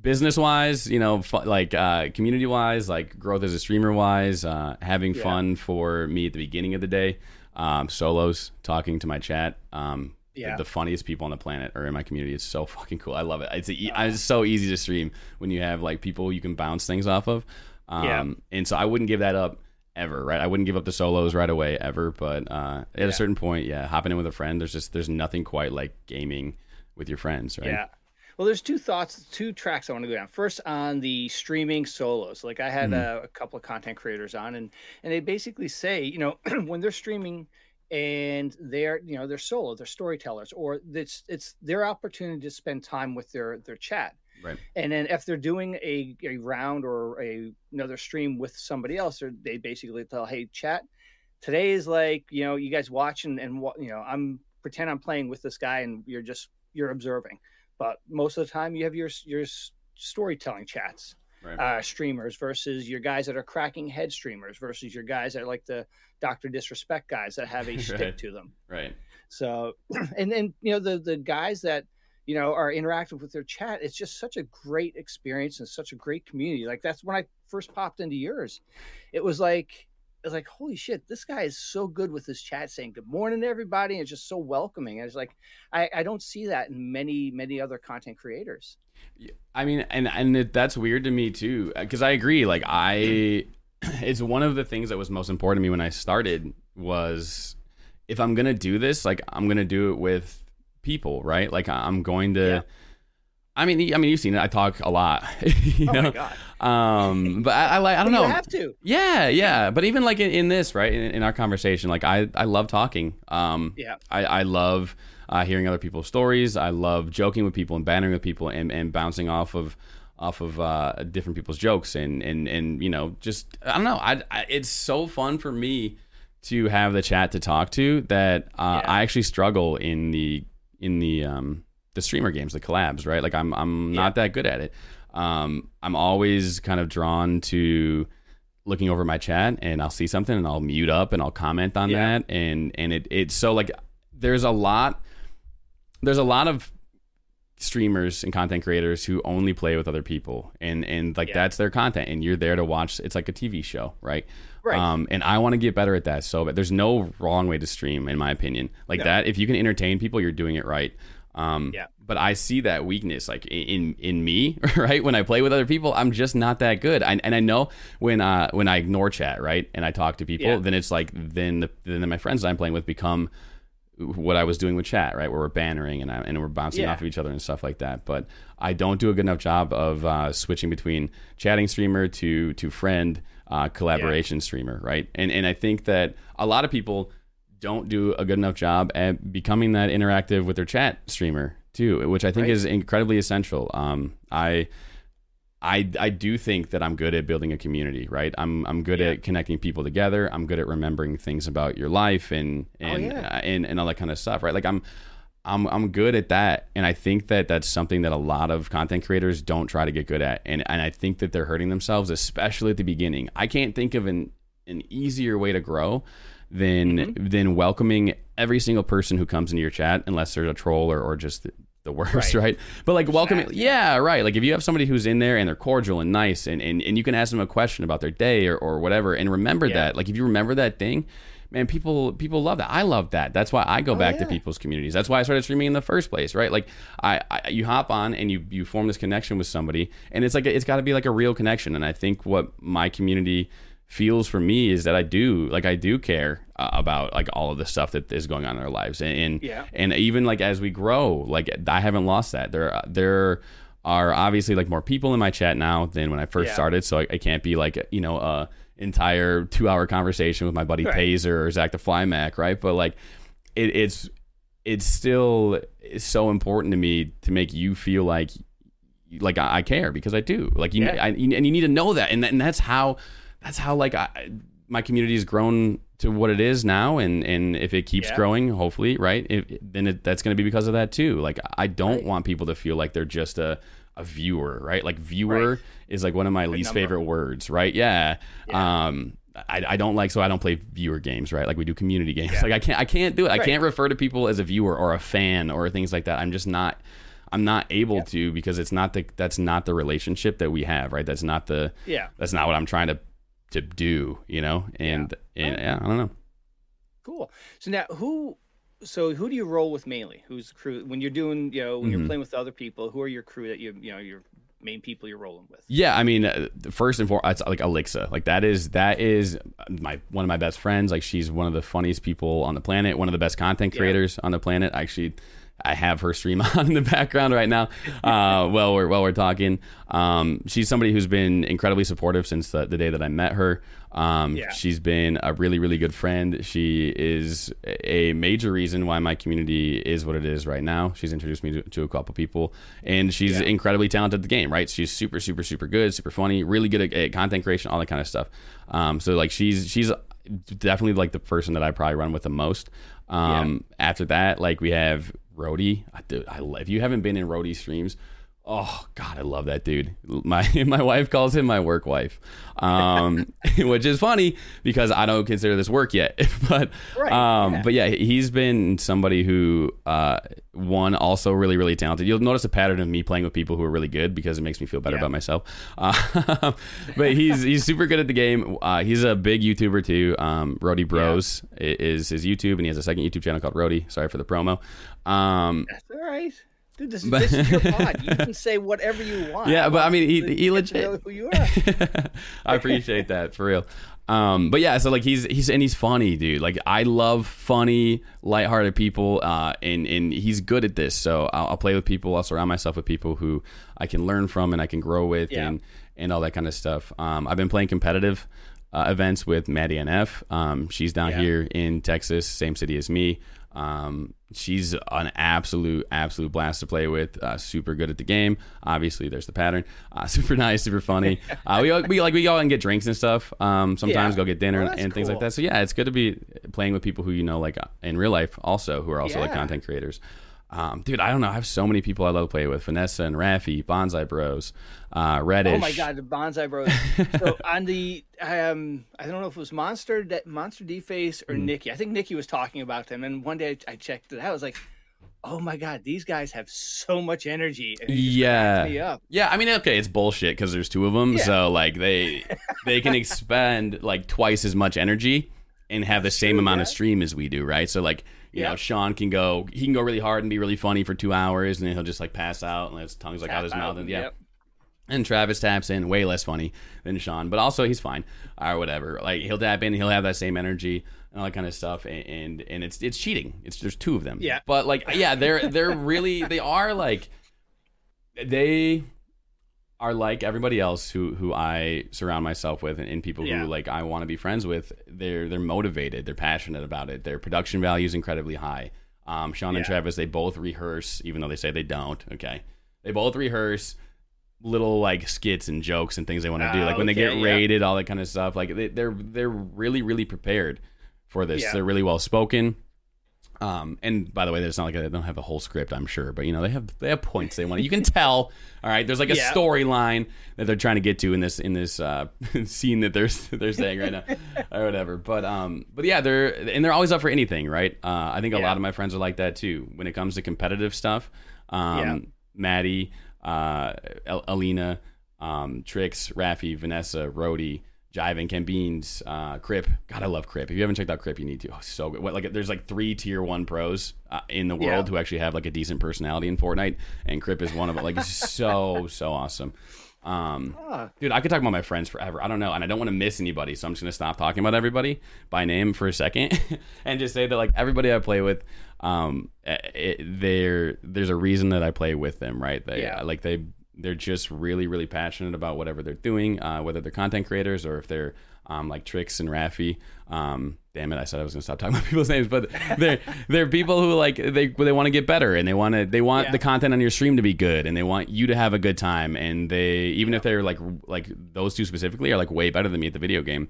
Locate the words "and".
18.58-18.68, 34.56-34.74, 35.04-35.14, 37.92-38.58, 44.76-44.92, 53.26-53.40, 53.40-53.62, 55.82-56.04, 70.16-70.32, 75.60-75.68, 83.98-84.08, 85.00-85.08, 89.90-90.08, 90.08-90.36, 117.76-117.84, 118.50-118.72, 118.72-118.92, 121.96-122.22, 122.22-122.48, 122.48-122.84, 139.62-139.82, 140.38-140.46, 141.14-141.22, 142.30-142.72, 142.76-142.94, 148.24-148.34, 150.60-150.84, 150.86-151.16, 152.10-152.24, 155.12-155.24, 167.24-167.34, 169.74-169.86, 176.02-176.12, 176.22-176.40, 177.30-177.40, 185.14-185.32, 185.32-185.46, 202.32-202.66, 202.80-203.04, 203.44-203.68, 203.68-203.80, 206.76-206.84, 210.48-210.64, 210.66-210.82, 225.38-225.48, 226.00-226.12, 226.48-226.62, 226.62-226.82, 226.82-226.98, 229.14-229.32, 238.14-238.30, 240.12-240.24, 241.76-241.84, 249.02-249.12, 249.18-249.44, 249.74-249.92, 271.10-271.20, 272.12-272.24, 272.32-272.40, 276.98-277.24, 277.24-277.56, 304.78-305.14, 305.36-305.58, 317.00-317.08, 342.84-343.14, 382.54-382.62, 395.52-395.62, 399.62-399.86, 399.86-400.12, 404.54-404.62, 405.48-405.62, 405.96-406.12, 422.38-422.50, 422.88-422.96, 424.72-424.80, 424.82-424.94, 433.04-433.16, 443.04-443.24, 447.82-447.90, 455.70-455.86, 460.24-460.30, 461.60-461.68, 462.72-462.80, 463.78-463.90, 464.88-465.06, 471.12-471.20, 471.86-472.06, 472.08-472.42, 472.42-472.64, 482.80-482.88, 482.88-483.02, 489.56-489.66, 495.50-495.62, 495.98-496.06, 503.82-504.14, 516.50-516.64, 528.20-528.30, 537.06-537.22, 542.54-542.64, 546.86-547.00, 559.20-559.30, 565.36-565.48, 567.66-567.78, 569.16-569.50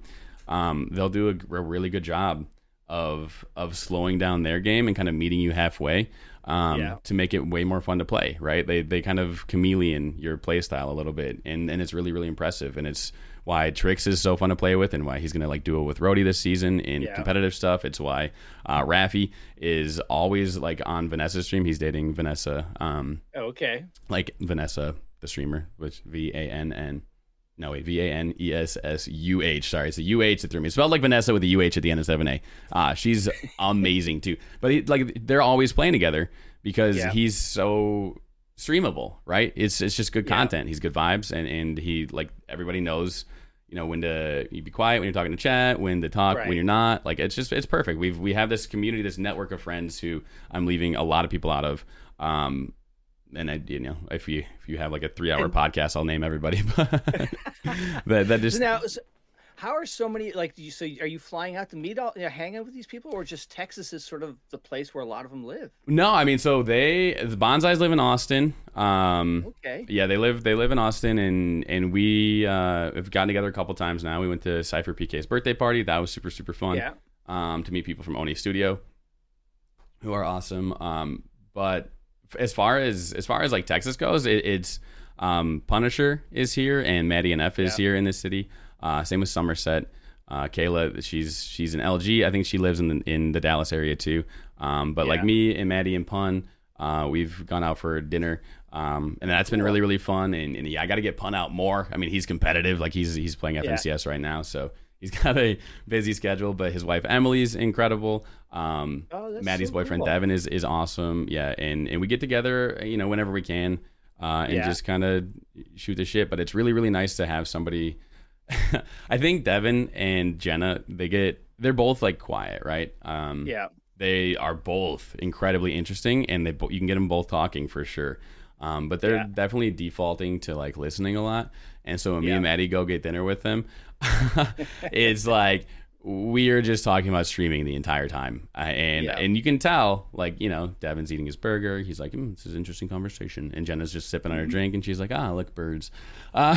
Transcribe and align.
um, 0.48 0.88
they'll 0.92 1.08
do 1.08 1.28
a, 1.30 1.54
a 1.56 1.60
really 1.60 1.88
good 1.90 2.04
job 2.04 2.46
of 2.88 3.44
of 3.56 3.76
slowing 3.76 4.18
down 4.18 4.42
their 4.42 4.60
game 4.60 4.86
and 4.86 4.94
kind 4.94 5.08
of 5.08 5.14
meeting 5.14 5.40
you 5.40 5.50
halfway 5.52 6.10
um, 6.44 6.80
Yeah. 6.80 6.96
to 7.04 7.14
make 7.14 7.34
it 7.34 7.46
way 7.46 7.64
more 7.64 7.80
fun 7.80 7.98
to 7.98 8.04
play. 8.04 8.36
Right? 8.40 8.66
They 8.66 8.82
they 8.82 9.02
kind 9.02 9.18
of 9.20 9.46
chameleon 9.46 10.16
your 10.18 10.36
play 10.36 10.60
style 10.60 10.90
a 10.90 10.92
little 10.94 11.12
bit, 11.12 11.40
and 11.44 11.70
and 11.70 11.80
it's 11.82 11.92
really 11.94 12.12
really 12.12 12.28
impressive. 12.28 12.76
And 12.76 12.86
it's 12.86 13.12
why 13.44 13.70
Trix 13.70 14.06
is 14.06 14.20
so 14.20 14.36
fun 14.36 14.50
to 14.50 14.56
play 14.56 14.76
with, 14.76 14.94
and 14.94 15.04
why 15.04 15.18
he's 15.18 15.32
gonna 15.32 15.48
like 15.48 15.64
do 15.64 15.78
it 15.80 15.82
with 15.82 16.00
Rody 16.00 16.22
this 16.22 16.38
season 16.38 16.78
in 16.80 17.02
Yeah. 17.02 17.14
competitive 17.14 17.54
stuff. 17.54 17.84
It's 17.84 17.98
why 17.98 18.30
uh, 18.66 18.82
Rafi 18.82 19.30
is 19.56 19.98
always 20.00 20.56
like 20.58 20.80
on 20.86 21.08
Vanessa's 21.08 21.46
stream. 21.46 21.64
He's 21.64 21.78
dating 21.78 22.14
Vanessa, 22.14 22.66
um, 22.80 23.20
okay. 23.36 23.84
like 24.08 24.34
Vanessa 24.40 24.94
the 25.20 25.28
streamer, 25.28 25.68
which 25.76 26.00
V 26.06 26.30
A 26.34 26.50
N 26.50 26.72
N. 26.72 27.02
No 27.62 27.70
wait, 27.70 27.84
V 27.86 28.00
A 28.00 28.12
N 28.12 28.34
E 28.40 28.52
S 28.52 28.76
S 28.84 29.08
U 29.08 29.40
H. 29.40 29.70
Sorry, 29.70 29.88
it's 29.88 29.96
the 29.96 30.02
U 30.04 30.20
H 30.20 30.42
that 30.42 30.50
threw 30.50 30.60
me. 30.60 30.66
It 30.68 30.72
spelled 30.72 30.90
like 30.90 31.00
Vanessa 31.00 31.32
with 31.32 31.42
the 31.42 31.48
U 31.48 31.60
H 31.62 31.76
at 31.76 31.82
the 31.82 31.90
end 31.90 32.00
of 32.00 32.06
seven 32.06 32.28
A. 32.28 32.42
Uh, 32.72 32.92
she's 32.94 33.28
amazing 33.58 34.20
too. 34.20 34.36
But 34.60 34.70
he, 34.72 34.82
like 34.82 35.12
they're 35.26 35.40
always 35.42 35.72
playing 35.72 35.92
together 35.94 36.30
because 36.62 36.96
Yeah. 36.96 37.10
he's 37.10 37.36
so 37.38 38.18
streamable, 38.56 39.16
right? 39.24 39.52
It's 39.56 39.80
it's 39.80 39.96
just 39.96 40.12
good 40.12 40.26
Yeah. 40.28 40.36
content. 40.36 40.68
He's 40.68 40.80
good 40.80 40.92
vibes, 40.92 41.30
and 41.30 41.46
and 41.48 41.78
he 41.78 42.06
like 42.06 42.30
everybody 42.48 42.80
knows, 42.80 43.24
you 43.68 43.76
know, 43.76 43.86
when 43.86 44.02
to 44.02 44.46
you 44.50 44.62
be 44.62 44.70
quiet 44.70 44.98
when 45.00 45.06
you're 45.06 45.12
talking 45.14 45.32
to 45.32 45.38
chat, 45.38 45.80
when 45.80 46.02
to 46.02 46.08
talk 46.08 46.36
Right. 46.38 46.48
when 46.48 46.56
you're 46.56 46.64
not. 46.64 47.06
Like 47.06 47.18
it's 47.20 47.34
just 47.34 47.52
it's 47.52 47.66
perfect. 47.66 47.98
We've 47.98 48.18
we 48.18 48.34
have 48.34 48.48
this 48.48 48.66
community, 48.66 49.02
this 49.02 49.18
network 49.18 49.52
of 49.52 49.60
friends 49.62 50.00
who 50.00 50.22
I'm 50.50 50.66
leaving 50.66 50.96
a 50.96 51.02
lot 51.02 51.24
of 51.24 51.30
people 51.30 51.50
out 51.50 51.64
of. 51.64 51.84
Um, 52.18 52.72
and 53.34 53.50
I, 53.50 53.60
you 53.66 53.80
know, 53.80 53.96
if 54.10 54.28
you 54.28 54.44
if 54.62 54.68
you 54.68 54.78
have 54.78 54.92
like 54.92 55.02
a 55.02 55.08
three 55.08 55.30
hour 55.32 55.44
And- 55.44 55.52
podcast, 55.54 55.96
I'll 55.96 56.04
name 56.04 56.22
everybody. 56.24 56.62
But 56.76 56.90
that 58.06 58.28
that 58.28 58.40
just 58.40 58.60
now, 58.60 58.80
so 58.80 59.00
how 59.56 59.76
are 59.76 59.86
so 59.86 60.08
many 60.08 60.32
like? 60.32 60.54
Do 60.56 60.62
you 60.62 60.70
so 60.72 60.84
are 60.84 61.06
you 61.06 61.18
flying 61.20 61.54
out 61.56 61.70
to 61.70 61.76
meet 61.76 61.98
all, 61.98 62.12
you 62.16 62.22
know, 62.22 62.28
hang 62.28 62.56
out 62.56 62.64
with 62.64 62.74
these 62.74 62.86
people, 62.86 63.12
or 63.14 63.22
just 63.22 63.50
Texas 63.50 63.92
is 63.92 64.04
sort 64.04 64.22
of 64.24 64.36
the 64.50 64.58
place 64.58 64.92
where 64.92 65.02
a 65.04 65.06
lot 65.06 65.24
of 65.24 65.30
them 65.30 65.44
live? 65.44 65.70
no. 65.86 66.10
I 66.10 66.24
mean, 66.24 66.38
so 66.38 66.62
they 66.62 67.14
the 67.22 67.36
bonsais 67.36 67.78
live 67.78 67.92
in 67.92 68.00
Austin. 68.00 68.54
Um, 68.74 69.44
Okay. 69.64 69.86
yeah, 69.88 70.06
they 70.06 70.16
live 70.16 70.42
they 70.42 70.54
live 70.54 70.72
in 70.72 70.78
Austin, 70.78 71.18
and 71.18 71.64
and 71.68 71.92
we 71.92 72.44
uh, 72.46 72.92
have 72.94 73.10
gotten 73.12 73.28
together 73.28 73.48
a 73.48 73.52
couple 73.52 73.74
times 73.74 74.02
now. 74.02 74.20
We 74.20 74.28
went 74.28 74.42
to 74.42 74.64
Cypher 74.64 74.94
PK's 74.94 75.26
birthday 75.26 75.54
party. 75.54 75.82
That 75.84 75.98
was 75.98 76.10
super 76.10 76.30
super 76.30 76.52
fun. 76.52 76.76
Yeah. 76.76 76.94
Um, 77.26 77.62
to 77.62 77.72
meet 77.72 77.84
people 77.84 78.02
from 78.02 78.16
Oni 78.16 78.34
Studio, 78.34 78.80
who 80.02 80.12
are 80.12 80.24
awesome. 80.24 80.72
Um, 80.80 81.22
but 81.54 81.92
as 82.38 82.52
far 82.52 82.78
as 82.78 83.12
as 83.12 83.26
far 83.26 83.42
as 83.42 83.52
like 83.52 83.66
Texas 83.66 83.96
goes, 83.96 84.26
it, 84.26 84.44
it's 84.44 84.80
um, 85.18 85.62
Punisher 85.66 86.22
is 86.32 86.52
here 86.52 86.80
and 86.80 87.08
Maddie 87.08 87.34
NF 87.34 87.58
is 87.58 87.78
Yeah. 87.78 87.82
here 87.84 87.96
in 87.96 88.04
this 88.04 88.18
city. 88.18 88.48
Uh, 88.82 89.04
same 89.04 89.20
with 89.20 89.28
Somerset. 89.28 89.86
Uh, 90.28 90.44
Kayla, 90.48 91.02
she's 91.04 91.44
she's 91.44 91.74
an 91.74 91.80
LG. 91.80 92.26
I 92.26 92.30
think 92.30 92.46
she 92.46 92.58
lives 92.58 92.80
in 92.80 92.88
the, 92.88 93.02
in 93.06 93.32
the 93.32 93.40
Dallas 93.40 93.72
area 93.72 93.94
too. 93.96 94.24
Um, 94.58 94.94
but 94.94 95.06
like 95.06 95.22
me 95.24 95.54
and 95.56 95.68
Maddie 95.68 95.94
and 95.94 96.06
Pun, 96.06 96.48
uh, 96.78 97.06
we've 97.10 97.44
gone 97.46 97.62
out 97.62 97.78
for 97.78 98.00
dinner. 98.00 98.40
Um, 98.72 99.18
and 99.20 99.30
that's 99.30 99.50
been 99.50 99.62
really 99.62 99.80
really 99.82 99.98
fun. 99.98 100.32
And, 100.32 100.56
and 100.56 100.66
yeah, 100.66 100.80
I 100.82 100.86
got 100.86 100.94
to 100.94 101.02
get 101.02 101.16
Pun 101.18 101.34
out 101.34 101.52
more. 101.52 101.88
I 101.92 101.98
mean, 101.98 102.08
he's 102.10 102.24
competitive. 102.26 102.80
Like 102.80 102.94
he's 102.94 103.14
he's 103.14 103.36
playing 103.36 103.56
Yeah. 103.56 103.72
FNCS 103.72 104.06
right 104.06 104.20
now, 104.20 104.40
so 104.42 104.70
he's 105.02 105.10
got 105.22 105.36
a 105.36 105.58
busy 105.86 106.14
schedule. 106.14 106.54
But 106.54 106.72
his 106.72 106.82
wife 106.86 107.04
Emily's 107.06 107.54
incredible. 107.54 108.24
Um, 108.50 109.06
Oh, 109.12 109.38
Maddie's 109.42 109.68
so 109.68 109.74
boyfriend 109.74 110.00
cool. 110.00 110.06
Devin 110.06 110.30
is 110.30 110.46
is 110.46 110.64
awesome. 110.64 111.26
Yeah, 111.28 111.54
and 111.58 111.86
and 111.88 112.00
we 112.00 112.06
get 112.06 112.20
together, 112.20 112.80
you 112.82 112.96
know, 112.96 113.08
whenever 113.08 113.30
we 113.32 113.42
can, 113.42 113.80
uh, 114.20 114.44
and 114.48 114.54
Yeah. 114.54 114.64
just 114.64 114.84
kind 114.86 115.04
of 115.04 115.26
shoot 115.74 115.96
the 115.96 116.06
shit. 116.06 116.30
But 116.30 116.40
it's 116.40 116.54
really 116.54 116.72
really 116.72 116.90
nice 116.90 117.16
to 117.16 117.26
have 117.26 117.46
somebody. 117.46 117.98
I 119.10 119.18
think 119.18 119.44
Devin 119.44 119.90
and 119.94 120.38
Jenna, 120.38 120.82
they 120.88 121.08
get 121.08 121.44
they're 121.58 121.72
both 121.72 122.02
like 122.02 122.18
quiet, 122.18 122.62
right? 122.64 122.94
Um, 123.02 123.46
Yeah. 123.46 123.68
they 123.96 124.36
are 124.36 124.54
both 124.54 125.14
incredibly 125.18 125.74
interesting, 125.74 126.28
and 126.28 126.46
they 126.46 126.50
you 126.70 126.78
can 126.78 126.86
get 126.86 126.94
them 126.94 127.08
both 127.08 127.28
talking 127.28 127.68
for 127.68 127.84
sure. 127.84 128.18
Um, 128.60 128.88
but 128.88 129.00
they're 129.00 129.16
Yeah. 129.16 129.26
definitely 129.32 129.70
defaulting 129.70 130.40
to 130.40 130.54
like 130.54 130.76
listening 130.76 131.16
a 131.16 131.22
lot. 131.22 131.50
And 131.84 132.00
so 132.00 132.14
when 132.14 132.24
me 132.24 132.30
and 132.30 132.42
Maddie 132.42 132.68
go 132.68 132.84
get 132.84 133.02
dinner 133.02 133.24
with 133.24 133.42
them, 133.42 133.64
it's 134.92 135.26
like 135.26 135.66
we 136.04 136.50
are 136.50 136.60
just 136.60 136.82
talking 136.82 137.08
about 137.10 137.26
streaming 137.26 137.64
the 137.64 137.76
entire 137.76 138.08
time, 138.08 138.48
uh, 138.56 138.62
and 138.62 139.04
Yeah. 139.06 139.18
and 139.20 139.36
you 139.36 139.42
can 139.44 139.60
tell 139.60 140.08
like 140.12 140.40
you 140.40 140.48
know 140.48 140.74
Devin's 140.80 141.12
eating 141.12 141.26
his 141.26 141.36
burger. 141.36 141.78
He's 141.78 142.00
like, 142.00 142.10
mm, 142.10 142.34
"This 142.34 142.44
is 142.44 142.54
an 142.54 142.58
interesting 142.58 142.88
conversation," 142.88 143.52
and 143.54 143.64
Jenna's 143.64 143.92
just 143.92 144.10
sipping 144.10 144.32
on 144.32 144.38
Mm-hmm. 144.38 144.44
her 144.46 144.50
drink, 144.50 144.74
and 144.74 144.84
she's 144.84 144.98
like, 144.98 145.12
"Ah, 145.14 145.32
look, 145.32 145.54
birds." 145.54 145.90
Uh, 146.34 146.56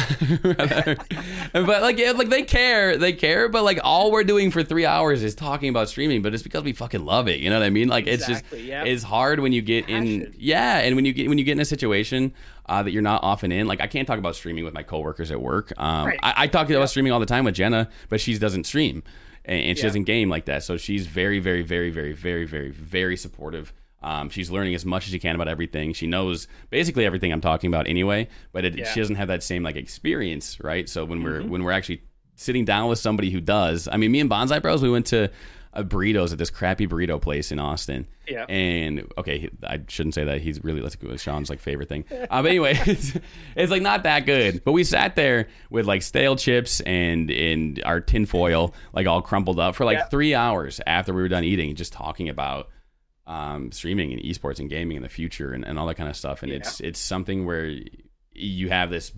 but 1.54 1.82
like, 1.82 1.98
yeah, 1.98 2.12
like 2.12 2.30
they 2.30 2.44
care, 2.44 2.98
they 2.98 3.14
care. 3.14 3.50
But 3.50 3.64
like, 3.64 3.80
all 3.84 4.12
we're 4.12 4.24
doing 4.24 4.50
for 4.52 4.64
three 4.64 4.86
hours 4.86 5.22
is 5.22 5.36
talking 5.36 5.70
about 5.70 5.90
streaming. 5.90 6.22
But 6.22 6.34
it's 6.34 6.44
because 6.44 6.64
we 6.64 6.74
fucking 6.74 7.04
love 7.06 7.28
it. 7.28 7.40
You 7.40 7.50
know 7.50 7.60
what 7.60 7.66
I 7.66 7.70
mean? 7.70 7.88
Like, 7.90 8.08
it's 8.08 8.26
just 8.26 8.42
Exactly, 8.46 8.68
yeah. 8.70 8.84
it's 8.86 9.04
hard 9.04 9.40
when 9.42 9.52
you 9.52 9.62
get 9.62 9.90
in, 9.90 10.34
yeah, 10.38 10.80
and 10.80 10.96
when 10.96 11.06
you 11.06 11.14
get 11.14 11.28
when 11.30 11.38
you 11.38 11.44
get 11.44 11.54
in 11.54 11.60
a 11.60 11.66
situation 11.66 12.34
uh, 12.68 12.84
that 12.84 12.92
you're 12.92 13.02
not 13.02 13.24
often 13.24 13.52
in. 13.52 13.68
Like, 13.68 13.82
I 13.82 13.88
can't 13.88 14.08
talk 14.08 14.18
about 14.20 14.36
streaming 14.36 14.64
with 14.64 14.74
my 14.74 14.84
coworkers 14.84 15.32
at 15.32 15.42
work. 15.42 15.72
Um, 15.78 16.08
Right. 16.08 16.20
I, 16.24 16.34
I 16.44 16.48
talk 16.48 16.70
about 16.70 16.90
streaming 16.90 17.12
all 17.12 17.20
the 17.20 17.26
time 17.26 17.46
with 17.46 17.56
Jenna, 17.56 17.90
but 18.10 18.20
she 18.22 18.38
doesn't 18.38 18.66
stream 18.66 19.04
and, 19.46 19.62
and 19.62 19.78
she 19.78 19.84
Yeah. 19.84 19.90
doesn't 19.90 20.04
game 20.06 20.30
like 20.30 20.46
that. 20.46 20.64
So 20.64 20.78
she's 20.78 21.06
very, 21.08 21.40
very, 21.40 21.62
very, 21.62 21.90
very, 21.92 22.14
very, 22.14 22.46
very, 22.46 22.72
very 22.72 23.18
supportive. 23.18 23.72
Um, 24.04 24.30
she's 24.30 24.52
learning 24.52 24.76
as 24.76 24.86
much 24.86 25.06
as 25.06 25.12
she 25.12 25.20
can 25.20 25.34
about 25.36 25.48
everything. 25.48 25.94
She 25.94 26.06
knows 26.08 26.48
basically 26.70 27.06
everything 27.06 27.32
I'm 27.32 27.42
talking 27.42 27.68
about 27.70 27.88
anyway, 27.88 28.28
but 28.52 28.64
it, 28.66 28.76
Yeah. 28.76 28.86
Mm-hmm. 28.86 28.94
she 28.94 29.00
doesn't 29.00 29.16
have 29.16 29.28
that 29.30 29.42
same 29.44 29.64
like 29.64 29.76
experience, 29.76 30.60
right? 30.62 30.88
So 30.88 31.06
when 31.06 31.24
we're 31.24 31.42
when 31.44 31.64
we're 31.64 31.72
actually 31.72 32.04
sitting 32.36 32.66
down 32.66 32.90
with 32.90 33.00
somebody 33.00 33.30
who 33.32 33.40
does, 33.42 33.88
I 33.92 33.98
mean, 33.98 34.12
me 34.12 34.20
and 34.20 34.30
Bonsai 34.30 34.62
Bros, 34.62 34.84
we 34.84 34.90
went 34.92 35.06
to 35.08 35.30
burritos 35.84 36.32
at 36.32 36.38
this 36.38 36.50
crappy 36.50 36.88
burrito 36.88 37.22
place 37.22 37.52
in 37.52 37.60
Austin. 37.60 38.08
Yeah. 38.28 38.46
And 38.46 39.12
okay, 39.18 39.50
I 39.64 39.82
shouldn't 39.88 40.16
say 40.16 40.24
that. 40.24 40.42
He's 40.42 40.64
really 40.64 40.82
let's 40.82 40.96
go 40.96 41.10
with 41.10 41.22
Sean's 41.22 41.50
like 41.50 41.60
favorite 41.60 41.90
thing. 41.90 42.06
Uh, 42.12 42.42
but 42.42 42.46
anyway, 42.48 42.74
it's, 42.86 43.14
it's 43.56 43.72
like 43.72 43.82
not 43.82 44.04
that 44.04 44.26
good. 44.26 44.64
But 44.64 44.72
we 44.72 44.84
sat 44.84 45.16
there 45.16 45.48
with 45.70 45.86
like 45.86 46.02
stale 46.02 46.36
chips 46.36 46.80
and 46.82 47.30
and 47.30 47.82
our 47.86 48.00
tinfoil 48.02 48.74
like 48.94 49.06
all 49.08 49.22
crumpled 49.22 49.60
up 49.60 49.76
for 49.76 49.86
like 49.86 49.98
Yeah. 49.98 50.06
three 50.06 50.34
hours 50.34 50.82
after 50.88 51.14
we 51.14 51.22
were 51.22 51.28
done 51.30 51.44
eating, 51.44 51.76
just 51.76 51.94
talking 51.94 52.30
about 52.30 52.70
um, 53.28 53.72
streaming 53.72 54.14
and 54.14 54.22
esports 54.22 54.60
and 54.60 54.70
gaming 54.70 54.98
in 54.98 55.04
the 55.04 55.10
future 55.10 55.52
and, 55.52 55.66
and 55.66 55.80
all 55.80 55.88
that 55.88 55.96
kind 55.96 56.10
of 56.10 56.16
stuff. 56.16 56.44
And 56.44 56.52
Yeah. 56.52 56.58
it's 56.60 56.80
it's 56.80 57.00
something 57.00 57.46
where 57.46 57.74
you 58.34 58.70
have 58.70 58.90
this. 58.90 59.12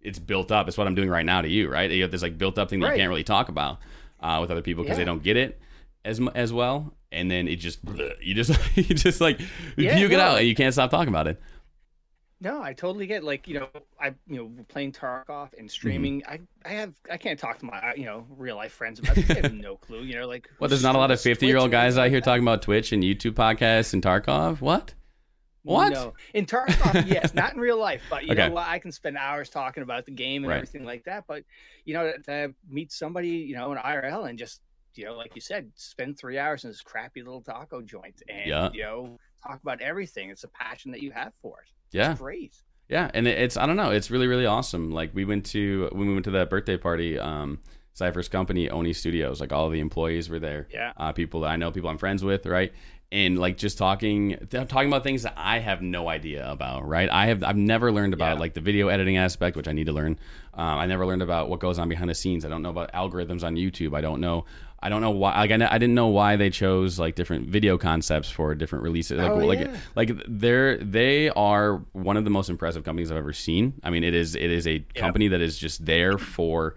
It's 0.00 0.18
built 0.18 0.50
up. 0.50 0.66
It's 0.66 0.76
what 0.76 0.88
I'm 0.88 0.96
doing 0.96 1.08
right 1.08 1.24
now 1.24 1.42
to 1.42 1.48
you, 1.48 1.68
right? 1.70 1.88
You 1.88 2.02
have 2.02 2.10
this 2.10 2.22
like 2.22 2.36
built 2.36 2.58
up 2.58 2.70
thing 2.70 2.80
that 2.80 2.86
Right. 2.88 2.94
you 2.94 3.00
can't 3.02 3.08
really 3.08 3.22
talk 3.22 3.48
about 3.48 3.78
uh, 4.20 4.38
with 4.40 4.50
other 4.50 4.62
people 4.62 4.82
because 4.82 4.96
they 4.98 5.04
don't 5.04 5.22
get 5.22 5.36
it 5.36 5.60
as 6.04 6.20
as 6.34 6.52
well, 6.52 6.94
and 7.10 7.30
then 7.30 7.48
it 7.48 7.56
just 7.56 7.80
you 8.20 8.34
just 8.34 8.58
you 8.76 8.94
just 8.94 9.20
like 9.20 9.40
Yeah, 9.76 9.96
puke 9.96 10.12
it 10.12 10.16
no. 10.16 10.22
out, 10.22 10.38
and 10.38 10.46
you 10.48 10.54
can't 10.54 10.72
stop 10.72 10.90
talking 10.90 11.08
about 11.08 11.28
it. 11.28 11.40
No, 12.40 12.60
I 12.60 12.72
totally 12.72 13.06
get 13.06 13.22
like 13.22 13.46
you 13.46 13.60
know 13.60 13.68
I 14.00 14.14
you 14.26 14.36
know 14.36 14.64
playing 14.66 14.92
Tarkov 14.92 15.52
and 15.52 15.60
mm-hmm. 15.60 15.68
streaming. 15.68 16.22
I 16.26 16.40
I 16.64 16.70
have 16.70 16.92
I 17.08 17.16
can't 17.16 17.38
talk 17.38 17.58
to 17.60 17.66
my 17.66 17.78
uh, 17.78 17.92
you 17.94 18.04
know 18.04 18.26
real 18.36 18.56
life 18.56 18.72
friends 18.72 18.98
about 18.98 19.14
this. 19.14 19.30
I 19.30 19.34
have 19.34 19.54
no 19.54 19.76
clue. 19.86 20.02
You 20.02 20.16
know 20.16 20.26
like 20.26 20.50
Well, 20.58 20.68
there's 20.68 20.82
not 20.82 20.96
a 20.96 20.98
lot 20.98 21.12
of 21.12 21.20
50 21.20 21.46
year 21.46 21.56
old 21.58 21.70
guys 21.70 21.96
out 21.96 22.08
here 22.08 22.16
like 22.16 22.24
talking 22.24 22.42
about 22.42 22.62
Twitch 22.62 22.90
and 22.90 23.02
YouTube 23.02 23.32
podcasts 23.34 23.92
and 23.94 24.02
Tarkov. 24.02 24.60
What? 24.60 24.94
What? 25.62 25.92
No, 25.92 26.14
in 26.34 26.44
Tarkov, 26.44 27.06
yes, 27.06 27.32
not 27.34 27.54
in 27.54 27.60
real 27.60 27.78
life, 27.78 28.02
but 28.10 28.24
you 28.24 28.32
Okay. 28.32 28.48
know 28.48 28.54
what? 28.54 28.66
I 28.66 28.80
can 28.80 28.90
spend 28.90 29.16
hours 29.16 29.48
talking 29.48 29.84
about 29.84 30.04
the 30.04 30.10
game 30.10 30.42
and 30.42 30.50
Right. 30.50 30.56
everything 30.56 30.84
like 30.84 31.04
that. 31.04 31.24
But 31.28 31.44
you 31.84 31.94
know 31.94 32.10
to, 32.10 32.18
to 32.22 32.54
meet 32.68 32.90
somebody 32.90 33.28
you 33.28 33.54
know 33.54 33.70
in 33.70 33.78
IRL 33.78 34.28
and 34.28 34.36
just 34.36 34.60
you 34.94 35.04
know 35.04 35.14
like 35.16 35.34
you 35.34 35.40
said, 35.40 35.70
spend 35.74 36.18
three 36.18 36.38
hours 36.38 36.64
in 36.64 36.70
this 36.70 36.80
crappy 36.82 37.22
little 37.22 37.40
taco 37.42 37.80
joint 37.82 38.22
and 38.28 38.46
Yeah. 38.46 38.70
you 38.72 38.82
know 38.82 39.18
talk 39.46 39.60
about 39.62 39.80
everything. 39.80 40.30
It's 40.30 40.44
a 40.44 40.48
passion 40.48 40.90
that 40.92 41.02
you 41.02 41.10
have 41.12 41.32
for 41.42 41.60
it. 41.62 41.70
Yeah. 41.90 42.12
It's 42.12 42.20
great. 42.20 42.54
Yeah, 42.88 43.10
and 43.14 43.26
it's 43.26 43.56
I 43.56 43.66
don't 43.66 43.76
know, 43.76 43.90
it's 43.90 44.10
really 44.10 44.26
really 44.26 44.46
awesome. 44.46 44.90
Like 44.90 45.14
we 45.14 45.24
went 45.24 45.46
to 45.46 45.88
when 45.92 46.08
we 46.08 46.12
went 46.12 46.24
to 46.26 46.30
that 46.32 46.50
birthday 46.50 46.76
party, 46.76 47.18
um, 47.18 47.60
Cypher's 47.94 48.28
company, 48.28 48.70
Oni 48.70 48.92
Studios, 48.92 49.40
like 49.40 49.52
all 49.52 49.68
the 49.68 49.80
employees 49.80 50.28
were 50.30 50.38
there. 50.38 50.66
Yeah. 50.72 50.92
uh, 50.96 51.12
people 51.12 51.40
that 51.40 51.48
I 51.48 51.56
know, 51.56 51.70
people 51.70 51.90
I'm 51.90 51.98
friends 51.98 52.24
with, 52.24 52.46
right? 52.46 52.72
And 53.10 53.38
like 53.38 53.58
just 53.58 53.76
talking, 53.76 54.38
th- 54.50 54.68
talking 54.68 54.88
about 54.88 55.04
things 55.04 55.24
that 55.24 55.34
I 55.36 55.58
have 55.58 55.82
no 55.82 56.08
idea 56.08 56.50
about, 56.50 56.88
right? 56.88 57.10
I 57.10 57.26
have 57.26 57.44
I've 57.44 57.58
never 57.58 57.92
learned 57.92 58.14
about 58.14 58.36
Yeah. 58.36 58.40
like 58.40 58.54
the 58.54 58.62
video 58.62 58.88
editing 58.88 59.18
aspect, 59.18 59.54
which 59.58 59.68
I 59.68 59.72
need 59.72 59.84
to 59.86 59.92
learn. 59.92 60.18
Um, 60.54 60.78
I 60.78 60.86
never 60.86 61.04
learned 61.04 61.20
about 61.20 61.50
what 61.50 61.60
goes 61.60 61.78
on 61.78 61.90
behind 61.90 62.08
the 62.08 62.14
scenes. 62.14 62.46
I 62.46 62.48
don't 62.48 62.62
know 62.62 62.70
about 62.70 62.90
algorithms 62.94 63.44
on 63.44 63.56
YouTube. 63.56 63.94
I 63.94 64.00
don't 64.00 64.20
know. 64.22 64.46
I 64.84 64.88
don't 64.88 65.00
know 65.00 65.10
why. 65.10 65.38
Like 65.38 65.50
I, 65.52 65.68
I 65.74 65.78
didn't 65.78 65.94
know 65.94 66.08
why 66.08 66.34
they 66.36 66.50
chose 66.50 66.98
like 66.98 67.14
different 67.14 67.46
video 67.48 67.78
concepts 67.78 68.28
for 68.30 68.54
different 68.54 68.82
releases. 68.82 69.18
Like, 69.20 69.30
Oh, 69.30 69.36
like, 69.36 69.60
yeah. 69.60 69.76
like 69.94 70.10
they're 70.26 70.76
they 70.78 71.28
are 71.30 71.76
one 71.92 72.16
of 72.16 72.24
the 72.24 72.30
most 72.30 72.50
impressive 72.50 72.82
companies 72.84 73.10
I've 73.10 73.16
ever 73.18 73.32
seen. 73.32 73.74
I 73.84 73.90
mean, 73.90 74.02
it 74.02 74.14
is 74.14 74.34
it 74.34 74.50
is 74.50 74.66
a 74.66 74.80
company 74.94 75.28
that 75.28 75.40
is 75.40 75.56
just 75.56 75.86
there 75.86 76.18
for 76.18 76.74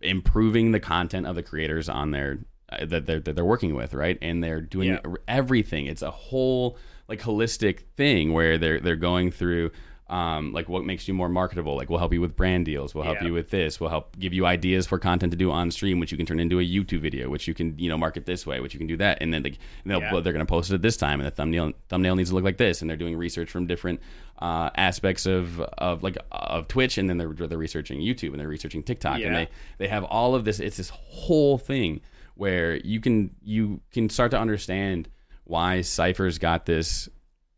improving 0.00 0.72
the 0.72 0.80
content 0.80 1.26
of 1.26 1.34
the 1.34 1.42
creators 1.42 1.88
on 1.88 2.10
their 2.10 2.38
uh, 2.70 2.84
that 2.86 3.06
they're, 3.06 3.20
that 3.20 3.34
they're 3.36 3.44
working 3.44 3.74
with, 3.74 3.94
right? 3.94 4.18
And 4.20 4.42
they're 4.42 4.60
doing 4.60 4.90
Yeah. 4.90 5.00
everything. 5.28 5.86
It's 5.86 6.02
a 6.02 6.10
whole 6.10 6.76
like 7.08 7.20
holistic 7.22 7.80
thing 7.96 8.32
where 8.32 8.58
they're 8.58 8.80
they're 8.80 8.96
going 8.96 9.30
through 9.30 9.70
um, 10.08 10.52
like 10.52 10.68
what 10.68 10.84
makes 10.84 11.08
you 11.08 11.14
more 11.14 11.28
marketable. 11.30 11.76
Like 11.76 11.88
we'll 11.88 11.98
help 11.98 12.12
you 12.12 12.20
with 12.20 12.36
brand 12.36 12.66
deals. 12.66 12.94
We'll 12.94 13.04
help 13.04 13.20
Yeah. 13.22 13.28
you 13.28 13.32
with 13.32 13.48
this. 13.50 13.80
We'll 13.80 13.88
help 13.90 14.18
give 14.18 14.34
you 14.34 14.44
ideas 14.44 14.86
for 14.86 14.98
content 14.98 15.30
to 15.32 15.36
do 15.36 15.50
on 15.50 15.70
stream, 15.70 15.98
which 15.98 16.12
you 16.12 16.18
can 16.18 16.26
turn 16.26 16.38
into 16.40 16.58
a 16.60 16.62
YouTube 16.62 17.00
video, 17.00 17.30
which 17.30 17.48
you 17.48 17.54
can 17.54 17.78
you 17.78 17.88
know 17.88 17.96
market 17.96 18.26
this 18.26 18.46
way, 18.46 18.60
which 18.60 18.74
you 18.74 18.78
can 18.78 18.86
do 18.86 18.98
that, 18.98 19.18
and 19.22 19.32
then 19.32 19.42
like, 19.42 19.58
they'll, 19.86 20.00
Yeah. 20.00 20.20
they're 20.20 20.32
going 20.34 20.44
to 20.44 20.50
post 20.50 20.70
it 20.70 20.74
at 20.74 20.82
this 20.82 20.96
time, 20.98 21.20
and 21.20 21.26
the 21.26 21.30
thumbnail 21.30 21.72
thumbnail 21.88 22.16
needs 22.16 22.28
to 22.28 22.34
look 22.34 22.44
like 22.44 22.58
this, 22.58 22.80
and 22.82 22.90
they're 22.90 22.96
doing 22.98 23.16
research 23.16 23.50
from 23.50 23.66
different 23.66 24.00
uh, 24.40 24.68
aspects 24.76 25.24
of 25.26 25.60
of 25.60 26.02
like 26.02 26.18
of 26.32 26.68
Twitch, 26.68 26.98
and 26.98 27.08
then 27.08 27.16
they're 27.16 27.32
they're 27.32 27.56
researching 27.56 28.00
YouTube, 28.00 28.32
and 28.32 28.40
they're 28.40 28.48
researching 28.48 28.82
TikTok, 28.82 29.20
and 29.20 29.34
they 29.34 29.48
they 29.78 29.88
have 29.88 30.04
all 30.04 30.34
of 30.34 30.44
this. 30.44 30.60
It's 30.60 30.76
this 30.76 30.90
whole 30.90 31.56
thing 31.56 32.00
where 32.34 32.76
you 32.76 33.00
can 33.00 33.30
you 33.42 33.80
can 33.90 34.10
start 34.10 34.32
to 34.32 34.38
understand 34.38 35.08
why 35.44 35.80
Cypher's 35.80 36.38
got 36.38 36.66
this 36.66 37.08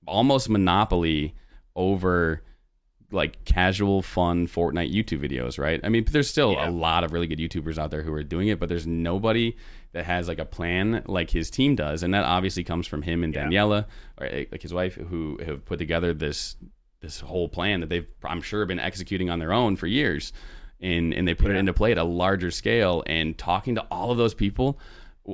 almost 0.07 0.49
monopoly 0.49 1.35
over 1.77 2.43
like 3.13 3.45
casual 3.45 4.03
fun 4.03 4.49
Fortnite 4.49 4.93
YouTube 4.93 5.21
videos, 5.21 5.59
right? 5.61 5.79
I 5.85 5.89
mean, 5.89 6.05
there's 6.11 6.29
still 6.29 6.53
Yeah. 6.55 6.69
a 6.69 6.73
lot 6.73 7.05
of 7.05 7.13
really 7.13 7.29
good 7.29 7.39
YouTubers 7.39 7.79
out 7.79 7.93
there 7.93 8.03
who 8.03 8.13
are 8.13 8.25
doing 8.25 8.49
it, 8.49 8.59
but 8.59 8.69
there's 8.69 8.85
nobody 8.87 9.55
that 9.93 10.05
has 10.07 10.27
like 10.27 10.41
a 10.41 10.45
plan 10.45 11.05
like 11.07 11.31
his 11.31 11.49
team 11.49 11.77
does, 11.77 12.03
and 12.03 12.13
that 12.15 12.25
obviously 12.25 12.65
comes 12.65 12.89
from 12.89 13.03
him 13.03 13.23
and 13.23 13.33
Yeah. 13.33 13.45
Daniela, 13.47 13.87
or 14.19 14.27
eh, 14.27 14.47
like 14.51 14.63
his 14.63 14.75
wife, 14.75 14.97
who 14.97 15.39
have 15.47 15.65
put 15.65 15.79
together 15.79 16.13
this 16.13 16.57
this 17.01 17.21
whole 17.21 17.49
plan 17.49 17.81
that 17.81 17.91
they've 17.91 18.09
I'm 18.25 18.41
sure 18.43 18.67
been 18.67 18.81
executing 18.81 19.31
on 19.31 19.39
their 19.39 19.53
own 19.53 19.77
for 19.77 19.87
years, 19.87 20.33
and 20.81 21.15
and 21.15 21.29
they 21.29 21.35
put 21.35 21.53
it 21.53 21.57
into 21.57 21.73
play 21.73 21.93
at 21.93 21.99
a 21.99 22.05
larger 22.05 22.51
scale. 22.51 23.05
And 23.07 23.39
talking 23.39 23.77
to 23.77 23.83
all 23.91 24.11
of 24.11 24.19
those 24.19 24.35
people, 24.35 24.81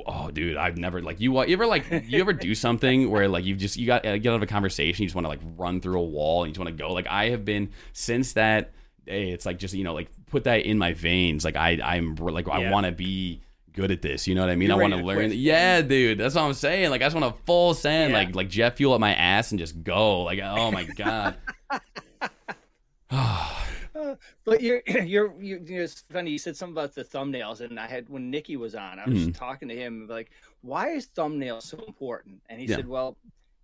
oh 0.05 0.31
dude, 0.31 0.57
I've 0.57 0.77
never 0.77 1.01
like 1.01 1.19
you. 1.19 1.33
You 1.45 1.53
ever 1.53 1.65
like 1.67 1.85
you 2.07 2.19
ever 2.19 2.33
do 2.33 2.55
something 2.55 3.09
where 3.09 3.27
like 3.27 3.45
you 3.45 3.55
just 3.55 3.77
you 3.77 3.85
got 3.87 4.05
uh, 4.05 4.17
get 4.17 4.31
out 4.31 4.35
of 4.35 4.43
a 4.43 4.47
conversation, 4.47 5.03
you 5.03 5.07
just 5.07 5.15
want 5.15 5.25
to 5.25 5.29
like 5.29 5.41
run 5.57 5.81
through 5.81 5.99
a 5.99 6.03
wall, 6.03 6.43
and 6.43 6.49
you 6.49 6.53
just 6.53 6.65
want 6.65 6.75
to 6.75 6.83
go. 6.83 6.91
Like 6.93 7.07
I 7.07 7.29
have 7.29 7.45
been 7.45 7.69
since 7.93 8.33
that 8.33 8.71
day. 9.05 9.31
It's 9.31 9.45
like 9.45 9.59
just 9.59 9.73
you 9.73 9.83
know 9.83 9.93
like 9.93 10.09
put 10.27 10.45
that 10.45 10.65
in 10.65 10.77
my 10.77 10.93
veins. 10.93 11.45
Like 11.45 11.55
I 11.55 11.79
I'm 11.83 12.15
like 12.15 12.47
I 12.47 12.71
want 12.71 12.85
to 12.85 12.91
be 12.91 13.41
good 13.73 13.91
at 13.91 14.01
this. 14.01 14.27
You 14.27 14.35
know 14.35 14.41
what 14.41 14.49
I 14.49 14.55
mean? 14.55 14.69
You're 14.69 14.77
I 14.79 14.81
want 14.81 14.93
to 14.93 15.03
learn. 15.03 15.17
quit. 15.29 15.33
Yeah, 15.33 15.81
dude, 15.81 16.17
that's 16.17 16.35
what 16.35 16.43
I'm 16.43 16.53
saying. 16.53 16.89
Like 16.89 17.01
I 17.01 17.05
just 17.05 17.15
want 17.15 17.35
to 17.35 17.43
full 17.45 17.73
send 17.73 18.11
Yeah. 18.11 18.19
like 18.19 18.35
like 18.35 18.49
jet 18.49 18.77
fuel 18.77 18.93
up 18.93 18.99
my 18.99 19.13
ass 19.13 19.51
and 19.51 19.59
just 19.59 19.83
go. 19.83 20.21
Like 20.21 20.39
oh 20.41 20.71
my 20.71 20.83
god. 20.83 21.35
But 24.45 24.61
you're 24.61 24.81
you're 24.87 25.33
you, 25.41 25.61
you 25.65 25.77
know, 25.77 25.83
it's 25.83 26.01
funny. 26.01 26.31
You 26.31 26.37
said 26.37 26.57
something 26.57 26.73
about 26.73 26.95
the 26.95 27.03
thumbnails, 27.03 27.61
and 27.61 27.79
I 27.79 27.87
had 27.87 28.09
when 28.09 28.29
Nikki 28.31 28.57
was 28.57 28.75
on, 28.75 28.99
I 28.99 29.07
was 29.07 29.29
Mhm. 29.29 29.33
talking 29.33 29.69
to 29.69 29.75
him 29.75 30.07
like, 30.09 30.31
why 30.61 30.89
is 30.89 31.07
thumbnails 31.07 31.63
so 31.63 31.83
important? 31.87 32.41
And 32.49 32.59
he 32.59 32.67
Yeah. 32.67 32.75
said, 32.77 32.87
well, 32.87 33.17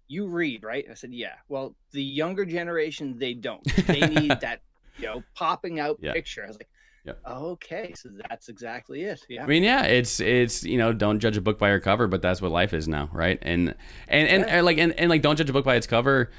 you 0.08 0.28
read, 0.28 0.64
right? 0.64 0.86
I 0.90 0.94
said, 0.96 1.14
yeah. 1.14 1.36
Well, 1.48 1.76
the 1.92 2.04
younger 2.04 2.46
generation, 2.46 3.18
they 3.18 3.34
don't. 3.34 3.66
They 3.88 4.06
need 4.06 4.40
that, 4.42 4.62
you 4.98 5.08
know, 5.08 5.24
popping 5.36 5.80
out 5.80 6.00
Yeah. 6.02 6.14
picture. 6.14 6.44
I 6.44 6.48
was 6.48 6.58
like, 6.58 6.70
okay, 7.28 7.94
so 7.94 8.10
that's 8.30 8.50
exactly 8.50 9.04
it. 9.04 9.22
Yeah. 9.30 9.44
I 9.44 9.48
mean, 9.48 9.64
yeah, 9.64 9.84
it's 9.84 10.20
it's 10.20 10.64
you 10.64 10.78
know, 10.78 10.94
don't 10.94 11.20
judge 11.20 11.38
a 11.38 11.42
book 11.42 11.60
by 11.60 11.70
your 11.70 11.80
cover, 11.80 12.08
but 12.08 12.22
that's 12.22 12.42
what 12.42 12.52
life 12.52 12.74
is 12.74 12.88
now, 12.88 13.10
right? 13.12 13.40
And 13.42 13.76
and 14.08 14.28
and, 14.28 14.44
Yeah. 14.44 14.56
and 14.58 14.66
like 14.66 14.78
and, 14.78 14.94
and 14.94 15.10
like 15.10 15.22
don't 15.22 15.36
judge 15.36 15.50
a 15.50 15.54
book 15.54 15.66
by 15.66 15.76
its 15.76 15.88
cover. 15.88 16.32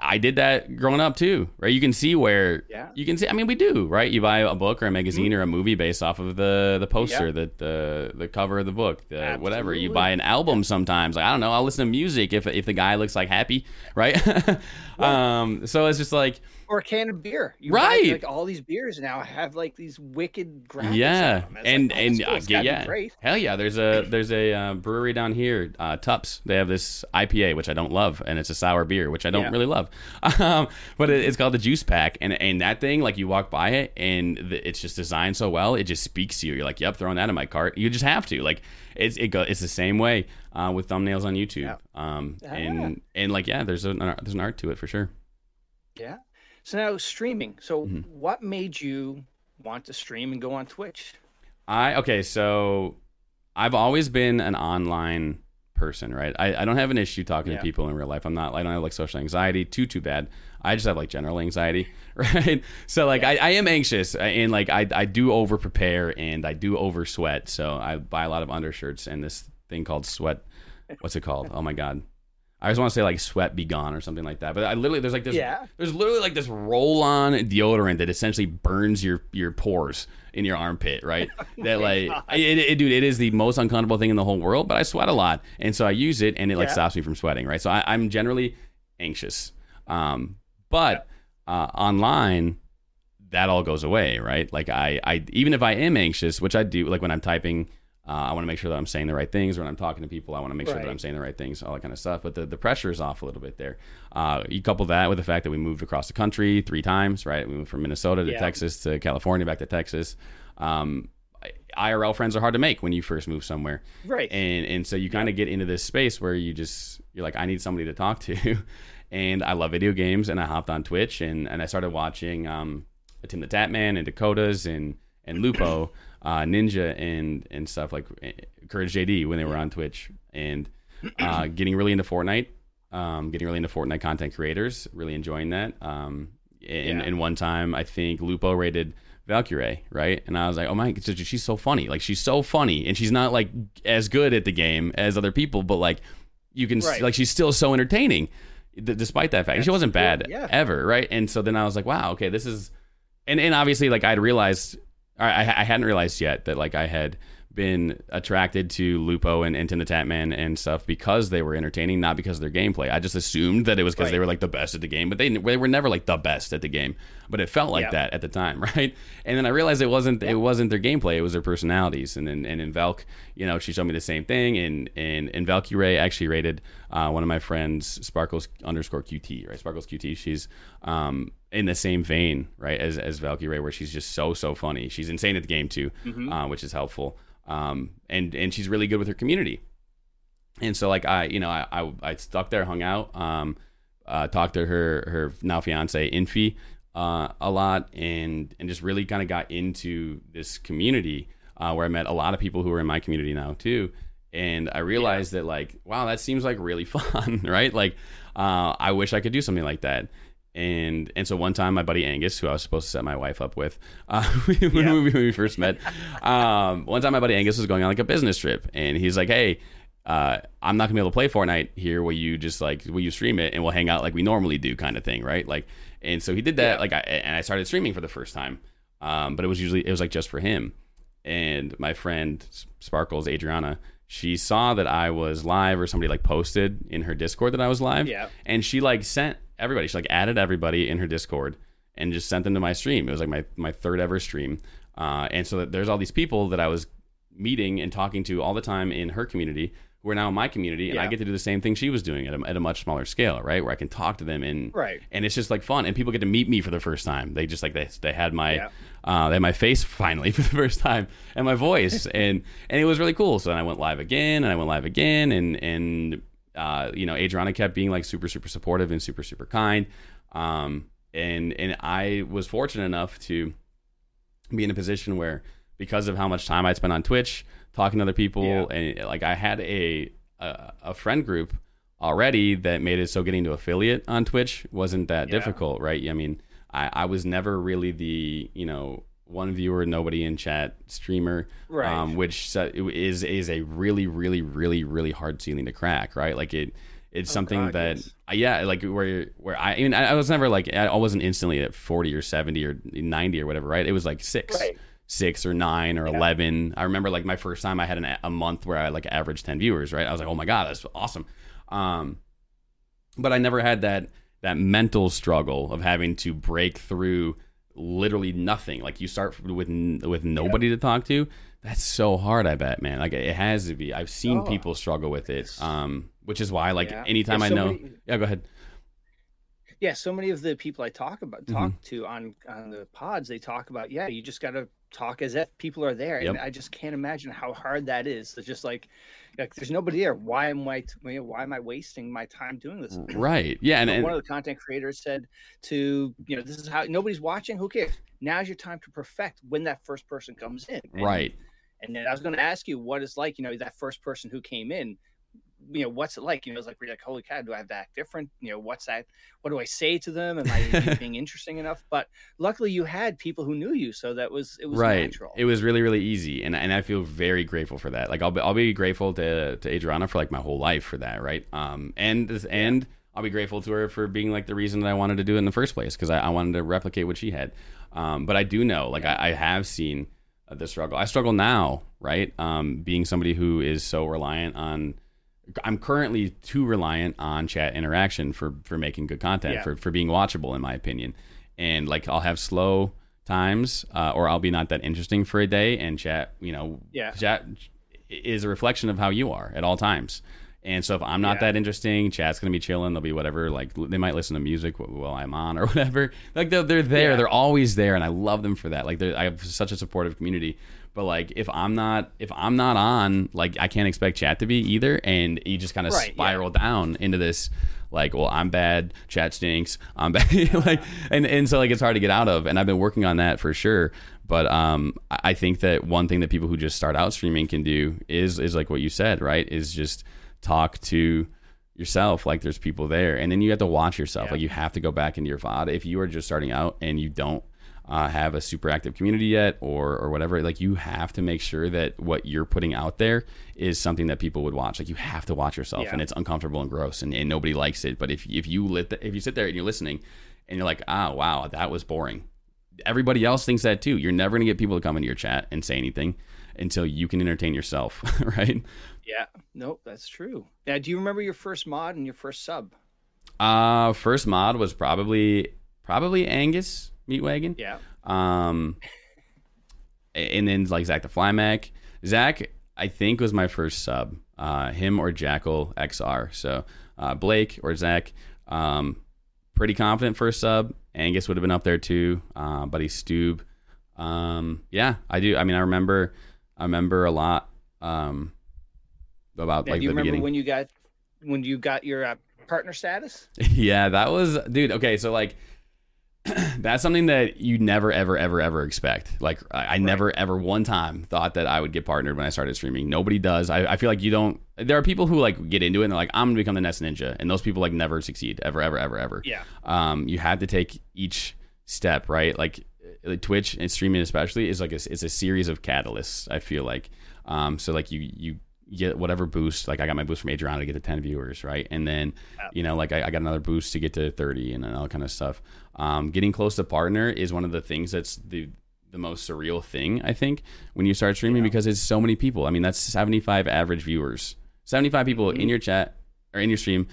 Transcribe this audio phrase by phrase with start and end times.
[0.00, 1.72] I did that growing up too, right?
[1.72, 2.84] You can see where Yeah.
[2.84, 2.92] Mm-hmm.
[2.94, 3.28] you can see.
[3.28, 4.08] I mean, we do, right?
[4.10, 6.86] You buy a book or a magazine or a movie based off of the the
[6.86, 7.32] poster, Yeah.
[7.32, 9.74] the the the cover of the book, the whatever.
[9.74, 11.16] You buy an album sometimes.
[11.16, 13.64] Like I don't know, I'll listen to music if if the guy looks like happy,
[13.96, 14.16] right?
[14.98, 17.54] um, so it's just like or a can of beer.
[17.58, 18.12] You buy, Right.
[18.12, 20.94] like all these beers now have like these wicked graphics.
[20.96, 21.56] yeah, on them.
[21.64, 21.98] It's and like,
[22.28, 22.56] oh, and cool.
[22.56, 23.12] uh, yeah, great.
[23.20, 23.56] hell yeah.
[23.56, 26.42] There's a there's a uh, brewery down here, uh, Tupps.
[26.44, 29.30] They have this IPA which I don't love, and it's a sour beer which I
[29.30, 29.50] don't Yeah.
[29.50, 29.88] really love.
[30.38, 33.50] Um, but it, it's called the Juice Pack, and and that thing like you walk
[33.50, 36.54] by it, and the, it's just designed so well, it just speaks to you.
[36.54, 37.76] You're like, yep, throwing that in my cart.
[37.78, 38.60] You just have to like.
[38.94, 41.62] It's it go, it's the same way uh, with thumbnails on YouTube.
[41.62, 41.76] Yeah.
[41.94, 42.48] Um, Ah.
[42.52, 45.08] and and like yeah, there's an art- there's an art to it for sure.
[45.98, 46.16] Yeah.
[46.68, 47.56] So now streaming.
[47.62, 48.00] So Mm-hmm.
[48.10, 49.24] what made you
[49.64, 51.14] want to stream and go on Twitch?
[51.66, 52.96] I okay, so
[53.56, 55.38] I've always been an online
[55.74, 56.36] person, right?
[56.38, 57.58] I, I don't have an issue talking Yeah.
[57.58, 58.26] to people in real life.
[58.26, 60.28] I'm not I don't have like social anxiety too too bad.
[60.60, 62.62] I just have like general anxiety, right?
[62.86, 66.52] So like I, I am anxious and like I, I do over prepare and I
[66.52, 67.48] do over sweat.
[67.48, 70.44] So I buy a lot of undershirts and this thing called sweat.
[71.00, 71.48] What's it called?
[71.50, 72.02] Oh my god.
[72.60, 74.54] I just want to say like sweat be gone or something like that.
[74.54, 75.66] But I literally there's like this Yeah.
[75.76, 80.56] there's literally like this roll on deodorant that essentially burns your your pores in your
[80.56, 81.28] armpit, right?
[81.58, 84.66] that like it, it, dude, it is the most uncomfortable thing in the whole world.
[84.68, 87.02] But I sweat a lot, and so I use it, and it like stops me
[87.02, 87.60] from sweating, right?
[87.60, 88.56] So I, I'm generally
[89.00, 89.52] anxious.
[89.86, 90.36] Um,
[90.68, 91.06] but
[91.46, 92.58] uh, online,
[93.30, 94.52] that all goes away, right?
[94.52, 97.68] Like I, I even if I am anxious, which I do, like when I'm typing,
[98.08, 99.58] uh, I want to make sure that I'm saying the right things.
[99.58, 101.36] When I'm talking to people, I want to make sure that I'm saying the right
[101.36, 102.22] things, all that kind of stuff.
[102.22, 103.76] But the, the pressure is off a little bit there.
[104.12, 107.26] Uh, you couple that with the fact that we moved across the country three times,
[107.26, 107.46] right?
[107.46, 108.38] We moved from Minnesota to Yeah.
[108.40, 110.16] Texas to California, back to Texas.
[110.56, 111.10] Um,
[111.76, 114.32] IRL friends are hard to make when you first move somewhere Right.
[114.32, 117.36] and and so you kind of get into this space where you just you're like
[117.36, 118.56] I need somebody to talk to,
[119.12, 122.46] and I love video games, and I hopped on Twitch and and I started watching
[122.48, 122.86] um
[123.28, 125.92] Tim the Tatman and Dakotaz and and Lupo,
[126.22, 128.32] uh, Ninja and and stuff like eh,
[128.68, 130.68] Courage JD when they were on Twitch and
[131.18, 132.48] uh, getting really into Fortnite,
[132.92, 135.74] um, getting really into Fortnite content creators, really enjoying that.
[135.80, 136.30] Um,
[136.68, 137.04] and, Yeah.
[137.04, 138.94] and one time I think Lupo rated
[139.28, 140.22] Valkyrae, right?
[140.26, 141.86] And I was like, oh my, she's so funny.
[141.88, 143.50] Like she's so funny, and she's not like
[143.84, 146.00] as good at the game as other people, but like
[146.52, 147.00] you can Right.
[147.02, 148.28] like she's still so entertaining,
[148.74, 149.56] d- despite that fact.
[149.56, 150.48] And she wasn't bad yeah.
[150.50, 151.06] ever, right?
[151.10, 152.70] And so then I was like, wow, okay, this is,
[153.26, 154.78] and and obviously like I'd realized,
[155.18, 157.16] I, I hadn't realized yet that like I had
[157.54, 162.16] been attracted to Lupo and, and the Tatman and stuff because they were entertaining, not
[162.16, 162.88] because of their gameplay.
[162.88, 165.08] I just assumed that it was because they were like the best at the game,
[165.08, 166.94] but they, they were never like the best at the game.
[167.28, 167.90] But it felt like Yeah.
[167.90, 168.94] that at the time, right?
[169.24, 172.16] And then I realized it wasn't it wasn't their gameplay; it was their personalities.
[172.16, 173.04] And then and in Valk,
[173.34, 174.56] you know, she showed me the same thing.
[174.56, 176.62] And and and Valkyrae actually rated
[176.92, 179.58] uh, one of my friends, Sparkles underscore QT, right?
[179.58, 180.16] Sparkles QT.
[180.16, 180.46] She's
[180.82, 184.88] um, in the same vein, right, as as Valkyrae, where she's just so so funny.
[184.88, 185.90] She's insane at the game too,
[186.32, 187.18] uh, which is helpful.
[187.46, 189.60] Um, and and she's really good with her community.
[190.60, 193.56] And so like I, you know, I I, I stuck there, hung out, um,
[194.06, 196.56] uh, talked to her her now fiance Infi
[196.94, 201.84] uh, a lot, and and just really kind of got into this community uh, where
[201.84, 203.92] I met a lot of people who are in my community now too.
[204.32, 207.72] And I realized that like, wow, that seems like really fun, right?
[207.72, 207.96] Like,
[208.36, 210.08] uh, I wish I could do something like that.
[210.58, 213.14] And and so one time, my buddy Angus, who I was supposed to set my
[213.14, 213.78] wife up with,
[214.08, 214.92] uh, when, Yeah.
[214.94, 215.78] we, when we first met,
[216.22, 219.16] um, one time my buddy Angus was going on like a business trip, and he's
[219.16, 219.60] like, "Hey,
[220.04, 222.02] uh, I'm not gonna be able to play Fortnite here.
[222.02, 224.58] Will you just like will you stream it and we'll hang out like we normally
[224.58, 225.46] do, kind of thing, right?
[225.46, 225.66] Like,
[226.02, 226.74] and so he did that.
[226.74, 226.80] Yeah.
[226.80, 228.58] Like, I, and I started streaming for the first time,
[229.00, 230.72] um, but it was usually it was like just for him.
[231.24, 232.44] And my friend
[232.80, 237.52] Sparkles Adriana, she saw that I was live or somebody like posted in her Discord
[237.52, 238.28] that I was live, Yeah.
[238.46, 239.88] and she like sent everybody.
[239.88, 241.56] She like added everybody in her Discord
[241.96, 243.08] and just sent them to my stream.
[243.08, 244.60] It was like my my third ever stream,
[244.96, 246.86] uh, and so that there's all these people that I was
[247.34, 250.46] meeting and talking to all the time in her community who are now in my
[250.46, 252.56] community, and I get to do the same thing she was doing at a, at
[252.56, 253.64] a much smaller scale, right?
[253.64, 255.00] Where I can talk to them and Right.
[255.10, 257.34] and it's just like fun, and people get to meet me for the first time.
[257.34, 258.68] They just like they they had my Yeah.
[259.02, 262.80] uh, they had my face finally for the first time and my voice, and and
[262.80, 263.40] it was really cool.
[263.40, 266.22] So then I went live again, and I went live again, and and
[266.58, 269.86] uh, you know Adriana kept being like super super supportive and super super kind,
[270.32, 273.54] um, and and I was fortunate enough to
[274.54, 275.42] be in a position where
[275.78, 278.76] because of how much time I'd spent on Twitch talking to other people Yeah.
[278.76, 281.54] and like I had a a, a friend group
[282.00, 285.32] already that made it so getting to affiliate on Twitch wasn't that Yeah.
[285.38, 286.08] difficult, right?
[286.08, 286.40] I mean,
[286.72, 291.86] I, I was never really the you know one viewer, nobody in chat streamer, Right.
[291.92, 296.36] um, which is is a really, really, really, really hard ceiling to crack, right?
[296.36, 296.72] Like it,
[297.12, 298.14] it's something Oh, God, that, yes.
[298.30, 301.22] uh, yeah, like where where I, I mean, I I was never like I wasn't
[301.22, 303.86] instantly at forty or seventy or ninety or whatever, right?
[303.86, 304.58] It was like six.
[304.58, 304.76] Right.
[305.10, 306.16] Six or nine or Yeah.
[306.18, 306.74] eleven.
[306.76, 309.46] I remember like my first time I had an, a month where I like averaged
[309.46, 309.90] ten viewers.
[309.90, 311.24] Right, I was like, oh my god, that's awesome.
[311.70, 312.18] Um,
[313.16, 314.10] but I never had that
[314.42, 317.36] that mental struggle of having to break through
[317.78, 318.80] literally nothing.
[318.82, 321.26] Like you start with with nobody to talk to.
[321.62, 322.46] That's so hard.
[322.46, 322.98] I bet, man.
[322.98, 323.92] Like it has to be.
[323.94, 324.42] I've seen Oh.
[324.44, 325.50] people struggle with it.
[325.60, 327.04] Um, which is why, like, Yeah.
[327.06, 328.42] anytime Yeah, I so know, many- yeah, go ahead.
[329.80, 331.54] yeah so many of the people i talk about Mm-hmm.
[331.54, 335.22] talk to on on the pods they talk about yeah you just got to talk
[335.22, 336.30] as if people are there Yep.
[336.30, 338.88] and i just can't imagine how hard that is it's just like
[339.38, 342.98] like there's nobody there why am i why am i wasting my time doing this
[343.14, 343.58] Right.
[343.60, 345.26] Yeah, and, and one of the content creators said
[345.62, 349.40] to you know this is how nobody's watching who cares now's your time to perfect
[349.48, 351.34] when that first person comes in And- right.
[351.82, 354.02] and then i was going to ask you what it's like you know that first
[354.02, 354.96] person who came in
[355.70, 357.56] you know what's it like you know it's like we're like holy cow do i
[357.56, 359.04] have to act different you know what's that
[359.42, 363.18] what do i say to them am i being interesting enough but luckily you had
[363.18, 365.02] people who knew you so that was it was right.
[365.02, 368.10] natural It was really, really easy, and and I feel very grateful for that.
[368.10, 370.98] Like I'll be, I'll be grateful to to Adriana for like my whole life for
[370.98, 371.46] that, right?
[371.52, 374.94] Um, and and I'll be grateful to her for being like the reason that I
[374.94, 377.16] wanted to do it in the first place because I, I wanted to replicate what
[377.16, 377.52] she had.
[377.92, 380.06] Um, but I do know, like I, I have seen
[380.48, 380.98] uh, the struggle.
[380.98, 382.32] I struggle now, right?
[382.38, 384.94] Um, being somebody who is so reliant on.
[385.64, 389.62] I'm currently too reliant on chat interaction for for making good content Yeah.
[389.62, 391.14] for for being watchable in my opinion.
[391.56, 392.92] And like I'll have slow
[393.24, 396.80] times uh, or I'll be not that interesting for a day and chat, you know,
[396.92, 397.10] Yeah.
[397.12, 397.44] chat
[398.08, 400.22] is a reflection of how you are at all times.
[400.62, 401.40] And so if I'm not Yeah.
[401.52, 402.92] that interesting, chat's gonna be chilling.
[402.92, 403.50] They'll be whatever.
[403.50, 406.12] Like they might listen to music while I'm on or whatever.
[406.34, 407.10] Like they're they're there.
[407.10, 407.16] Yeah.
[407.16, 408.84] They're always there, and I love them for that.
[408.86, 410.58] Like I have such a supportive community.
[410.94, 414.46] But like if I'm not if I'm not on, like I can't expect chat to
[414.46, 415.00] be either.
[415.04, 416.14] And you just kind of Right, yeah.
[416.14, 417.50] spiral down into this
[417.90, 418.92] like, well, I'm bad.
[419.06, 419.78] Chat stinks.
[419.96, 420.54] I'm bad.
[420.66, 422.46] like and and so like it's hard to get out of.
[422.46, 423.92] And I've been working on that for sure.
[424.26, 427.46] But um, I I think that one thing that people who just start out streaming
[427.46, 429.46] can do is is like what you said, right?
[429.48, 430.04] Is just
[430.40, 431.26] talk to
[431.74, 434.26] yourself like there's people there, and then you have to watch yourself.
[434.26, 434.32] Yeah.
[434.32, 436.76] Like you have to go back into your VOD if you are just starting out
[436.80, 437.42] and you don't
[437.88, 440.42] uh, have a super active community yet or or whatever.
[440.42, 443.24] Like you have to make sure that what you're putting out there
[443.56, 444.78] is something that people would watch.
[444.78, 445.92] Like you have to watch yourself, Yeah.
[445.94, 447.98] and it's uncomfortable and gross, and, and nobody likes it.
[447.98, 450.00] But if if you lit the, if you sit there and you're listening,
[450.48, 452.24] and you're like, ah, wow, that was boring
[452.86, 453.98] everybody else thinks that too.
[453.98, 456.14] You're never going to get people to come into your chat and say anything
[456.56, 458.04] until you can entertain yourself,
[458.36, 458.62] right?
[459.04, 459.24] yeah
[459.54, 462.74] nope that's true now do you remember your first mod and your first sub
[463.40, 465.48] Uh, first mod was probably
[465.82, 467.54] probably Angus Meatwagon.
[467.58, 468.76] yeah Um,
[470.14, 471.70] and then like Zach the Flymac.
[472.04, 474.16] Zach, I think was my first sub.
[474.36, 476.32] Uh, him or Jackal XR.
[476.34, 476.64] So
[476.96, 478.12] uh, Blake or Zach.
[478.46, 479.00] Um,
[479.54, 480.74] pretty confident first sub.
[480.94, 482.22] Angus would have been up there too.
[482.36, 483.42] Uh, Buddy Stube.
[483.96, 485.36] Um, yeah, I do.
[485.36, 486.14] I mean, I remember.
[486.56, 487.48] I remember a lot.
[487.80, 488.32] Um,
[489.36, 490.22] about Now, like do you the remember beginning.
[490.22, 490.66] when you got
[491.22, 492.14] when you got your uh,
[492.48, 494.72] partner status yeah, that was dude.
[494.72, 495.36] Okay, so like
[496.58, 499.20] that's something that you never ever ever ever expect.
[499.20, 502.30] Like I, I never ever one time thought that I would get partnered when I
[502.30, 502.88] started streaming.
[502.88, 503.50] Nobody does.
[503.50, 504.40] I, I feel like you don't.
[504.56, 506.60] There are people who like get into it and they're like, I'm gonna become the
[506.60, 509.22] next ninja, and those people like never succeed ever ever ever ever.
[509.24, 512.36] yeah Um, you have to take each step right.
[512.38, 512.64] Like
[513.06, 516.28] uh, Twitch and streaming especially is like a, it's a series of catalysts.
[516.30, 516.90] I feel like.
[517.24, 518.36] Um, so like you you
[518.74, 519.68] get whatever boost.
[519.68, 521.66] Like I got my boost from Adriana to get to ten viewers, right?
[521.70, 522.12] And then
[522.52, 524.90] you know like I, I got another boost to get to thirty and all that
[524.90, 525.42] kind of stuff.
[525.76, 528.48] Um, getting close to partner is one of the things that's the
[528.90, 530.42] the most surreal thing I think
[530.72, 532.46] when you start streaming because it's so many people.
[532.46, 535.96] I mean that's seventy five average viewers, seventy five people in your chat
[536.34, 536.88] or in your stream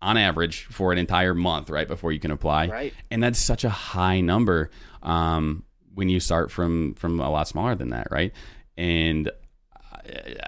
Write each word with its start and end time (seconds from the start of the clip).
on 0.00 0.16
average 0.16 0.64
for 0.64 0.90
an 0.90 0.98
entire 0.98 1.34
month, 1.34 1.70
right 1.70 1.86
before 1.86 2.10
you 2.10 2.18
can 2.18 2.32
apply 2.32 2.66
right 2.66 2.94
and 3.10 3.22
that's 3.22 3.38
such 3.38 3.62
a 3.62 3.70
high 3.70 4.20
number 4.20 4.70
um, 5.02 5.64
when 5.94 6.08
you 6.08 6.18
start 6.18 6.50
from 6.50 6.94
from 6.94 7.20
a 7.20 7.30
lot 7.30 7.46
smaller 7.48 7.74
than 7.74 7.90
that, 7.90 8.08
right? 8.10 8.32
And 8.76 9.30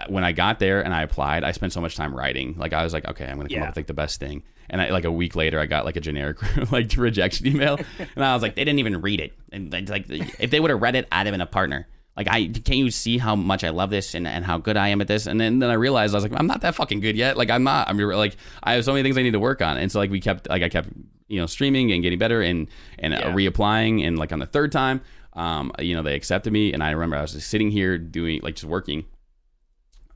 when 0.07 0.23
I 0.23 0.31
got 0.31 0.59
there 0.59 0.83
and 0.83 0.93
I 0.93 1.01
applied, 1.03 1.43
I 1.43 1.51
spent 1.51 1.73
so 1.73 1.81
much 1.81 1.95
time 1.95 2.13
writing. 2.15 2.55
Like 2.57 2.73
I 2.73 2.83
was 2.83 2.93
like, 2.93 3.05
okay, 3.07 3.25
I'm 3.25 3.37
gonna 3.37 3.49
come 3.49 3.57
Yeah. 3.57 3.63
up 3.63 3.69
with 3.69 3.77
like 3.77 3.87
the 3.87 3.93
best 3.93 4.19
thing. 4.19 4.43
And 4.69 4.81
I, 4.81 4.89
like 4.89 5.05
a 5.05 5.11
week 5.11 5.35
later, 5.35 5.59
I 5.59 5.67
got 5.67 5.85
like 5.85 5.95
a 5.95 6.01
generic 6.01 6.37
like 6.71 6.91
rejection 6.97 7.47
email, 7.47 7.79
and 8.15 8.25
I 8.25 8.33
was 8.33 8.41
like, 8.41 8.55
they 8.55 8.63
didn't 8.63 8.79
even 8.79 9.01
read 9.01 9.19
it. 9.21 9.33
And 9.51 9.71
like, 9.89 10.05
if 10.09 10.49
they 10.49 10.59
would 10.59 10.71
have 10.71 10.81
read 10.81 10.95
it, 10.95 11.07
I'd 11.11 11.27
have 11.27 11.33
been 11.33 11.41
a 11.41 11.45
partner. 11.45 11.87
Like 12.17 12.27
I 12.29 12.47
can't 12.47 12.69
you 12.79 12.91
see 12.91 13.17
how 13.17 13.35
much 13.35 13.63
I 13.65 13.69
love 13.69 13.89
this 13.89 14.15
and, 14.15 14.25
and 14.25 14.45
how 14.45 14.57
good 14.57 14.77
I 14.77 14.87
am 14.87 15.01
at 15.01 15.07
this? 15.07 15.27
And 15.27 15.39
then, 15.39 15.59
then 15.59 15.69
I 15.69 15.73
realized 15.73 16.13
I 16.15 16.17
was 16.17 16.23
like, 16.23 16.39
I'm 16.39 16.47
not 16.47 16.61
that 16.61 16.73
fucking 16.73 17.01
good 17.01 17.17
yet. 17.17 17.35
Like 17.37 17.49
I'm 17.49 17.63
not. 17.63 17.89
I'm 17.89 17.97
like 17.97 18.37
I 18.63 18.73
have 18.73 18.85
so 18.85 18.93
many 18.93 19.03
things 19.03 19.17
I 19.17 19.21
need 19.21 19.31
to 19.33 19.39
work 19.39 19.61
on. 19.61 19.77
And 19.77 19.91
so 19.91 19.99
like 19.99 20.09
we 20.09 20.21
kept 20.21 20.49
like 20.49 20.63
I 20.63 20.69
kept 20.69 20.89
you 21.27 21.39
know 21.41 21.45
streaming 21.45 21.91
and 21.91 22.01
getting 22.01 22.17
better 22.17 22.41
and 22.41 22.67
and 22.99 23.13
uh, 23.13 23.17
Yeah. 23.21 23.33
reapplying 23.33 24.07
and 24.07 24.17
like 24.17 24.31
on 24.31 24.39
the 24.39 24.45
third 24.45 24.71
time, 24.71 25.01
um, 25.33 25.73
you 25.79 25.93
know 25.93 26.03
they 26.03 26.15
accepted 26.15 26.53
me 26.53 26.71
and 26.71 26.81
I 26.81 26.91
remember 26.91 27.17
I 27.17 27.21
was 27.21 27.33
just 27.33 27.49
sitting 27.49 27.69
here 27.69 27.97
doing 27.97 28.39
like 28.41 28.55
just 28.55 28.65
working. 28.65 29.03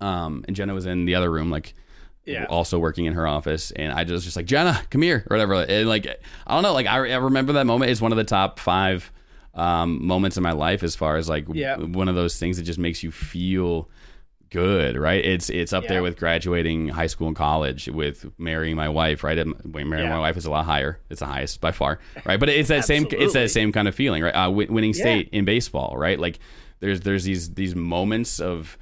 Um, 0.01 0.43
and 0.47 0.55
Jenna 0.55 0.73
was 0.73 0.85
in 0.85 1.05
the 1.05 1.15
other 1.15 1.29
room 1.31 1.49
like 1.51 1.73
Yeah. 2.25 2.45
also 2.49 2.79
working 2.79 3.05
in 3.05 3.13
her 3.13 3.27
office, 3.27 3.71
and 3.71 3.91
I 3.91 4.03
just 4.03 4.23
just 4.25 4.35
like 4.37 4.45
Jenna, 4.45 4.79
come 4.89 5.01
here 5.01 5.25
or 5.29 5.35
whatever. 5.35 5.55
And 5.55 5.87
like 5.89 6.07
I 6.47 6.53
don't 6.53 6.63
know, 6.63 6.73
like 6.73 6.87
I, 6.87 6.95
I 7.11 7.17
remember 7.17 7.53
that 7.53 7.65
moment. 7.65 7.91
It's 7.91 8.01
one 8.01 8.11
of 8.11 8.17
the 8.17 8.23
top 8.23 8.59
five 8.59 9.11
um, 9.55 10.05
moments 10.05 10.37
in 10.37 10.43
my 10.43 10.51
life 10.53 10.83
as 10.83 10.95
far 10.95 11.17
as 11.17 11.27
like 11.27 11.45
Yeah. 11.51 11.75
w- 11.75 11.91
one 11.97 12.07
of 12.07 12.15
those 12.15 12.37
things 12.39 12.57
that 12.57 12.63
just 12.63 12.79
makes 12.79 13.03
you 13.03 13.11
feel 13.11 13.89
good, 14.51 14.95
right? 14.97 15.23
It's 15.23 15.49
it's 15.49 15.73
up 15.73 15.83
Yeah. 15.83 15.89
there 15.89 16.03
with 16.03 16.17
graduating 16.17 16.87
high 16.89 17.07
school 17.07 17.27
and 17.27 17.35
college, 17.35 17.87
with 17.87 18.25
marrying 18.39 18.75
my 18.75 18.89
wife, 18.89 19.23
right? 19.23 19.37
And 19.37 19.53
Marrying 19.65 20.07
Yeah. 20.07 20.13
my 20.15 20.19
wife 20.19 20.37
is 20.37 20.45
a 20.45 20.51
lot 20.51 20.65
higher. 20.65 20.99
It's 21.09 21.19
the 21.19 21.25
highest 21.27 21.61
by 21.61 21.71
far, 21.71 21.99
right? 22.25 22.39
But 22.39 22.49
it's 22.49 22.69
that 22.69 22.85
same 22.85 23.05
it's 23.11 23.33
that 23.33 23.51
same 23.51 23.71
kind 23.71 23.87
of 23.87 23.95
feeling, 23.95 24.23
right? 24.23 24.31
Uh, 24.35 24.49
win- 24.49 24.71
winning 24.73 24.93
state 24.93 25.29
in 25.31 25.45
baseball, 25.45 25.95
right? 25.97 26.19
Like 26.19 26.39
there's 26.79 27.01
there's 27.01 27.25
these 27.25 27.53
these 27.53 27.75
moments 27.75 28.39
of 28.39 28.77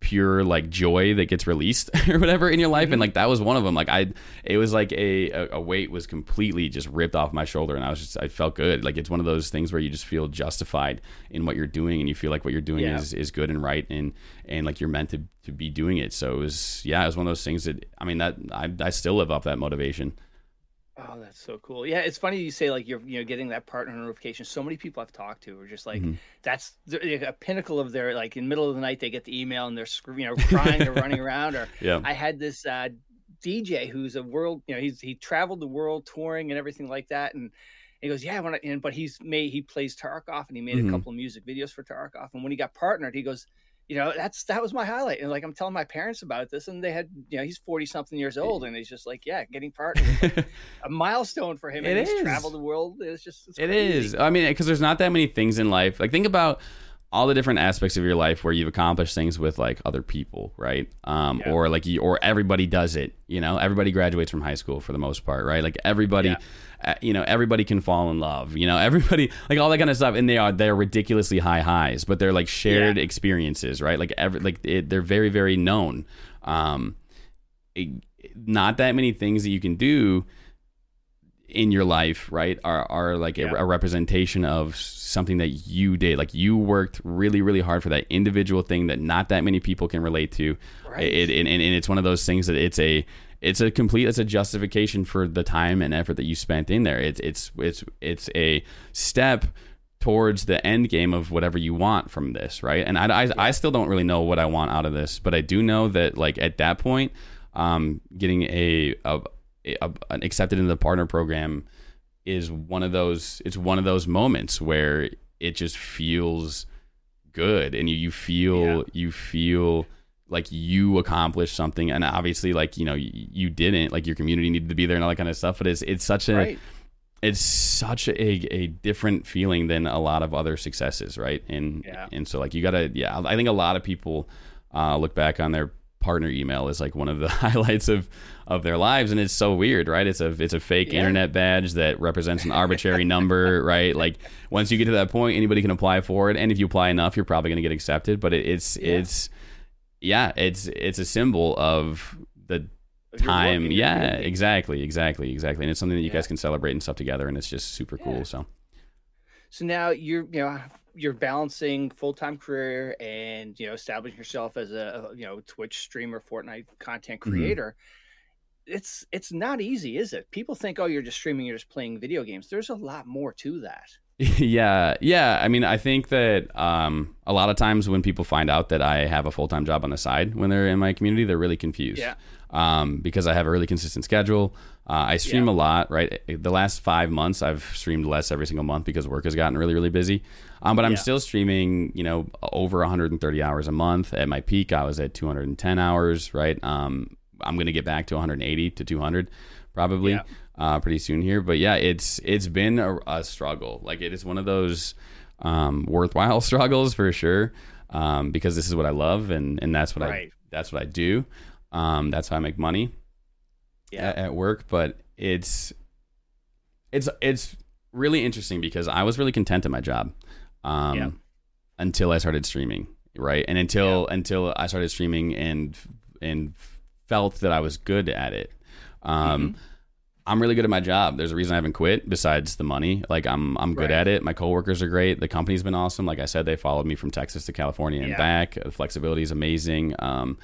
pure 0.00 0.42
like 0.44 0.70
joy 0.70 1.14
that 1.14 1.26
gets 1.26 1.46
released 1.46 1.90
or 2.08 2.18
whatever 2.18 2.48
in 2.48 2.58
your 2.58 2.68
life 2.70 2.84
Mm-hmm. 2.86 2.94
and 2.94 3.00
like 3.00 3.14
that 3.14 3.28
was 3.28 3.40
one 3.40 3.56
of 3.58 3.64
them 3.64 3.74
like 3.74 3.88
i 3.90 4.06
it 4.44 4.56
was 4.56 4.72
like 4.72 4.92
a, 4.92 5.30
a 5.52 5.60
weight 5.60 5.90
was 5.90 6.06
completely 6.06 6.68
just 6.70 6.88
ripped 6.88 7.14
off 7.14 7.32
my 7.34 7.44
shoulder 7.44 7.76
and 7.76 7.84
i 7.84 7.90
was 7.90 7.98
just 8.00 8.16
i 8.18 8.26
felt 8.28 8.54
good 8.54 8.82
like 8.82 8.96
it's 8.96 9.10
one 9.10 9.20
of 9.20 9.26
those 9.26 9.50
things 9.50 9.72
where 9.72 9.80
you 9.80 9.90
just 9.90 10.06
feel 10.06 10.26
justified 10.26 11.02
in 11.30 11.44
what 11.44 11.54
you're 11.54 11.66
doing 11.66 12.00
and 12.00 12.08
you 12.08 12.14
feel 12.14 12.30
like 12.30 12.44
what 12.44 12.52
you're 12.52 12.62
doing 12.62 12.84
Yeah. 12.84 12.96
is 12.96 13.12
is 13.12 13.30
good 13.30 13.50
and 13.50 13.62
right 13.62 13.86
and 13.90 14.14
and 14.46 14.64
like 14.64 14.80
you're 14.80 14.88
meant 14.88 15.10
to 15.10 15.22
to 15.44 15.52
be 15.52 15.68
doing 15.68 15.98
it 15.98 16.12
so 16.14 16.32
it 16.34 16.38
was 16.38 16.82
yeah 16.84 17.02
it 17.02 17.06
was 17.06 17.16
one 17.18 17.26
of 17.26 17.30
those 17.30 17.44
things 17.44 17.64
that 17.64 17.84
i 17.98 18.04
mean 18.04 18.18
that 18.18 18.36
i, 18.52 18.72
I 18.80 18.90
still 18.90 19.16
live 19.16 19.30
off 19.30 19.44
that 19.44 19.58
motivation 19.58 20.14
Oh, 21.08 21.18
that's 21.20 21.40
so 21.40 21.58
cool. 21.58 21.86
Yeah, 21.86 22.00
it's 22.00 22.18
funny 22.18 22.38
you 22.38 22.50
say 22.50 22.70
like 22.70 22.86
you're 22.86 23.00
you 23.00 23.18
know 23.18 23.24
getting 23.24 23.48
that 23.48 23.66
partner 23.66 23.94
notification. 23.94 24.44
So 24.44 24.62
many 24.62 24.76
people 24.76 25.00
I've 25.02 25.12
talked 25.12 25.42
to 25.44 25.58
are 25.60 25.66
just 25.66 25.86
like 25.86 26.02
Mhm. 26.02 26.18
that's 26.42 26.72
a 26.92 27.32
pinnacle 27.32 27.80
of 27.80 27.92
their 27.92 28.14
like 28.14 28.36
in 28.36 28.44
the 28.44 28.48
middle 28.48 28.68
of 28.68 28.74
the 28.74 28.80
night 28.80 29.00
they 29.00 29.10
get 29.10 29.24
the 29.24 29.40
email 29.40 29.66
and 29.66 29.76
they're 29.76 29.86
you 30.16 30.26
know 30.26 30.36
crying 30.36 30.86
or 30.86 30.92
running 30.92 31.20
around. 31.20 31.56
Or 31.56 31.68
yeah 31.80 32.00
I 32.04 32.12
had 32.12 32.38
this 32.38 32.66
uh, 32.66 32.88
DJ 33.42 33.88
who's 33.88 34.16
a 34.16 34.22
world 34.22 34.62
you 34.66 34.74
know 34.74 34.80
he's 34.80 35.00
he 35.00 35.14
traveled 35.14 35.60
the 35.60 35.66
world 35.68 36.06
touring 36.06 36.50
and 36.50 36.58
everything 36.58 36.88
like 36.88 37.08
that 37.08 37.34
and. 37.34 37.50
He 38.02 38.08
goes, 38.08 38.24
yeah, 38.24 38.40
when 38.40 38.54
I, 38.54 38.60
and, 38.64 38.80
but 38.80 38.94
he's 38.94 39.18
made 39.20 39.50
he 39.52 39.60
plays 39.60 39.94
Tarkov 39.94 40.48
and 40.48 40.56
he 40.56 40.62
made 40.62 40.76
Mhm. 40.76 40.88
a 40.88 40.90
couple 40.90 41.10
of 41.10 41.16
music 41.16 41.44
videos 41.44 41.70
for 41.70 41.82
Tarkov. 41.84 42.30
And 42.32 42.42
when 42.42 42.50
he 42.50 42.56
got 42.56 42.72
partnered, 42.72 43.14
he 43.14 43.20
goes, 43.20 43.46
you 43.90 43.96
know, 43.96 44.12
that's 44.16 44.44
that 44.44 44.62
was 44.62 44.72
my 44.72 44.84
highlight. 44.84 45.18
And 45.18 45.30
like 45.30 45.42
I'm 45.42 45.52
telling 45.52 45.74
my 45.74 45.82
parents 45.82 46.22
about 46.22 46.48
this, 46.48 46.68
and 46.68 46.82
they 46.82 46.92
had, 46.92 47.08
you 47.28 47.38
know, 47.38 47.44
he's 47.44 47.58
40 47.58 47.86
something 47.86 48.16
years 48.16 48.38
old, 48.38 48.62
and 48.62 48.76
he's 48.76 48.88
just 48.88 49.04
like, 49.04 49.26
yeah, 49.26 49.44
getting 49.46 49.72
partnered 49.72 50.06
like 50.22 50.46
a 50.84 50.88
milestone 50.88 51.58
for 51.58 51.72
him. 51.72 51.84
It 51.84 51.96
and 51.96 52.06
he's 52.06 52.22
traveled 52.22 52.54
the 52.54 52.60
world. 52.60 52.98
It's 53.00 53.24
just 53.24 53.48
it's 53.48 53.58
It 53.58 53.70
is. 53.70 54.14
I 54.14 54.30
mean, 54.30 54.46
because 54.46 54.66
there's 54.66 54.80
not 54.80 54.98
that 54.98 55.08
many 55.08 55.26
things 55.26 55.58
in 55.58 55.70
life. 55.70 55.98
Like, 55.98 56.12
think 56.12 56.24
about 56.24 56.60
all 57.12 57.26
the 57.26 57.34
different 57.34 57.58
aspects 57.58 57.96
of 57.96 58.04
your 58.04 58.14
life 58.14 58.44
where 58.44 58.52
you've 58.52 58.68
accomplished 58.68 59.16
things 59.16 59.36
with 59.36 59.58
like 59.58 59.80
other 59.84 60.00
people, 60.00 60.52
right? 60.56 60.88
Um, 61.02 61.42
Yeah. 61.44 61.52
or 61.52 61.68
like 61.68 61.84
you, 61.84 62.00
or 62.00 62.20
everybody 62.22 62.66
does 62.68 62.94
it. 62.94 63.14
You 63.26 63.40
know, 63.40 63.56
everybody 63.56 63.90
graduates 63.90 64.30
from 64.30 64.42
high 64.42 64.54
school 64.54 64.80
for 64.80 64.92
the 64.92 64.98
most 64.98 65.26
part, 65.26 65.44
right? 65.44 65.60
Like 65.62 65.76
everybody, 65.84 66.28
Yeah. 66.28 66.36
uh, 66.84 66.94
you 67.02 67.12
know, 67.12 67.24
everybody 67.26 67.64
can 67.64 67.80
fall 67.80 68.12
in 68.12 68.20
love. 68.20 68.56
You 68.56 68.68
know, 68.68 68.76
everybody 68.88 69.30
like 69.48 69.58
all 69.58 69.70
that 69.70 69.78
kind 69.78 69.90
of 69.90 69.96
stuff, 69.96 70.14
and 70.14 70.28
they 70.28 70.38
are 70.38 70.52
they're 70.52 70.76
ridiculously 70.76 71.40
high 71.40 71.62
highs, 71.62 72.04
but 72.04 72.20
they're 72.20 72.32
like 72.32 72.46
shared 72.46 72.96
Yeah. 72.96 73.02
experiences, 73.02 73.82
right? 73.82 73.98
Like 73.98 74.12
every 74.16 74.38
like 74.38 74.60
it, 74.64 74.88
they're 74.88 75.02
very 75.02 75.30
very 75.30 75.56
known. 75.56 76.06
Um, 76.44 76.94
it- 77.74 78.04
not 78.46 78.76
that 78.76 78.94
many 78.94 79.12
things 79.12 79.42
that 79.42 79.50
you 79.50 79.58
can 79.60 79.74
do 79.74 80.24
in 81.50 81.72
your 81.72 81.84
life, 81.84 82.28
right, 82.32 82.58
are 82.64 82.84
are 82.90 83.16
like 83.16 83.38
a, 83.38 83.42
Yeah. 83.42 83.52
a 83.56 83.64
representation 83.64 84.44
of 84.44 84.76
something 84.76 85.38
that 85.38 85.48
you 85.48 85.96
did. 85.96 86.18
Like 86.18 86.34
you 86.34 86.56
worked 86.56 87.00
really, 87.04 87.42
really 87.42 87.60
hard 87.60 87.82
for 87.82 87.88
that 87.90 88.06
individual 88.10 88.62
thing 88.62 88.86
that 88.88 88.98
not 89.00 89.28
that 89.30 89.42
many 89.44 89.60
people 89.60 89.88
can 89.88 90.02
relate 90.02 90.32
to. 90.32 90.56
Right. 90.88 91.02
It, 91.12 91.30
and, 91.30 91.46
and 91.48 91.62
it's 91.62 91.88
one 91.88 91.98
of 91.98 92.04
those 92.04 92.24
things 92.24 92.46
that 92.46 92.56
it's 92.56 92.78
a 92.78 93.04
it's 93.40 93.60
a 93.60 93.70
complete 93.70 94.06
it's 94.06 94.18
a 94.18 94.24
justification 94.24 95.04
for 95.04 95.26
the 95.26 95.42
time 95.42 95.80
and 95.82 95.94
effort 95.94 96.14
that 96.14 96.24
you 96.24 96.34
spent 96.34 96.70
in 96.70 96.82
there. 96.82 96.98
It's 96.98 97.20
it's 97.20 97.50
it's 97.58 97.84
it's 98.00 98.28
a 98.34 98.62
step 98.92 99.46
towards 100.00 100.46
the 100.46 100.66
end 100.66 100.88
game 100.88 101.12
of 101.12 101.30
whatever 101.30 101.58
you 101.58 101.74
want 101.74 102.10
from 102.10 102.32
this, 102.32 102.62
right? 102.62 102.86
And 102.86 102.96
I, 102.98 103.24
I, 103.24 103.28
I 103.36 103.50
still 103.50 103.70
don't 103.70 103.88
really 103.88 104.02
know 104.04 104.22
what 104.22 104.38
I 104.38 104.46
want 104.46 104.70
out 104.70 104.86
of 104.86 104.94
this, 104.94 105.18
but 105.18 105.34
I 105.34 105.42
do 105.42 105.62
know 105.62 105.88
that 105.88 106.16
like 106.16 106.38
at 106.38 106.56
that 106.56 106.78
point, 106.78 107.12
um, 107.52 108.00
getting 108.16 108.44
a, 108.44 108.94
a, 109.04 109.16
a 109.16 109.22
accepted 110.10 110.58
into 110.58 110.68
the 110.68 110.76
partner 110.76 111.06
program 111.06 111.64
is 112.26 112.50
one 112.50 112.82
of 112.82 112.92
those. 112.92 113.40
It's 113.44 113.56
one 113.56 113.78
of 113.78 113.84
those 113.84 114.06
moments 114.06 114.60
where 114.60 115.10
it 115.38 115.52
just 115.56 115.76
feels 115.78 116.66
good, 117.32 117.74
and 117.74 117.88
you 117.88 117.96
you 117.96 118.10
feel 118.10 118.78
Yeah. 118.78 118.82
you 118.92 119.12
feel 119.12 119.86
like 120.28 120.46
you 120.52 120.98
accomplished 120.98 121.54
something, 121.56 121.90
and 121.90 122.04
obviously 122.04 122.52
like 122.52 122.76
you 122.76 122.84
know 122.84 122.94
you, 122.94 123.10
you 123.12 123.50
didn't 123.50 123.92
like 123.92 124.06
your 124.06 124.16
community 124.16 124.50
needed 124.50 124.68
to 124.68 124.74
be 124.74 124.86
there 124.86 124.96
and 124.96 125.02
all 125.04 125.10
that 125.10 125.16
kind 125.16 125.28
of 125.28 125.36
stuff. 125.36 125.58
But 125.58 125.66
it's 125.66 125.82
it's 125.82 126.04
such 126.04 126.28
a 126.28 126.34
right. 126.36 126.58
it's 127.22 127.40
such 127.40 128.08
a, 128.08 128.22
a 128.54 128.66
different 128.68 129.26
feeling 129.26 129.66
than 129.66 129.86
a 129.86 129.98
lot 129.98 130.22
of 130.22 130.32
other 130.34 130.56
successes, 130.56 131.18
right? 131.18 131.42
And 131.48 131.84
Yeah. 131.86 132.06
and 132.12 132.26
so 132.28 132.38
like 132.38 132.54
you 132.54 132.62
gotta 132.62 132.90
yeah, 132.94 133.18
I 133.24 133.34
think 133.36 133.48
a 133.48 133.52
lot 133.52 133.76
of 133.76 133.82
people 133.82 134.28
uh, 134.74 134.96
look 134.96 135.14
back 135.14 135.40
on 135.40 135.50
their 135.52 135.72
partner 136.00 136.28
email 136.28 136.68
is 136.68 136.80
like 136.80 136.94
one 136.94 137.08
of 137.08 137.18
the 137.20 137.28
highlights 137.44 137.88
of 137.88 138.08
of 138.46 138.62
their 138.62 138.76
lives, 138.76 139.10
and 139.12 139.20
it's 139.20 139.32
so 139.32 139.54
weird, 139.54 139.86
right? 139.86 140.06
It's 140.06 140.20
a 140.20 140.28
it's 140.42 140.54
a 140.54 140.60
fake 140.60 140.92
Yeah. 140.92 141.00
internet 141.00 141.32
badge 141.32 141.74
that 141.74 142.00
represents 142.00 142.44
an 142.44 142.52
arbitrary 142.52 143.04
number, 143.04 143.62
right? 143.64 143.94
Like 143.94 144.16
once 144.50 144.70
you 144.72 144.78
get 144.78 144.86
to 144.86 144.92
that 144.92 145.10
point, 145.10 145.36
anybody 145.36 145.62
can 145.62 145.70
apply 145.70 146.00
for 146.00 146.30
it, 146.30 146.36
and 146.36 146.50
if 146.50 146.58
you 146.58 146.66
apply 146.66 146.88
enough, 146.88 147.16
you're 147.16 147.24
probably 147.24 147.50
gonna 147.50 147.60
get 147.62 147.72
accepted. 147.72 148.18
But 148.18 148.32
it, 148.34 148.46
it's 148.46 148.76
Yeah. 148.76 148.92
it's 148.98 149.30
yeah, 150.00 150.32
it's 150.36 150.66
it's 150.68 150.98
a 150.98 151.04
symbol 151.04 151.54
of 151.58 152.16
the 152.46 152.66
time. 153.18 153.70
Yeah, 153.70 154.14
exactly, 154.14 154.82
exactly, 154.82 155.30
exactly. 155.32 155.64
And 155.64 155.70
it's 155.70 155.78
something 155.78 155.96
that 155.96 156.02
you 156.02 156.08
Yeah. 156.08 156.14
guys 156.14 156.26
can 156.26 156.36
celebrate 156.38 156.72
and 156.72 156.82
stuff 156.82 156.96
together, 156.96 157.28
and 157.28 157.36
it's 157.36 157.48
just 157.48 157.72
super 157.72 157.98
cool. 157.98 158.24
So 158.24 158.46
So 159.50 159.64
now 159.66 159.90
you're 159.90 160.26
you 160.32 160.40
know 160.40 160.58
you're 160.94 161.12
balancing 161.12 161.90
full 161.90 162.12
time 162.14 162.36
career 162.38 162.96
and 163.00 163.58
you 163.58 163.66
know 163.66 163.72
establishing 163.74 164.18
yourself 164.18 164.56
as 164.56 164.72
a 164.72 165.10
you 165.14 165.24
know 165.24 165.40
Twitch 165.46 165.78
streamer, 165.78 166.22
Fortnite 166.30 166.66
content 166.78 167.20
Mhm. 167.20 167.30
creator. 167.30 167.74
It's 168.66 169.04
it's 169.10 169.32
not 169.32 169.60
easy, 169.60 169.96
is 169.96 170.12
it? 170.12 170.30
People 170.30 170.54
think, 170.54 170.78
oh, 170.78 170.84
you're 170.86 171.02
just 171.02 171.16
streaming, 171.16 171.46
you're 171.46 171.56
just 171.56 171.70
playing 171.70 171.98
video 171.98 172.22
games. 172.22 172.48
There's 172.48 172.68
a 172.70 172.74
lot 172.74 173.06
more 173.06 173.32
to 173.34 173.60
that. 173.62 173.90
yeah, 174.18 174.96
yeah. 175.00 175.40
I 175.42 175.48
mean, 175.48 175.64
I 175.64 175.78
think 175.78 176.08
that 176.08 176.54
um, 176.58 177.16
a 177.26 177.32
lot 177.32 177.48
of 177.48 177.56
times 177.56 177.88
when 177.88 178.02
people 178.02 178.22
find 178.24 178.50
out 178.50 178.68
that 178.68 178.82
I 178.82 179.06
have 179.06 179.24
a 179.26 179.30
full 179.30 179.48
time 179.48 179.64
job 179.64 179.82
on 179.82 179.90
the 179.90 179.96
side 179.96 180.34
when 180.34 180.50
they're 180.50 180.68
in 180.68 180.78
my 180.78 180.92
community, 180.92 181.24
they're 181.24 181.38
really 181.38 181.56
confused. 181.56 182.00
Yeah. 182.00 182.14
Um, 182.50 182.98
because 182.98 183.26
I 183.26 183.32
have 183.34 183.46
a 183.46 183.50
really 183.50 183.66
consistent 183.66 184.04
schedule. 184.04 184.54
Uh, 184.86 184.92
I 185.08 185.16
stream 185.16 185.46
Yeah. 185.46 185.52
a 185.52 185.54
lot, 185.54 185.90
right? 185.90 186.20
The 186.28 186.50
last 186.50 186.80
five 186.80 187.10
months, 187.10 187.42
I've 187.42 187.62
streamed 187.74 188.04
less 188.06 188.30
every 188.30 188.46
single 188.46 188.64
month 188.64 188.84
because 188.84 189.06
work 189.08 189.24
has 189.24 189.34
gotten 189.36 189.56
really, 189.56 189.72
really 189.72 189.88
busy. 189.88 190.22
Um, 190.62 190.76
but 190.76 190.84
I'm 190.84 190.92
Yeah. 190.92 190.98
still 190.98 191.20
streaming, 191.20 191.92
you 191.94 192.02
know, 192.04 192.28
over 192.52 192.78
130 192.80 193.42
hours 193.42 193.66
a 193.68 193.72
month. 193.72 194.12
At 194.12 194.28
my 194.28 194.40
peak, 194.40 194.72
I 194.72 194.84
was 194.84 195.00
at 195.00 195.14
210 195.14 195.78
hours, 195.78 196.34
right? 196.34 196.62
Um, 196.62 197.16
I'm 197.40 197.54
going 197.56 197.66
to 197.66 197.72
get 197.72 197.84
back 197.84 198.06
to 198.08 198.16
180 198.16 198.70
to 198.72 198.84
200 198.84 199.30
probably 199.72 200.12
Yeah. 200.12 200.22
uh, 200.58 200.78
pretty 200.80 200.98
soon 200.98 201.22
here. 201.22 201.40
But 201.40 201.58
yeah, 201.58 201.76
it's 201.76 202.18
it's 202.24 202.46
been 202.48 202.78
a, 202.78 202.98
a 203.06 203.24
struggle. 203.24 203.80
Like 203.82 204.02
it 204.02 204.12
is 204.12 204.24
one 204.24 204.36
of 204.36 204.44
those 204.44 204.94
um, 205.38 205.86
worthwhile 205.88 206.40
struggles 206.50 206.92
for 206.92 207.10
sure, 207.12 207.52
um, 207.88 208.30
because 208.30 208.54
this 208.56 208.66
is 208.66 208.74
what 208.74 208.84
I 208.84 208.90
love 208.90 209.30
and 209.30 209.58
and 209.62 209.74
that's 209.74 209.96
what 209.96 210.02
I 210.06 210.30
that's 210.50 210.72
what 210.72 210.82
I 210.82 210.84
do. 210.84 211.24
Um, 211.72 212.10
that's 212.10 212.28
how 212.28 212.36
I 212.36 212.40
make 212.40 212.58
money 212.58 212.90
Yeah. 213.90 214.08
at, 214.10 214.16
at 214.18 214.34
work. 214.34 214.66
But 214.68 215.00
it's 215.16 215.72
it's 216.92 217.08
it's 217.22 217.56
really 217.92 218.24
interesting 218.24 218.60
because 218.60 218.88
I 218.88 219.02
was 219.04 219.18
really 219.18 219.32
content 219.32 219.64
at 219.64 219.70
my 219.70 219.80
job 219.80 220.12
um, 220.64 220.96
Yeah. 220.98 221.10
until 221.78 222.12
I 222.12 222.18
started 222.18 222.44
streaming, 222.46 222.86
right? 223.16 223.44
And 223.48 223.56
until 223.58 224.06
until 224.08 224.52
I 224.56 224.66
started 224.66 224.90
streaming 224.90 225.34
and 225.34 225.76
and 226.22 226.54
felt 227.06 227.36
that 227.40 227.52
I 227.52 227.60
was 227.60 227.76
good 227.76 228.08
at 228.08 228.32
it. 228.32 228.52
Um, 229.02 229.40
Mm-hmm. 229.54 229.56
I'm 230.26 230.40
really 230.40 230.54
good 230.54 230.64
at 230.64 230.70
my 230.70 230.78
job. 230.80 231.16
There's 231.16 231.32
a 231.32 231.34
reason 231.34 231.54
I 231.54 231.56
haven't 231.56 231.72
quit 231.72 232.08
besides 232.08 232.54
the 232.56 232.62
money. 232.62 233.02
Like 233.08 233.26
I'm 233.26 233.56
I'm 233.58 233.74
good 233.74 233.90
Right. 233.90 234.00
at 234.02 234.06
it. 234.06 234.22
My 234.22 234.32
coworkers 234.34 234.80
are 234.80 234.86
great. 234.88 235.18
The 235.18 235.26
company's 235.26 235.62
been 235.64 235.74
awesome. 235.74 236.06
Like 236.06 236.20
I 236.20 236.26
said, 236.26 236.44
they 236.46 236.54
followed 236.56 236.86
me 236.86 236.94
from 236.94 237.10
Texas 237.10 237.46
to 237.46 237.52
California 237.52 238.00
and 238.00 238.10
Yeah. 238.10 238.16
back. 238.18 238.54
The 238.62 238.70
flexibility 238.70 239.22
is 239.22 239.32
amazing. 239.32 239.94
Um, 239.98 240.38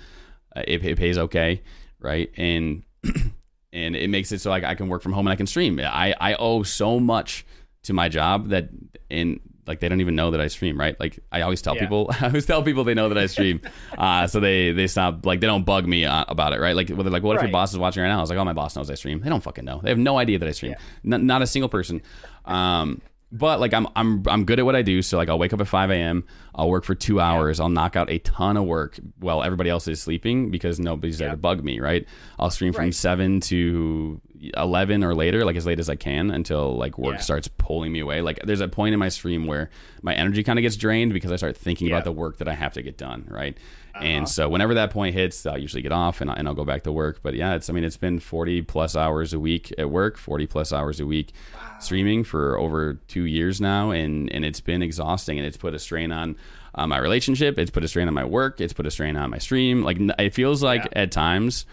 it, 0.56 0.82
it 0.84 0.96
pays 0.96 1.18
okay, 1.18 1.62
right? 2.00 2.32
And 2.36 2.82
and 3.72 3.94
it 3.94 4.08
makes 4.10 4.32
it 4.32 4.40
so 4.40 4.50
like 4.50 4.64
I 4.64 4.74
can 4.74 4.88
work 4.88 5.02
from 5.02 5.12
home 5.12 5.26
and 5.26 5.32
I 5.32 5.36
can 5.36 5.46
stream. 5.46 5.78
I 5.78 6.14
I 6.18 6.34
owe 6.34 6.62
so 6.64 6.98
much 6.98 7.46
to 7.84 7.92
my 7.92 8.08
job 8.08 8.48
that 8.48 8.70
and 9.10 9.38
like 9.66 9.80
they 9.80 9.88
don't 9.88 10.00
even 10.00 10.14
know 10.14 10.30
that 10.30 10.40
I 10.40 10.46
stream, 10.48 10.78
right? 10.78 10.98
Like 11.00 11.18
I 11.32 11.42
always 11.42 11.60
tell 11.62 11.74
Yeah. 11.74 11.82
people, 11.82 12.10
I 12.20 12.26
always 12.26 12.46
tell 12.46 12.62
people 12.62 12.84
they 12.84 12.94
know 12.94 13.08
that 13.08 13.18
I 13.18 13.26
stream, 13.26 13.60
uh, 13.98 14.26
so 14.26 14.40
they 14.40 14.72
they 14.72 14.86
stop 14.86 15.26
like 15.26 15.40
they 15.40 15.46
don't 15.46 15.64
bug 15.64 15.86
me 15.86 16.04
uh, 16.04 16.24
about 16.28 16.52
it, 16.52 16.60
right? 16.60 16.76
Like 16.76 16.88
whether 16.90 17.10
like 17.10 17.22
what 17.22 17.36
if 17.36 17.42
your 17.42 17.50
boss 17.50 17.72
is 17.72 17.78
watching 17.78 18.02
right 18.02 18.08
now? 18.08 18.18
I 18.18 18.20
was 18.20 18.30
like, 18.30 18.38
oh, 18.38 18.44
my 18.44 18.52
boss 18.52 18.76
knows 18.76 18.90
I 18.90 18.94
stream. 18.94 19.20
They 19.20 19.28
don't 19.28 19.42
fucking 19.42 19.64
know. 19.64 19.80
They 19.82 19.90
have 19.90 19.98
no 19.98 20.18
idea 20.18 20.38
that 20.38 20.48
I 20.48 20.52
stream. 20.52 20.74
Yeah. 21.04 21.14
N- 21.16 21.26
not 21.26 21.42
a 21.42 21.46
single 21.46 21.68
person. 21.68 22.02
Um, 22.44 23.00
but 23.32 23.58
like 23.58 23.74
I'm 23.74 23.88
I'm 23.96 24.22
I'm 24.28 24.44
good 24.44 24.60
at 24.60 24.64
what 24.64 24.76
I 24.76 24.82
do. 24.82 25.02
So 25.02 25.16
like 25.16 25.28
I'll 25.28 25.38
wake 25.38 25.52
up 25.52 25.60
at 25.60 25.66
5 25.66 25.90
a.m. 25.90 26.24
I'll 26.54 26.70
work 26.70 26.84
for 26.84 26.94
two 26.94 27.20
hours. 27.20 27.58
I'll 27.58 27.68
knock 27.68 27.96
out 27.96 28.08
a 28.08 28.18
ton 28.20 28.56
of 28.56 28.64
work 28.64 28.98
while 29.18 29.42
everybody 29.42 29.68
else 29.68 29.88
is 29.88 30.00
sleeping 30.00 30.50
because 30.50 30.78
nobody's 30.78 31.18
there 31.18 31.30
to 31.30 31.36
bug 31.36 31.62
me. 31.64 31.80
Right. 31.80 32.06
I'll 32.38 32.50
stream 32.50 32.72
from 32.72 32.84
Right. 32.84 32.94
seven 32.94 33.40
to 33.40 34.20
11 34.56 35.02
or 35.04 35.14
later, 35.14 35.44
like 35.44 35.56
as 35.56 35.66
late 35.66 35.78
as 35.80 35.88
I 35.88 35.96
can 35.96 36.30
until 36.30 36.76
like 36.76 36.98
work 36.98 37.14
Yeah. 37.16 37.20
starts 37.20 37.48
pulling 37.48 37.92
me 37.92 38.00
away. 38.00 38.20
Like 38.20 38.40
there's 38.44 38.60
a 38.60 38.68
point 38.68 38.92
in 38.92 38.98
my 38.98 39.08
stream 39.08 39.46
where 39.46 39.70
my 40.02 40.14
energy 40.14 40.42
kind 40.42 40.58
of 40.58 40.62
gets 40.62 40.76
drained 40.76 41.12
because 41.12 41.32
I 41.32 41.36
start 41.36 41.56
thinking 41.56 41.88
Yeah. 41.88 41.94
about 41.94 42.04
the 42.04 42.12
work 42.12 42.38
that 42.38 42.48
I 42.48 42.54
have 42.54 42.72
to 42.74 42.82
get 42.82 42.96
done. 42.98 43.26
Right. 43.28 43.56
Uh-huh. 43.94 44.04
And 44.04 44.28
so 44.28 44.48
whenever 44.48 44.74
that 44.74 44.90
point 44.90 45.14
hits, 45.14 45.46
I'll 45.46 45.56
usually 45.56 45.80
get 45.82 45.92
off 45.92 46.20
and, 46.20 46.30
I- 46.30 46.34
and 46.34 46.46
I'll 46.46 46.54
go 46.54 46.64
back 46.66 46.82
to 46.82 46.92
work. 46.92 47.20
But 47.22 47.34
yeah, 47.34 47.54
it's 47.54 47.70
I 47.70 47.72
mean 47.72 47.84
it's 47.84 47.96
been 47.96 48.18
40 48.20 48.62
plus 48.62 48.94
hours 48.94 49.32
a 49.32 49.38
week 49.40 49.72
at 49.78 49.90
work, 49.90 50.18
40 50.18 50.46
plus 50.46 50.72
hours 50.72 51.00
a 51.00 51.06
week 51.06 51.32
streaming 51.80 52.24
for 52.24 52.58
over 52.58 52.94
two 53.08 53.24
years 53.24 53.60
now, 53.60 53.90
and 53.90 54.30
and 54.32 54.44
it's 54.44 54.60
been 54.60 54.82
exhausting, 54.82 55.38
and 55.38 55.46
it's 55.46 55.56
put 55.56 55.74
a 55.74 55.78
strain 55.78 56.12
on. 56.12 56.36
My 56.78 56.98
relationship, 56.98 57.58
it's 57.58 57.70
put 57.70 57.84
a 57.84 57.88
strain 57.88 58.06
on 58.06 58.12
my 58.12 58.24
work, 58.26 58.60
it's 58.60 58.74
put 58.74 58.84
a 58.86 58.90
strain 58.90 59.16
on 59.16 59.30
my 59.30 59.38
stream. 59.38 59.82
Like 59.82 59.96
it 60.18 60.34
feels 60.34 60.62
like 60.62 60.84
Yeah. 60.84 61.02
at 61.04 61.10
times 61.10 61.64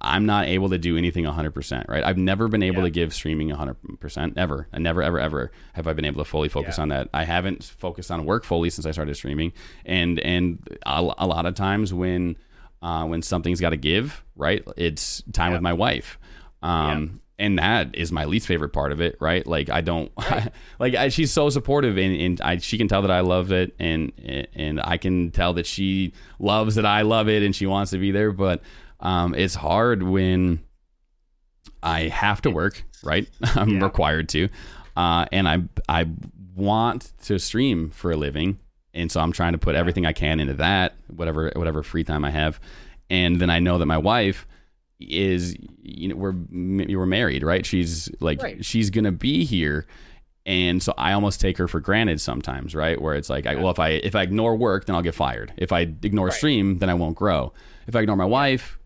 I'm 0.00 0.26
not 0.26 0.46
able 0.48 0.68
to 0.70 0.78
do 0.78 0.96
anything 0.96 1.24
100%, 1.24 1.88
right? 1.88 2.02
I've 2.04 2.18
never 2.18 2.48
been 2.48 2.62
able 2.62 2.78
Yeah. 2.78 2.84
to 2.84 2.90
give 2.90 3.14
streaming 3.14 3.50
100% 3.50 4.34
ever. 4.36 4.68
I 4.72 4.78
never, 4.78 5.02
ever, 5.02 5.18
ever 5.20 5.52
have 5.74 5.86
I 5.86 5.92
been 5.92 6.04
able 6.04 6.24
to 6.24 6.28
fully 6.28 6.48
focus 6.48 6.78
Yeah. 6.78 6.82
on 6.82 6.88
that. 6.88 7.08
I 7.14 7.24
haven't 7.24 7.64
focused 7.64 8.10
on 8.10 8.24
work 8.24 8.44
fully 8.44 8.70
since 8.70 8.86
I 8.86 8.90
started 8.90 9.14
streaming. 9.16 9.52
And, 9.84 10.18
and 10.20 10.66
a, 10.86 11.12
a 11.18 11.26
lot 11.26 11.46
of 11.46 11.54
times 11.54 11.94
when, 11.94 12.36
uh, 12.82 13.04
when 13.06 13.22
something's 13.22 13.60
got 13.60 13.70
to 13.70 13.76
give, 13.76 14.24
right? 14.36 14.66
It's 14.76 15.22
time 15.32 15.50
Yeah. 15.50 15.56
with 15.56 15.62
my 15.62 15.72
wife. 15.72 16.18
Um, 16.62 17.20
and 17.38 17.58
that 17.58 17.94
is 17.94 18.12
my 18.12 18.26
least 18.26 18.46
favorite 18.46 18.68
part 18.74 18.92
of 18.92 19.00
it, 19.00 19.16
right? 19.18 19.46
Like 19.46 19.70
I 19.70 19.80
don't 19.80 20.12
like 20.78 20.94
I, 20.94 21.08
she's 21.08 21.32
so 21.32 21.48
supportive 21.48 21.96
and, 21.96 22.14
and 22.14 22.40
I, 22.42 22.58
she 22.58 22.76
can 22.76 22.86
tell 22.86 23.00
that 23.02 23.10
I 23.10 23.20
love 23.20 23.50
it 23.50 23.74
and 23.78 24.12
and 24.54 24.78
I 24.82 24.98
can 24.98 25.30
tell 25.30 25.54
that 25.54 25.64
she 25.64 26.12
loves 26.38 26.74
that 26.74 26.84
I 26.84 27.00
love 27.00 27.28
it 27.30 27.42
and 27.42 27.56
she 27.56 27.64
wants 27.64 27.92
to 27.92 27.98
be 27.98 28.10
there, 28.10 28.30
but 28.32 28.60
um, 29.00 29.34
it's 29.34 29.54
hard 29.54 30.02
when 30.02 30.60
I 31.82 32.02
have 32.08 32.42
to 32.42 32.50
work, 32.50 32.82
right? 33.02 33.28
I'm 33.54 33.76
Yeah. 33.76 33.84
required 33.84 34.28
to, 34.30 34.48
uh, 34.96 35.26
and 35.32 35.48
I 35.48 35.62
I 35.88 36.06
want 36.54 37.12
to 37.24 37.38
stream 37.38 37.90
for 37.90 38.10
a 38.12 38.16
living, 38.16 38.58
and 38.94 39.10
so 39.10 39.20
I'm 39.20 39.32
trying 39.32 39.52
to 39.52 39.58
put 39.58 39.74
everything 39.74 40.04
I 40.06 40.12
can 40.12 40.40
into 40.40 40.54
that, 40.54 40.94
whatever 41.08 41.50
whatever 41.56 41.82
free 41.82 42.04
time 42.04 42.24
I 42.24 42.30
have, 42.30 42.60
and 43.08 43.40
then 43.40 43.50
I 43.50 43.58
know 43.60 43.78
that 43.78 43.86
my 43.86 43.98
wife 43.98 44.46
is 44.98 45.56
you 45.82 46.08
know 46.08 46.16
we're 46.16 46.34
were 46.98 47.06
married, 47.06 47.42
right? 47.42 47.64
She's 47.64 48.10
like 48.20 48.42
Right. 48.42 48.64
she's 48.64 48.90
gonna 48.90 49.12
be 49.12 49.44
here. 49.44 49.86
And 50.46 50.82
so 50.82 50.94
I 50.96 51.12
almost 51.12 51.38
take 51.40 51.58
her 51.58 51.68
for 51.68 51.80
granted 51.80 52.18
sometimes, 52.20 52.74
right? 52.74 53.00
Where 53.00 53.14
it's 53.14 53.28
like, 53.28 53.46
I, 53.46 53.56
well, 53.56 53.70
if 53.70 53.78
I 53.78 53.90
if 53.90 54.16
I 54.16 54.22
ignore 54.22 54.56
work, 54.56 54.86
then 54.86 54.96
I'll 54.96 55.02
get 55.02 55.14
fired. 55.14 55.52
If 55.58 55.70
I 55.70 55.80
ignore 55.80 56.26
Right. 56.28 56.34
stream, 56.34 56.78
then 56.78 56.88
I 56.88 56.94
won't 56.94 57.14
grow. 57.14 57.52
If 57.86 57.94
I 57.94 58.00
ignore 58.00 58.16
my 58.16 58.24
wife, 58.24 58.78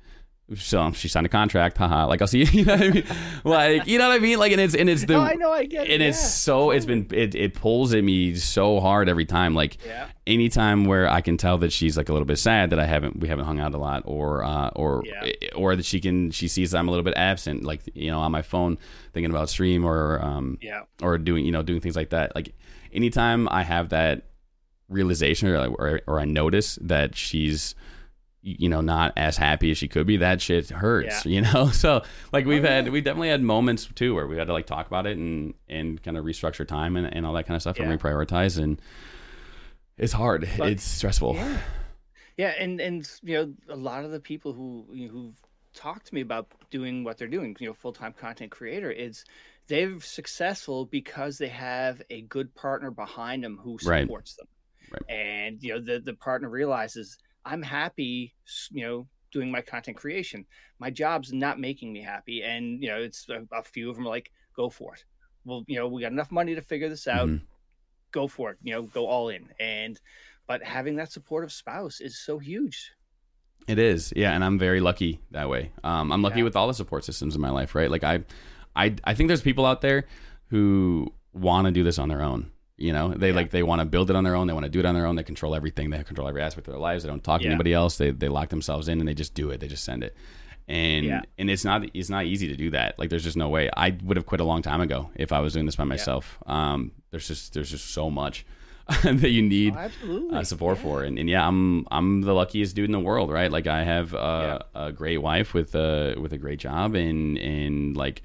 so 0.57 0.93
she 0.93 1.09
signed 1.09 1.25
a 1.25 1.31
contract, 1.31 1.79
haha. 1.79 2.07
Like 2.07 2.21
I'll 2.21 2.29
see, 2.29 2.45
you 2.53 2.65
know 2.67 2.75
what 2.77 2.83
I 2.83 2.91
mean? 2.91 3.05
Like 3.45 3.87
you 3.87 3.99
know 3.99 4.09
what 4.09 4.15
I 4.17 4.19
mean? 4.19 4.39
Like 4.39 4.53
and 4.53 4.61
it's 4.61 4.75
and 4.75 4.91
it's 4.91 5.05
the 5.07 5.15
No, 5.15 5.21
I 5.33 5.35
know, 5.35 5.51
I 5.51 5.65
get 5.65 5.87
it. 5.87 5.93
and 5.95 6.03
it's 6.03 6.21
yeah. 6.21 6.27
so 6.29 6.71
it's 6.71 6.85
been 6.85 7.07
it, 7.13 7.35
it 7.35 7.55
pulls 7.55 7.95
at 7.95 8.05
me 8.05 8.35
so 8.35 8.79
hard 8.81 9.09
every 9.09 9.25
time. 9.25 9.55
Like 9.55 9.79
Yeah. 9.87 10.09
anytime 10.27 10.85
where 10.85 11.09
I 11.09 11.23
can 11.23 11.39
tell 11.39 11.57
that 11.59 11.73
she's 11.73 11.97
like 11.97 12.11
a 12.11 12.13
little 12.13 12.27
bit 12.27 12.39
sad 12.39 12.71
that 12.71 12.79
I 12.79 12.85
haven't 12.85 13.21
we 13.21 13.29
haven't 13.29 13.47
hung 13.47 13.59
out 13.59 13.73
a 13.75 13.79
lot 13.79 14.03
or 14.05 14.45
uh, 14.45 14.69
or 14.77 15.03
Yeah. 15.07 15.31
or 15.57 15.77
that 15.77 15.85
she 15.87 15.99
can 16.01 16.31
she 16.31 16.47
sees 16.49 16.75
I'm 16.75 16.89
a 16.89 16.91
little 16.91 17.05
bit 17.05 17.15
absent, 17.17 17.65
like 17.65 17.81
you 17.95 18.11
know 18.11 18.21
on 18.21 18.31
my 18.31 18.43
phone 18.43 18.77
thinking 19.15 19.31
about 19.31 19.49
stream 19.49 19.85
or 19.85 20.21
um 20.23 20.59
Yeah. 20.61 20.83
or 21.03 21.17
doing 21.17 21.47
you 21.47 21.53
know 21.53 21.63
doing 21.63 21.81
things 21.81 21.97
like 21.97 22.11
that. 22.11 22.35
Like 22.35 22.55
anytime 22.93 23.49
I 23.51 23.63
have 23.63 23.89
that 23.89 24.27
realization 24.91 25.49
or 25.49 25.67
or, 25.69 26.01
or 26.07 26.21
I 26.21 26.27
notice 26.27 26.79
that 26.83 27.17
she's 27.17 27.75
you 28.47 28.69
know 28.69 28.83
not 28.83 29.13
as 29.17 29.39
happy 29.39 29.71
as 29.71 29.79
she 29.79 29.89
could 29.89 30.07
be 30.07 30.19
that 30.19 30.39
shit 30.41 30.69
hurts 30.69 31.25
Yeah. 31.25 31.33
you 31.33 31.41
know 31.41 31.69
so 31.73 32.03
like 32.31 32.45
we've 32.45 32.63
Oh, 32.65 32.69
had 32.69 32.85
yeah. 32.87 32.93
we 32.93 33.01
definitely 33.01 33.31
had 33.31 33.43
moments 33.43 33.89
too 33.95 34.15
where 34.15 34.27
we 34.27 34.37
had 34.37 34.49
to 34.49 34.53
like 34.53 34.67
talk 34.67 34.87
about 34.87 35.07
it 35.07 35.17
and 35.17 35.55
and 35.69 36.03
kind 36.03 36.17
of 36.19 36.25
restructure 36.27 36.67
time 36.69 36.97
and, 36.97 37.07
and 37.11 37.25
all 37.25 37.33
that 37.33 37.47
kind 37.47 37.57
of 37.57 37.63
stuff 37.63 37.79
Yeah. 37.79 37.89
and 37.89 37.99
reprioritize 38.01 38.63
and 38.63 38.81
it's 39.97 40.13
hard 40.13 40.49
But- 40.59 40.69
it's 40.71 40.85
stressful 40.85 41.35
Yeah. 41.35 41.59
Yeah, 42.37 42.53
and 42.59 42.81
and 42.81 43.09
you 43.23 43.35
know 43.37 43.55
a 43.73 43.77
lot 43.77 44.05
of 44.05 44.11
the 44.11 44.19
people 44.19 44.53
who 44.53 44.87
you 44.93 45.07
know, 45.07 45.13
who've 45.13 45.35
talked 45.73 46.07
to 46.09 46.15
me 46.15 46.21
about 46.21 46.49
doing 46.71 47.05
what 47.05 47.17
they're 47.17 47.29
doing, 47.29 47.57
you 47.61 47.69
know, 47.69 47.73
full 47.75 47.93
time 47.93 48.13
content 48.13 48.51
creator, 48.51 48.91
is 48.91 49.25
they're 49.69 50.01
successful 50.01 50.85
because 50.85 51.39
they 51.39 51.47
have 51.47 52.03
a 52.11 52.23
good 52.23 52.53
partner 52.57 52.91
behind 52.91 53.45
them 53.45 53.57
who 53.63 53.79
Right. 53.87 54.03
supports 54.03 54.35
them, 54.35 54.49
Right. 54.91 55.03
and 55.17 55.63
you 55.63 55.75
know 55.75 55.81
the 55.81 56.01
the 56.01 56.15
partner 56.15 56.49
realizes 56.49 57.19
I'm 57.45 57.63
happy, 57.63 58.35
you 58.71 58.85
know, 58.87 59.07
doing 59.33 59.51
my 59.51 59.61
content 59.61 59.97
creation. 59.97 60.47
My 60.79 60.91
job's 60.91 61.33
not 61.33 61.59
making 61.61 61.93
me 61.93 62.03
happy, 62.03 62.43
and 62.43 62.83
you 62.83 62.89
know, 62.89 62.99
it's 62.99 63.29
a, 63.29 63.47
a 63.55 63.63
few 63.63 63.91
of 63.91 63.97
them 63.97 64.07
are 64.07 64.11
like, 64.11 64.31
go 64.57 64.71
for 64.71 64.95
it. 64.95 65.05
Well, 65.45 65.65
you 65.67 65.77
know, 65.77 65.89
we 65.89 66.03
got 66.03 66.13
enough 66.13 66.31
money 66.33 66.55
to 66.55 66.63
figure 66.63 66.89
this 66.89 67.07
out 67.07 67.29
Mhm. 67.29 67.43
go 68.13 68.29
for 68.29 68.53
it 68.53 68.59
you 68.63 68.73
know 68.73 68.83
go 68.83 69.07
all 69.07 69.29
in 69.29 69.49
and 69.59 70.01
but 70.47 70.63
having 70.63 70.95
that 70.95 71.11
supportive 71.11 71.51
spouse 71.51 72.01
is 72.01 72.17
so 72.25 72.39
huge 72.39 72.93
It 73.67 73.79
is, 73.79 74.13
yeah, 74.15 74.33
and 74.35 74.45
I'm 74.45 74.57
very 74.59 74.79
lucky 74.81 75.21
that 75.33 75.49
way. 75.49 75.73
Um, 75.83 76.13
I'm 76.13 76.23
lucky 76.23 76.39
Yeah. 76.39 76.45
with 76.45 76.55
all 76.55 76.69
the 76.69 76.75
support 76.75 77.03
systems 77.05 77.35
in 77.35 77.41
my 77.41 77.51
life, 77.51 77.75
right? 77.75 77.91
Like 77.91 78.05
I, 78.05 78.23
I, 78.77 78.95
I 79.05 79.15
think 79.15 79.27
there's 79.29 79.43
people 79.43 79.65
out 79.67 79.81
there 79.81 80.05
who 80.51 81.13
want 81.33 81.65
to 81.67 81.73
do 81.73 81.83
this 81.83 81.99
on 81.99 82.09
their 82.09 82.23
own. 82.23 82.53
You 82.77 82.93
know, 82.93 83.15
they 83.15 83.29
Yeah. 83.31 83.35
like 83.37 83.51
they 83.51 83.63
want 83.63 83.81
to 83.81 83.85
build 83.85 84.11
it 84.11 84.17
on 84.17 84.25
their 84.25 84.35
own. 84.35 84.47
They 84.49 84.53
want 84.53 84.65
to 84.65 84.71
do 84.71 84.81
it 84.81 84.85
on 84.87 84.95
their 84.95 85.07
own. 85.07 85.15
They 85.17 85.23
control 85.23 85.55
everything. 85.55 85.91
They 85.91 86.03
control 86.03 86.27
every 86.29 86.43
aspect 86.43 86.67
of 86.67 86.73
their 86.73 86.81
lives. 86.81 87.05
They 87.05 87.09
don't 87.09 87.23
talk 87.23 87.41
to 87.43 87.47
anybody 87.47 87.73
else. 87.73 87.99
They 87.99 88.11
they 88.11 88.29
lock 88.29 88.49
themselves 88.49 88.89
in 88.89 88.99
and 89.01 89.09
they 89.09 89.15
just 89.15 89.35
do 89.35 89.51
it. 89.51 89.61
They 89.61 89.69
just 89.69 89.85
send 89.85 90.03
it. 90.03 90.17
And 90.67 91.05
Yeah. 91.05 91.21
and 91.39 91.51
it's 91.51 91.65
not 91.65 91.85
it's 91.95 92.11
not 92.11 92.25
easy 92.25 92.49
to 92.49 92.57
do 92.57 92.71
that. 92.71 92.99
Like 92.99 93.11
there's 93.11 93.23
just 93.25 93.37
no 93.37 93.49
way. 93.49 93.71
I 93.77 93.97
would 94.03 94.17
have 94.17 94.27
quit 94.27 94.41
a 94.41 94.45
long 94.45 94.63
time 94.63 94.81
ago 94.81 95.11
if 95.15 95.31
I 95.33 95.41
was 95.41 95.53
doing 95.53 95.67
this 95.67 95.77
by 95.77 95.85
myself. 95.85 96.39
Um, 96.47 96.91
there's 97.11 97.29
just 97.29 97.53
there's 97.55 97.71
just 97.71 97.91
so 97.93 98.11
much 98.11 98.45
that 99.05 99.31
you 99.31 99.41
need 99.43 99.75
Oh, 100.05 100.31
uh, 100.33 100.43
support 100.45 100.77
Yeah. 100.79 100.83
for 100.83 101.05
and, 101.05 101.19
and 101.19 101.27
yeah 101.31 101.47
i'm 101.49 101.87
i'm 101.91 102.21
the 102.21 102.35
luckiest 102.35 102.77
dude 102.77 102.85
in 102.85 102.93
the 102.93 103.01
world 103.01 103.31
right 103.31 103.51
like 103.51 103.67
i 103.67 103.83
have 103.83 104.13
a, 104.13 104.63
a 104.75 104.93
great 104.93 105.17
wife 105.23 105.55
with 105.55 105.75
a 105.75 106.17
with 106.21 106.35
a 106.35 106.37
great 106.39 106.59
job 106.59 106.95
and 106.95 107.39
and 107.39 107.97
like 107.97 108.21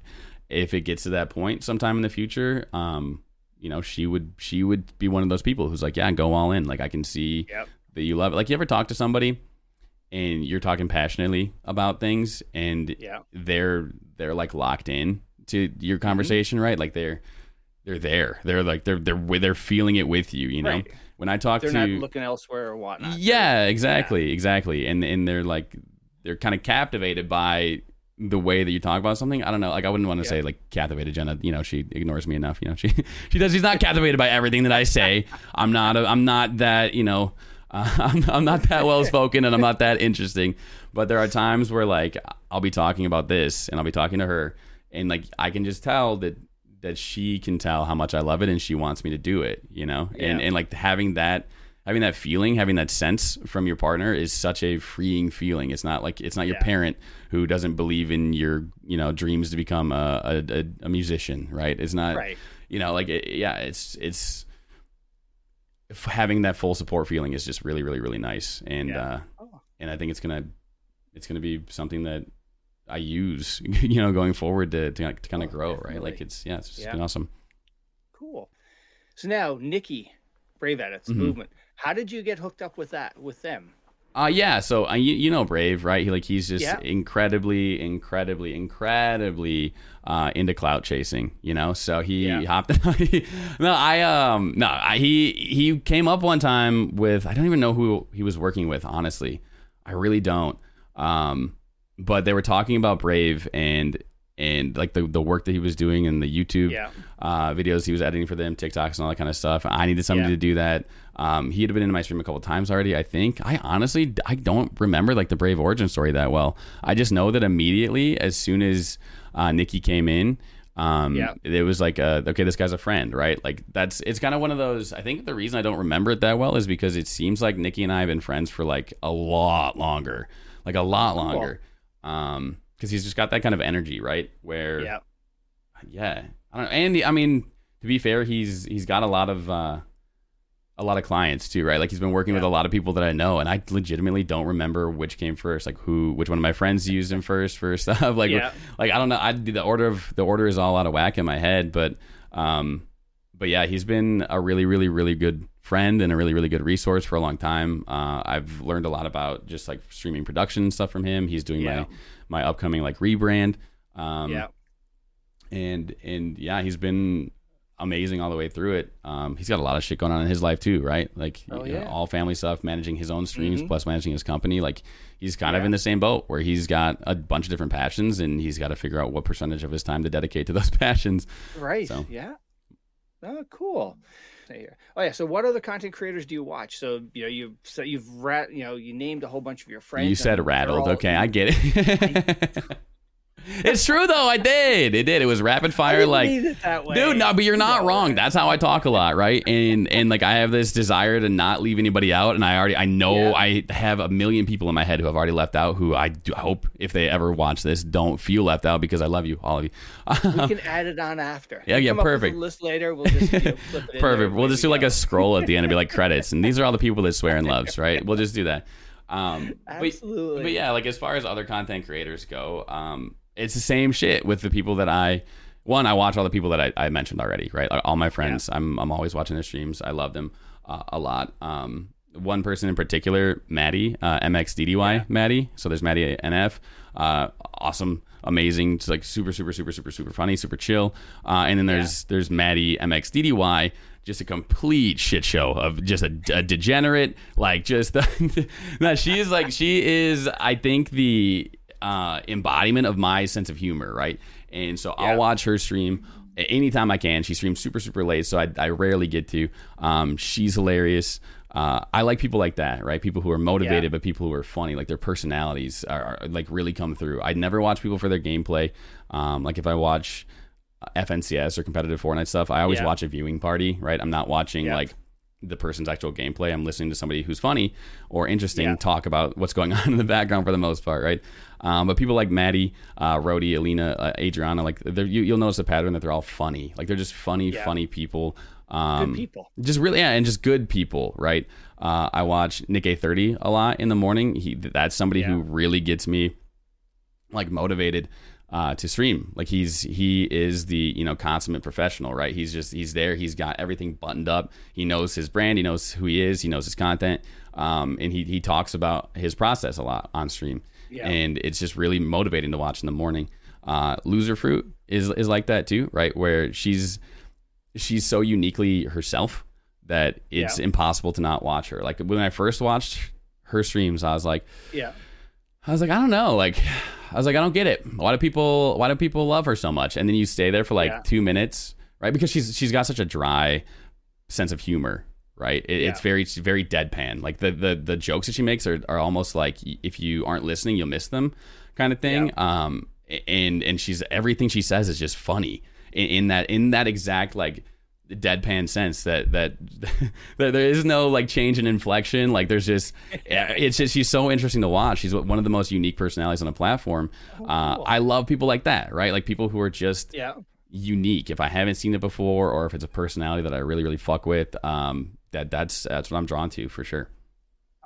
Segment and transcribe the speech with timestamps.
[0.50, 3.22] if it gets to that point sometime in the future um
[3.60, 6.32] you know she would she would be one of those people who's like yeah go
[6.32, 7.68] all in like i can see Yep.
[7.94, 9.38] that you love it like you ever talk to somebody
[10.12, 15.98] and you're talking passionately about things and yeah they're they're like locked in to your
[15.98, 16.08] Mm-hmm.
[16.08, 17.20] conversation right like they're
[17.84, 20.92] they're there they're like they're they're they're feeling it with you you know Right.
[21.16, 24.86] when i talk they're to not looking elsewhere or whatnot yeah, exactly, exactly.
[24.86, 25.74] And and they're like
[26.22, 27.82] they're kind of captivated by
[28.20, 29.42] the way that you talk about something.
[29.42, 29.70] I don't know.
[29.70, 30.40] Like I wouldn't want to Yeah.
[30.40, 31.38] say like captivated Jenna.
[31.40, 32.58] You know, she ignores me enough.
[32.60, 32.92] You know, she
[33.30, 33.52] she does.
[33.52, 35.24] She's not captivated by everything that I say.
[35.54, 35.96] I'm not.
[35.96, 36.94] A, I'm not that.
[36.94, 37.32] You know.
[37.70, 40.56] Uh, I'm, I'm not that well spoken and I'm not that interesting.
[40.92, 42.16] But there are times where like
[42.50, 44.56] I'll be talking about this and I'll be talking to her
[44.90, 46.36] and like I can just tell that
[46.80, 49.42] that she can tell how much I love it and she wants me to do
[49.42, 49.62] it.
[49.72, 51.46] You know, and and like having that
[51.86, 55.70] having that feeling, having that sense from your partner is such a freeing feeling.
[55.70, 56.62] It's not like it's not your Yeah.
[56.64, 56.96] parent
[57.30, 61.78] who doesn't believe in your you know dreams to become a a, a, musician, right?
[61.78, 62.36] It's not right
[62.68, 64.46] you know like it, yeah, it's it's
[66.06, 69.02] having that full support feeling is just really really really nice, and Yeah.
[69.02, 69.60] uh, Oh.
[69.80, 70.44] and I think it's gonna
[71.14, 72.24] it's gonna be something that.
[72.88, 76.02] I use, you know, going forward to to, to kind Oh, of grow, right?
[76.02, 76.90] Like it's yeah, it's just Yeah.
[76.90, 77.28] been awesome.
[78.12, 78.50] cool
[79.14, 80.10] so now nikki
[80.58, 81.14] brave edits Mhm.
[81.16, 81.50] movement
[81.82, 83.72] how did you get hooked up with that with them
[84.14, 86.02] Uh yeah, so uh, you, you know Brave, right?
[86.04, 86.80] He like he's just Yeah.
[86.82, 89.72] incredibly, incredibly, incredibly
[90.04, 91.72] uh, into clout chasing, you know.
[91.74, 92.44] So he Yeah.
[92.44, 92.70] hopped.
[93.60, 97.60] no, I um no, I, he he came up one time with I don't even
[97.60, 98.84] know who he was working with.
[98.84, 99.40] Honestly,
[99.86, 100.58] I really don't.
[100.96, 101.56] Um,
[101.98, 104.02] but they were talking about Brave and
[104.38, 106.90] and like the the work that he was doing in the YouTube Yeah.
[107.20, 109.64] uh, videos he was editing for them, TikToks and all that kind of stuff.
[109.66, 110.34] I needed somebody Yeah.
[110.36, 110.86] to do that.
[111.16, 112.96] Um, he had been in my stream a couple times already.
[112.96, 113.44] I think.
[113.44, 116.56] I honestly I don't remember like the Brave origin story that well.
[116.82, 118.98] I just know that immediately as soon as
[119.34, 120.38] uh, Nikki came in.
[120.76, 121.34] Um, Yeah.
[121.42, 123.42] it was like, uh, okay, this guy's a friend, right?
[123.44, 126.12] Like that's, it's kind of one of those, I think the reason I don't remember
[126.12, 128.64] it that well is because it seems like Nikki and I have been friends for
[128.64, 130.28] like a lot longer,
[130.64, 131.24] like a lot Cool.
[131.24, 131.60] longer.
[132.02, 134.30] Um, cause he's just got that kind of energy, right?
[134.40, 134.98] Where, Yeah.
[135.90, 136.22] yeah,
[136.52, 136.70] I don't know.
[136.70, 137.42] And I mean,
[137.82, 139.80] to be fair, he's he's got a lot of uh,
[140.80, 141.78] a lot of clients too, right?
[141.78, 144.24] Like he's been working with a lot of people that I know, and I legitimately
[144.24, 147.58] don't remember which came first, like who, which one of my friends used him first
[147.58, 148.00] for stuff.
[148.16, 148.52] like, Yeah.
[148.78, 149.18] like I don't know.
[149.20, 151.96] I the order of the order is all out of whack in my head, but
[152.32, 152.86] um,
[153.36, 156.62] but yeah, he's been a really, really, really good friend and a really, really good
[156.64, 157.84] resource for a long time.
[157.86, 161.28] Uh, I've learned a lot about just like streaming production and stuff from him.
[161.28, 161.80] He's doing Yeah.
[162.28, 163.56] my my upcoming like rebrand.
[163.96, 164.46] Um, yeah.
[165.52, 167.32] and and yeah, he's been
[167.80, 168.92] amazing all the way through it.
[169.04, 171.10] Um, he's got a lot of shit going on in his life too, right?
[171.16, 173.66] Like Oh, you know, all family stuff, managing his own streams Mhm.
[173.68, 174.60] plus managing his company.
[174.60, 174.82] Like
[175.18, 178.20] he's kind of in the same boat where he's got a bunch of different passions
[178.20, 180.70] and he's got to figure out what percentage of his time to dedicate to those
[180.70, 181.26] passions.
[181.58, 181.88] Right.
[181.88, 182.34] So- Yeah.
[183.22, 183.98] Oh, cool.
[184.96, 185.12] Oh yeah.
[185.12, 186.78] So, what other content creators do you watch?
[186.78, 189.68] So, you know, you've so you've rat, you know, you named a whole bunch of
[189.68, 190.08] your friends.
[190.08, 190.80] you said rattled.
[190.80, 192.64] all- okay, I get it.
[193.46, 194.28] it's true though.
[194.28, 194.94] I did.
[194.94, 195.22] It did.
[195.22, 196.06] It was rapid fire.
[196.06, 196.94] like mean it that way.
[196.94, 197.88] Dude, no, but you're not No.
[197.88, 198.14] wrong.
[198.14, 199.42] That's how I talk a lot, right?
[199.46, 202.76] And and like I have this desire to not leave anybody out, and I already
[202.76, 203.32] I know Yeah.
[203.34, 205.76] I have a million people in my head who have already left out.
[205.76, 209.06] Who I do hope if they ever watch this don't feel left out because I
[209.06, 209.70] love you, all of you.
[210.06, 211.62] we can add it on after.
[211.66, 212.36] Yeah, yeah, Come up with a perfect.
[212.36, 212.94] list later.
[212.94, 213.52] We'll just you know,
[214.00, 214.32] Perfect.
[214.34, 216.58] We'll just do like a scroll at the end and be like credits, and these
[216.58, 218.04] are all the people that Swearin loves, right?
[218.04, 218.66] We'll just do that.
[219.08, 219.54] Um, go.
[219.66, 220.42] but- Absolutely.
[220.44, 224.24] But yeah, like as far as other content creators go, um, it's the same shit
[224.24, 225.22] with the people that I.
[225.64, 227.68] One, I watch all the people that I, I mentioned already, right?
[227.84, 229.82] All my friends, I'm I'm always watching their streams.
[229.82, 230.32] I love them
[230.64, 231.32] uh, a lot.
[231.42, 235.04] Um, one person in particular, Maddie, uh, MXDDY, Yeah.
[235.08, 235.50] Maddie.
[235.56, 236.58] So there's Maddie NF,
[236.96, 240.94] uh, awesome, amazing, just like super, super, super, super, super funny, super chill.
[241.24, 243.70] Uh, and then there's there's Maddie MXDDY,
[244.04, 248.48] just a complete shit show of just a, a degenerate, like just the,
[248.80, 250.26] no, she is like she is.
[250.40, 251.50] I think the
[251.82, 254.18] uh, embodiment of my sense of humor, right?
[254.52, 255.06] And so Yeah.
[255.12, 257.22] I'll watch her stream anytime I can.
[257.22, 259.48] She streams super super late, so I, I rarely get to.
[259.78, 261.20] Um, she's hilarious.
[261.52, 263.02] Uh, I like people like that, right?
[263.02, 263.88] People who are motivated, Yeah.
[263.88, 264.76] but people who are funny.
[264.76, 267.20] Like their personalities are, are like really come through.
[267.22, 268.70] I never watch people for their gameplay.
[269.10, 270.26] Um, like if I watch
[270.96, 272.86] FNCS or competitive Fortnite stuff, I always Yeah.
[272.86, 274.00] watch a viewing party, right?
[274.00, 274.76] I'm not watching Yeah.
[274.76, 274.94] like
[275.42, 276.52] the person's actual gameplay.
[276.52, 277.74] I'm listening to somebody who's funny
[278.10, 281.20] or interesting talk about what's going on in the background for the most part, right?
[281.62, 285.64] Um, but people like Maddie, uh, Rhodey, Alina, uh, Adriana, like you, you'll notice a
[285.64, 286.72] pattern that they're all funny.
[286.76, 287.64] Like they're just funny, Yeah.
[287.64, 288.36] funny people.
[288.68, 289.50] Um, Good people.
[289.60, 291.44] just really yeah and just good people right?
[291.76, 294.36] Uh, i watch NickEh30 a lot in the morning.
[294.36, 296.36] He that's somebody who really gets me
[297.32, 298.08] like motivated
[298.50, 299.32] uh, to stream.
[299.36, 302.34] Like he's he is the you know consummate professional right?
[302.34, 303.16] He's just he's there.
[303.16, 304.52] He's got everything buttoned up.
[304.72, 305.58] He knows his brand.
[305.58, 306.40] He knows who he is.
[306.42, 307.22] He knows his content.
[307.54, 311.06] Um, and he, he talks about his process a lot on stream Yeah.
[311.06, 313.28] and it's just really motivating to watch in the morning
[313.64, 316.98] uh, Loserfruit is is like that too right where she's
[317.76, 319.44] she's so uniquely herself
[319.86, 320.64] that it's Yeah.
[320.64, 321.82] impossible to not watch her.
[321.82, 323.10] Like when I first watched
[323.44, 324.92] her streams, I was like, Yeah.
[325.66, 326.56] I was like, I don't know, like,
[327.12, 327.84] I was like, I don't get it.
[327.96, 329.96] Why do people, why do people love her so much?
[329.96, 331.00] And then you stay there for like Yeah.
[331.04, 332.12] two minutes, right?
[332.12, 333.64] Because she's she's got such a dry
[334.28, 335.04] sense of humor,
[335.40, 335.64] right?
[335.68, 337.22] It, It's very it's very deadpan.
[337.22, 340.44] Like the the the jokes that she makes are are almost like if you aren't
[340.44, 341.34] listening, you'll miss them,
[341.74, 342.30] kind of thing.
[342.36, 342.88] Um,
[343.26, 345.62] and and she's everything she says is just funny
[345.92, 347.64] in, in that in that exact like
[348.08, 349.56] deadpan sense that that
[350.36, 352.92] that there is no like change in inflection like there's just
[353.24, 356.46] it's just she's so interesting to watch she's one of the most unique personalities on
[356.46, 357.08] the platform
[357.46, 357.84] uh, cool.
[357.86, 360.32] i love people like that right like people who are just Yeah.
[360.70, 363.84] unique if i haven't seen it before or if it's a personality that i really
[363.84, 367.08] really fuck with um that that's that's what i'm drawn to for sure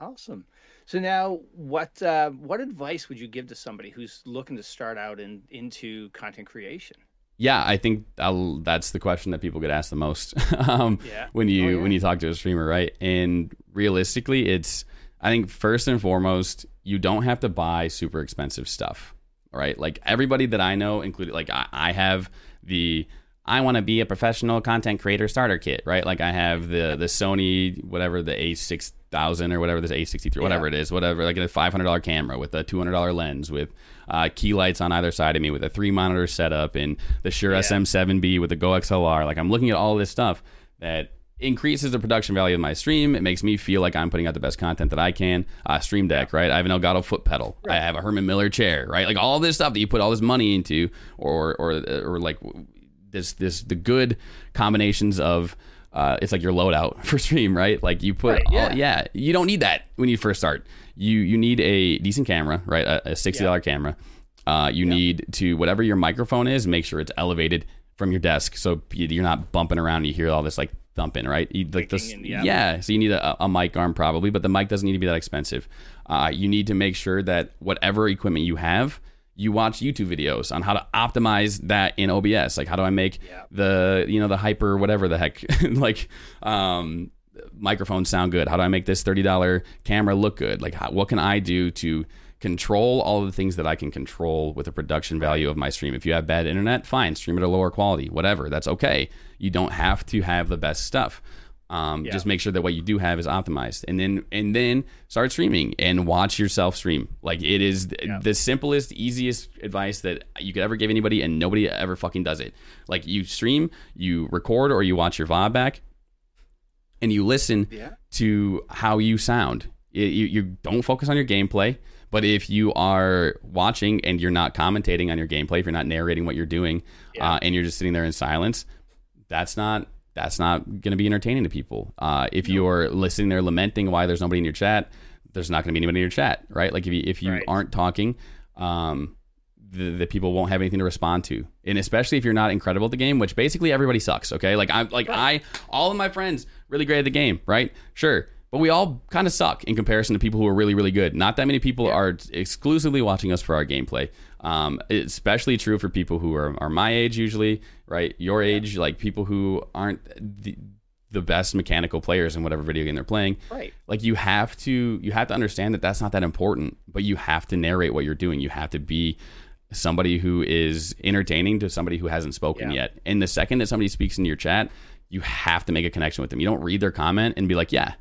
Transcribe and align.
Awesome. 0.00 0.44
So 0.86 0.98
now, 0.98 1.38
what 1.52 2.02
uh, 2.02 2.30
what 2.30 2.60
advice 2.60 3.08
would 3.08 3.18
you 3.18 3.28
give 3.28 3.46
to 3.46 3.54
somebody 3.54 3.90
who's 3.90 4.22
looking 4.26 4.56
to 4.56 4.62
start 4.62 4.98
out 4.98 5.20
in 5.20 5.42
into 5.50 6.10
content 6.10 6.48
creation? 6.48 6.96
yeah 7.36 7.64
i 7.66 7.76
think 7.76 8.04
I'll, 8.18 8.58
that's 8.58 8.90
the 8.92 9.00
question 9.00 9.32
that 9.32 9.40
people 9.40 9.60
get 9.60 9.70
asked 9.70 9.90
the 9.90 9.96
most 9.96 10.34
um, 10.68 10.98
Yeah. 11.04 11.28
when 11.32 11.48
you 11.48 11.64
Oh, 11.66 11.68
yeah. 11.70 11.82
when 11.82 11.92
you 11.92 12.00
talk 12.00 12.18
to 12.20 12.28
a 12.28 12.34
streamer 12.34 12.66
right 12.66 12.92
and 13.00 13.54
realistically 13.72 14.48
it's 14.48 14.84
I 15.20 15.30
think 15.30 15.48
first 15.48 15.88
and 15.88 15.98
foremost, 16.00 16.66
you 16.82 16.98
don't 16.98 17.22
have 17.22 17.40
to 17.40 17.48
buy 17.48 17.88
super 17.88 18.20
expensive 18.20 18.68
stuff, 18.68 19.14
right? 19.52 19.78
Like 19.78 19.98
everybody 20.04 20.44
that 20.46 20.60
I 20.60 20.74
know, 20.74 21.00
including 21.00 21.32
like 21.32 21.48
I, 21.50 21.66
I 21.72 21.92
have 21.92 22.30
the 22.62 23.08
I 23.46 23.60
want 23.60 23.76
to 23.76 23.82
be 23.82 24.00
a 24.00 24.06
professional 24.06 24.60
content 24.62 25.00
creator 25.00 25.28
starter 25.28 25.58
kit, 25.58 25.82
right? 25.84 26.04
Like 26.06 26.20
I 26.20 26.32
have 26.32 26.68
the 26.68 26.96
the 26.98 27.06
Sony 27.06 27.82
whatever 27.84 28.22
the 28.22 28.32
A6000 28.34 29.52
or 29.52 29.60
whatever 29.60 29.80
this 29.80 29.90
A63 29.90 30.40
whatever 30.42 30.66
it 30.66 30.74
is, 30.74 30.90
whatever 30.90 31.24
like 31.24 31.36
a 31.36 31.40
$500 31.40 32.02
camera 32.02 32.38
with 32.38 32.54
a 32.54 32.64
$200 32.64 33.14
lens 33.14 33.50
with 33.50 33.68
uh, 34.08 34.28
key 34.34 34.54
lights 34.54 34.80
on 34.80 34.92
either 34.92 35.10
side 35.12 35.36
of 35.36 35.42
me 35.42 35.50
with 35.50 35.62
a 35.62 35.68
three 35.68 35.90
monitor 35.90 36.26
setup 36.26 36.74
and 36.74 36.96
the 37.22 37.30
Shure 37.30 37.52
Yeah. 37.52 37.60
SM7B 37.60 38.40
with 38.40 38.50
the 38.50 38.56
Go 38.56 38.70
XLR. 38.70 39.24
Like 39.24 39.36
I'm 39.38 39.50
looking 39.50 39.70
at 39.70 39.76
all 39.76 39.96
this 39.96 40.10
stuff 40.10 40.42
that 40.80 41.12
increases 41.40 41.92
the 41.92 41.98
production 41.98 42.34
value 42.34 42.54
of 42.54 42.60
my 42.60 42.72
stream. 42.72 43.14
It 43.14 43.22
makes 43.22 43.42
me 43.42 43.56
feel 43.56 43.80
like 43.80 43.94
I'm 43.96 44.08
putting 44.08 44.26
out 44.26 44.34
the 44.34 44.40
best 44.40 44.56
content 44.58 44.90
that 44.90 44.98
I 44.98 45.12
can. 45.12 45.44
Uh, 45.66 45.78
stream 45.80 46.08
Deck, 46.08 46.32
right? 46.32 46.50
I 46.50 46.56
have 46.56 46.64
an 46.66 46.72
Elgato 46.72 47.04
foot 47.04 47.24
pedal. 47.24 47.56
I 47.68 47.74
have 47.76 47.96
a 47.96 48.00
Herman 48.00 48.24
Miller 48.24 48.48
chair, 48.48 48.86
right? 48.88 49.06
Like 49.06 49.16
all 49.16 49.40
this 49.40 49.56
stuff 49.56 49.72
that 49.74 49.80
you 49.80 49.86
put 49.86 50.00
all 50.00 50.10
this 50.10 50.20
money 50.20 50.54
into, 50.54 50.88
or 51.18 51.54
or 51.56 51.72
or 52.04 52.20
like 52.20 52.38
this 53.15 53.32
this 53.32 53.62
the 53.62 53.74
good 53.74 54.19
combinations 54.53 55.19
of. 55.20 55.57
Uh, 55.93 56.19
it's 56.20 56.32
like 56.32 56.43
your 56.43 56.53
loadout 56.53 57.05
for 57.05 57.19
stream, 57.20 57.57
right? 57.57 57.81
Like 57.81 58.03
you 58.03 58.15
put, 58.15 58.32
Right, 58.32 58.43
all, 58.49 58.53
yeah. 58.53 58.74
yeah, 58.74 59.05
you 59.12 59.32
don't 59.32 59.47
need 59.47 59.61
that 59.61 59.82
when 59.95 60.09
you 60.09 60.16
first 60.16 60.41
start. 60.41 60.66
You 60.97 61.20
you 61.20 61.39
need 61.39 61.61
a 61.61 61.99
decent 61.99 62.27
camera, 62.27 62.61
right? 62.66 62.85
A, 62.85 63.11
a 63.12 63.16
sixty 63.16 63.45
dollar 63.45 63.61
camera. 63.61 63.97
Uh, 64.45 64.73
you 64.74 64.85
need 64.86 65.24
to 65.32 65.57
whatever 65.57 65.85
your 65.85 65.95
microphone 65.95 66.49
is, 66.49 66.66
make 66.66 66.85
sure 66.85 66.99
it's 66.99 67.12
elevated 67.16 67.65
from 67.97 68.11
your 68.11 68.19
desk, 68.19 68.57
so 68.57 68.82
you- 68.93 69.07
you're 69.07 69.23
not 69.23 69.53
bumping 69.53 69.78
around. 69.78 69.99
And 69.99 70.09
you 70.09 70.15
hear 70.15 70.31
all 70.31 70.43
this 70.43 70.59
like 70.59 70.73
thumping, 70.97 71.27
right? 71.28 71.47
You, 71.55 71.65
like 71.73 71.91
this, 71.91 72.12
yeah. 72.12 72.43
yeah. 72.43 72.81
So 72.81 72.93
you 72.93 72.99
need 72.99 73.12
a, 73.12 73.36
a 73.45 73.49
mic 73.49 73.77
arm 73.77 73.95
probably, 73.95 74.31
but 74.31 74.43
the 74.43 74.49
mic 74.49 74.66
doesn't 74.69 74.85
need 74.85 74.95
to 74.95 74.99
be 74.99 75.07
that 75.07 75.15
expensive. 75.15 75.69
Uh, 76.07 76.28
you 76.35 76.49
need 76.49 76.66
to 76.66 76.74
make 76.74 76.97
sure 76.97 77.23
that 77.23 77.53
whatever 77.61 78.09
equipment 78.09 78.45
you 78.47 78.57
have, 78.57 78.99
you 79.36 79.51
watch 79.52 79.81
YouTube 79.81 80.06
videos 80.06 80.55
on 80.55 80.62
how 80.62 80.73
to 80.74 80.86
optimize 80.94 81.61
that 81.69 81.94
in 81.97 82.09
OBS. 82.11 82.56
Like 82.56 82.69
how 82.69 82.77
do 82.77 82.82
I 82.82 82.90
make 82.90 83.19
Yeah. 83.28 83.44
the 83.51 84.05
you 84.09 84.20
know 84.20 84.28
the 84.28 84.36
hyper 84.36 84.77
whatever 84.77 85.09
the 85.09 85.19
heck 85.19 85.43
like 85.62 86.09
um, 86.43 87.11
microphones 87.52 88.09
sound 88.09 88.32
good? 88.32 88.48
How 88.48 88.56
do 88.56 88.62
I 88.62 88.69
make 88.69 88.86
this 88.86 89.02
thirty 89.02 89.23
dollar 89.23 89.65
camera 89.85 90.15
look 90.15 90.36
good? 90.36 90.62
Like 90.62 90.74
how, 90.74 90.90
what 90.90 91.09
can 91.09 91.19
I 91.19 91.39
do 91.40 91.70
to 91.73 92.05
control 92.40 93.01
all 93.01 93.20
of 93.20 93.27
the 93.27 93.32
things 93.32 93.56
that 93.56 93.66
I 93.66 93.74
can 93.74 93.90
control 93.90 94.52
with 94.52 94.66
the 94.66 94.73
production 94.73 95.19
value 95.19 95.48
of 95.48 95.56
my 95.56 95.70
stream? 95.70 95.94
If 95.94 96.05
you 96.06 96.12
have 96.12 96.27
bad 96.27 96.47
internet, 96.47 96.86
fine, 96.86 97.15
stream 97.16 97.36
at 97.39 97.43
a 97.44 97.48
lower 97.48 97.70
quality, 97.70 98.09
whatever. 98.09 98.48
That's 98.48 98.69
okay. 98.69 99.09
You 99.39 99.51
don't 99.51 99.73
have 99.73 100.05
to 100.06 100.20
have 100.23 100.48
the 100.48 100.56
best 100.56 100.85
stuff. 100.85 101.23
Um, 101.70 102.05
Yeah. 102.05 102.12
Just 102.12 102.27
make 102.27 102.41
sure 102.41 102.53
that 102.53 102.61
what 102.62 102.74
you 102.74 102.82
do 102.82 102.99
have 102.99 103.19
is 103.19 103.27
optimized, 103.27 103.85
and 103.89 103.99
then 103.99 104.24
and 104.31 104.55
then 104.55 104.85
start 105.09 105.32
streaming 105.32 105.74
and 105.78 106.07
watch 106.07 106.39
yourself 106.39 106.77
stream. 106.77 107.09
Like 107.23 107.43
it 107.43 107.62
is 107.62 107.86
th- 107.86 108.01
Yeah. 108.05 108.19
the 108.23 108.35
simplest, 108.35 108.93
easiest 108.93 109.49
advice 109.62 110.01
that 110.03 110.24
you 110.39 110.53
could 110.53 110.62
ever 110.62 110.77
give 110.77 110.91
anybody, 110.91 111.23
and 111.23 111.39
nobody 111.39 111.69
ever 111.69 111.97
fucking 111.97 112.23
does 112.23 112.41
it. 112.41 112.53
Like 112.86 113.07
you 113.07 113.24
stream, 113.24 113.70
you 113.97 114.28
record, 114.31 114.73
or 114.73 114.82
you 114.82 114.95
watch 114.95 115.19
your 115.19 115.27
VOD 115.27 115.53
back, 115.53 115.81
and 117.01 117.12
you 117.12 117.24
listen 117.24 117.66
Yeah. 117.70 117.91
to 118.12 118.62
how 118.69 118.99
you 118.99 119.16
sound. 119.19 119.66
You, 119.91 120.05
you, 120.07 120.27
you 120.27 120.43
don't 120.62 120.82
focus 120.82 121.09
on 121.09 121.16
your 121.16 121.24
gameplay, 121.24 121.78
but 122.11 122.24
if 122.24 122.51
you 122.51 122.73
are 122.74 123.36
watching 123.43 124.05
and 124.05 124.20
you're 124.20 124.31
not 124.31 124.55
commentating 124.55 125.11
on 125.11 125.19
your 125.19 125.28
gameplay, 125.28 125.61
if 125.61 125.66
you're 125.66 125.73
not 125.73 125.86
narrating 125.86 126.27
what 126.27 126.35
you're 126.36 126.47
doing, 126.47 126.82
uh, 127.20 127.39
and 127.43 127.55
you're 127.55 127.65
just 127.65 127.78
sitting 127.78 127.93
there 127.95 128.05
in 128.05 128.12
silence, 128.12 128.66
that's 129.28 129.57
not 129.57 129.89
that's 130.15 130.39
not 130.39 130.65
going 130.66 130.93
to 130.93 130.97
be 130.97 131.07
entertaining 131.07 131.45
to 131.45 131.51
people. 131.51 131.93
Uh, 131.99 132.28
if 132.32 132.49
you're 132.49 132.89
listening 132.91 133.28
there 133.28 133.43
lamenting 133.43 133.91
why 133.91 134.07
there's 134.07 134.20
nobody 134.20 134.39
in 134.39 134.45
your 134.45 134.53
chat, 134.53 134.91
there's 135.32 135.51
not 135.51 135.65
going 135.65 135.69
to 135.69 135.73
be 135.73 135.78
anybody 135.85 135.99
in 135.99 136.03
your 136.03 136.11
chat, 136.11 136.45
right? 136.49 136.73
Like 136.73 136.86
if 136.86 136.93
you 136.93 137.03
if 137.05 137.23
you 137.23 137.32
Right. 137.32 137.43
aren't 137.49 137.73
talking, 137.73 138.15
um, 138.57 139.16
the, 139.70 139.91
the 139.91 140.07
people 140.07 140.32
won't 140.32 140.51
have 140.51 140.61
anything 140.61 140.78
to 140.78 140.85
respond 140.85 141.24
to, 141.24 141.47
and 141.65 141.77
especially 141.78 142.16
if 142.19 142.24
you're 142.24 142.32
not 142.32 142.53
incredible 142.53 142.85
at 142.85 142.91
the 142.93 142.97
game, 142.97 143.19
which 143.19 143.35
basically 143.35 143.73
everybody 143.73 143.99
sucks. 143.99 144.31
Okay, 144.32 144.55
like 144.55 144.70
I'm 144.70 144.89
like 144.91 145.09
I 145.11 145.41
all 145.69 145.91
of 145.91 145.97
my 145.97 146.09
friends 146.09 146.47
really 146.69 146.85
great 146.85 147.01
at 147.01 147.05
the 147.05 147.11
game, 147.11 147.41
right? 147.47 147.73
Sure. 147.95 148.28
But 148.55 148.60
we 148.60 148.68
all 148.68 149.02
kind 149.10 149.26
of 149.26 149.32
suck 149.32 149.64
in 149.64 149.74
comparison 149.74 150.14
to 150.14 150.20
people 150.20 150.39
who 150.39 150.47
are 150.47 150.55
really, 150.55 150.74
really 150.74 150.93
good. 150.93 151.16
Not 151.16 151.35
that 151.39 151.47
many 151.48 151.59
people 151.59 151.89
are 151.90 152.16
exclusively 152.32 153.02
watching 153.02 153.32
us 153.32 153.43
for 153.43 153.56
our 153.56 153.66
gameplay. 153.66 154.10
Um, 154.43 154.81
especially 154.90 155.56
true 155.56 155.76
for 155.76 155.89
people 155.89 156.20
who 156.20 156.36
are, 156.36 156.55
are 156.62 156.70
my 156.70 156.93
age, 156.93 157.18
usually, 157.18 157.62
right? 157.89 158.14
Your 158.16 158.44
age, 158.44 158.76
like 158.76 158.98
people 158.98 159.24
who 159.24 159.60
aren't 159.74 160.05
the, 160.44 160.56
the 161.10 161.20
best 161.20 161.56
mechanical 161.56 162.01
players 162.01 162.36
in 162.36 162.44
whatever 162.44 162.62
video 162.62 162.85
game 162.85 162.94
they're 162.94 163.02
playing 163.02 163.39
Right. 163.51 163.74
like 163.89 164.05
you 164.05 164.14
have 164.14 164.56
to 164.59 165.01
you 165.02 165.10
have 165.10 165.26
to 165.28 165.35
understand 165.35 165.74
that 165.74 165.82
that's 165.82 166.01
not 166.01 166.12
that 166.12 166.22
important 166.22 166.76
but 166.86 167.02
you 167.02 167.16
have 167.16 167.47
to 167.47 167.56
narrate 167.56 167.93
what 167.94 168.05
you're 168.05 168.14
doing 168.16 168.39
you 168.40 168.51
have 168.51 168.70
to 168.70 168.78
be 168.81 169.16
somebody 169.72 170.18
who 170.18 170.43
is 170.43 170.94
entertaining 171.05 171.59
to 171.60 171.70
somebody 171.70 171.98
who 171.98 172.06
hasn't 172.09 172.35
spoken 172.35 172.70
Yeah. 172.70 172.82
yet 172.82 172.98
and 173.06 173.20
the 173.22 173.26
second 173.28 173.59
that 173.59 173.66
somebody 173.68 173.86
speaks 173.89 174.16
in 174.18 174.24
your 174.24 174.35
chat 174.36 174.70
you 175.09 175.20
have 175.22 175.64
to 175.66 175.72
make 175.72 175.85
a 175.85 175.90
connection 175.90 176.22
with 176.22 176.31
them 176.31 176.40
you 176.40 176.47
don't 176.47 176.62
read 176.62 176.81
their 176.81 176.90
comment 176.93 177.35
and 177.36 177.48
be 177.48 177.55
like 177.55 177.70
yeah 177.72 177.94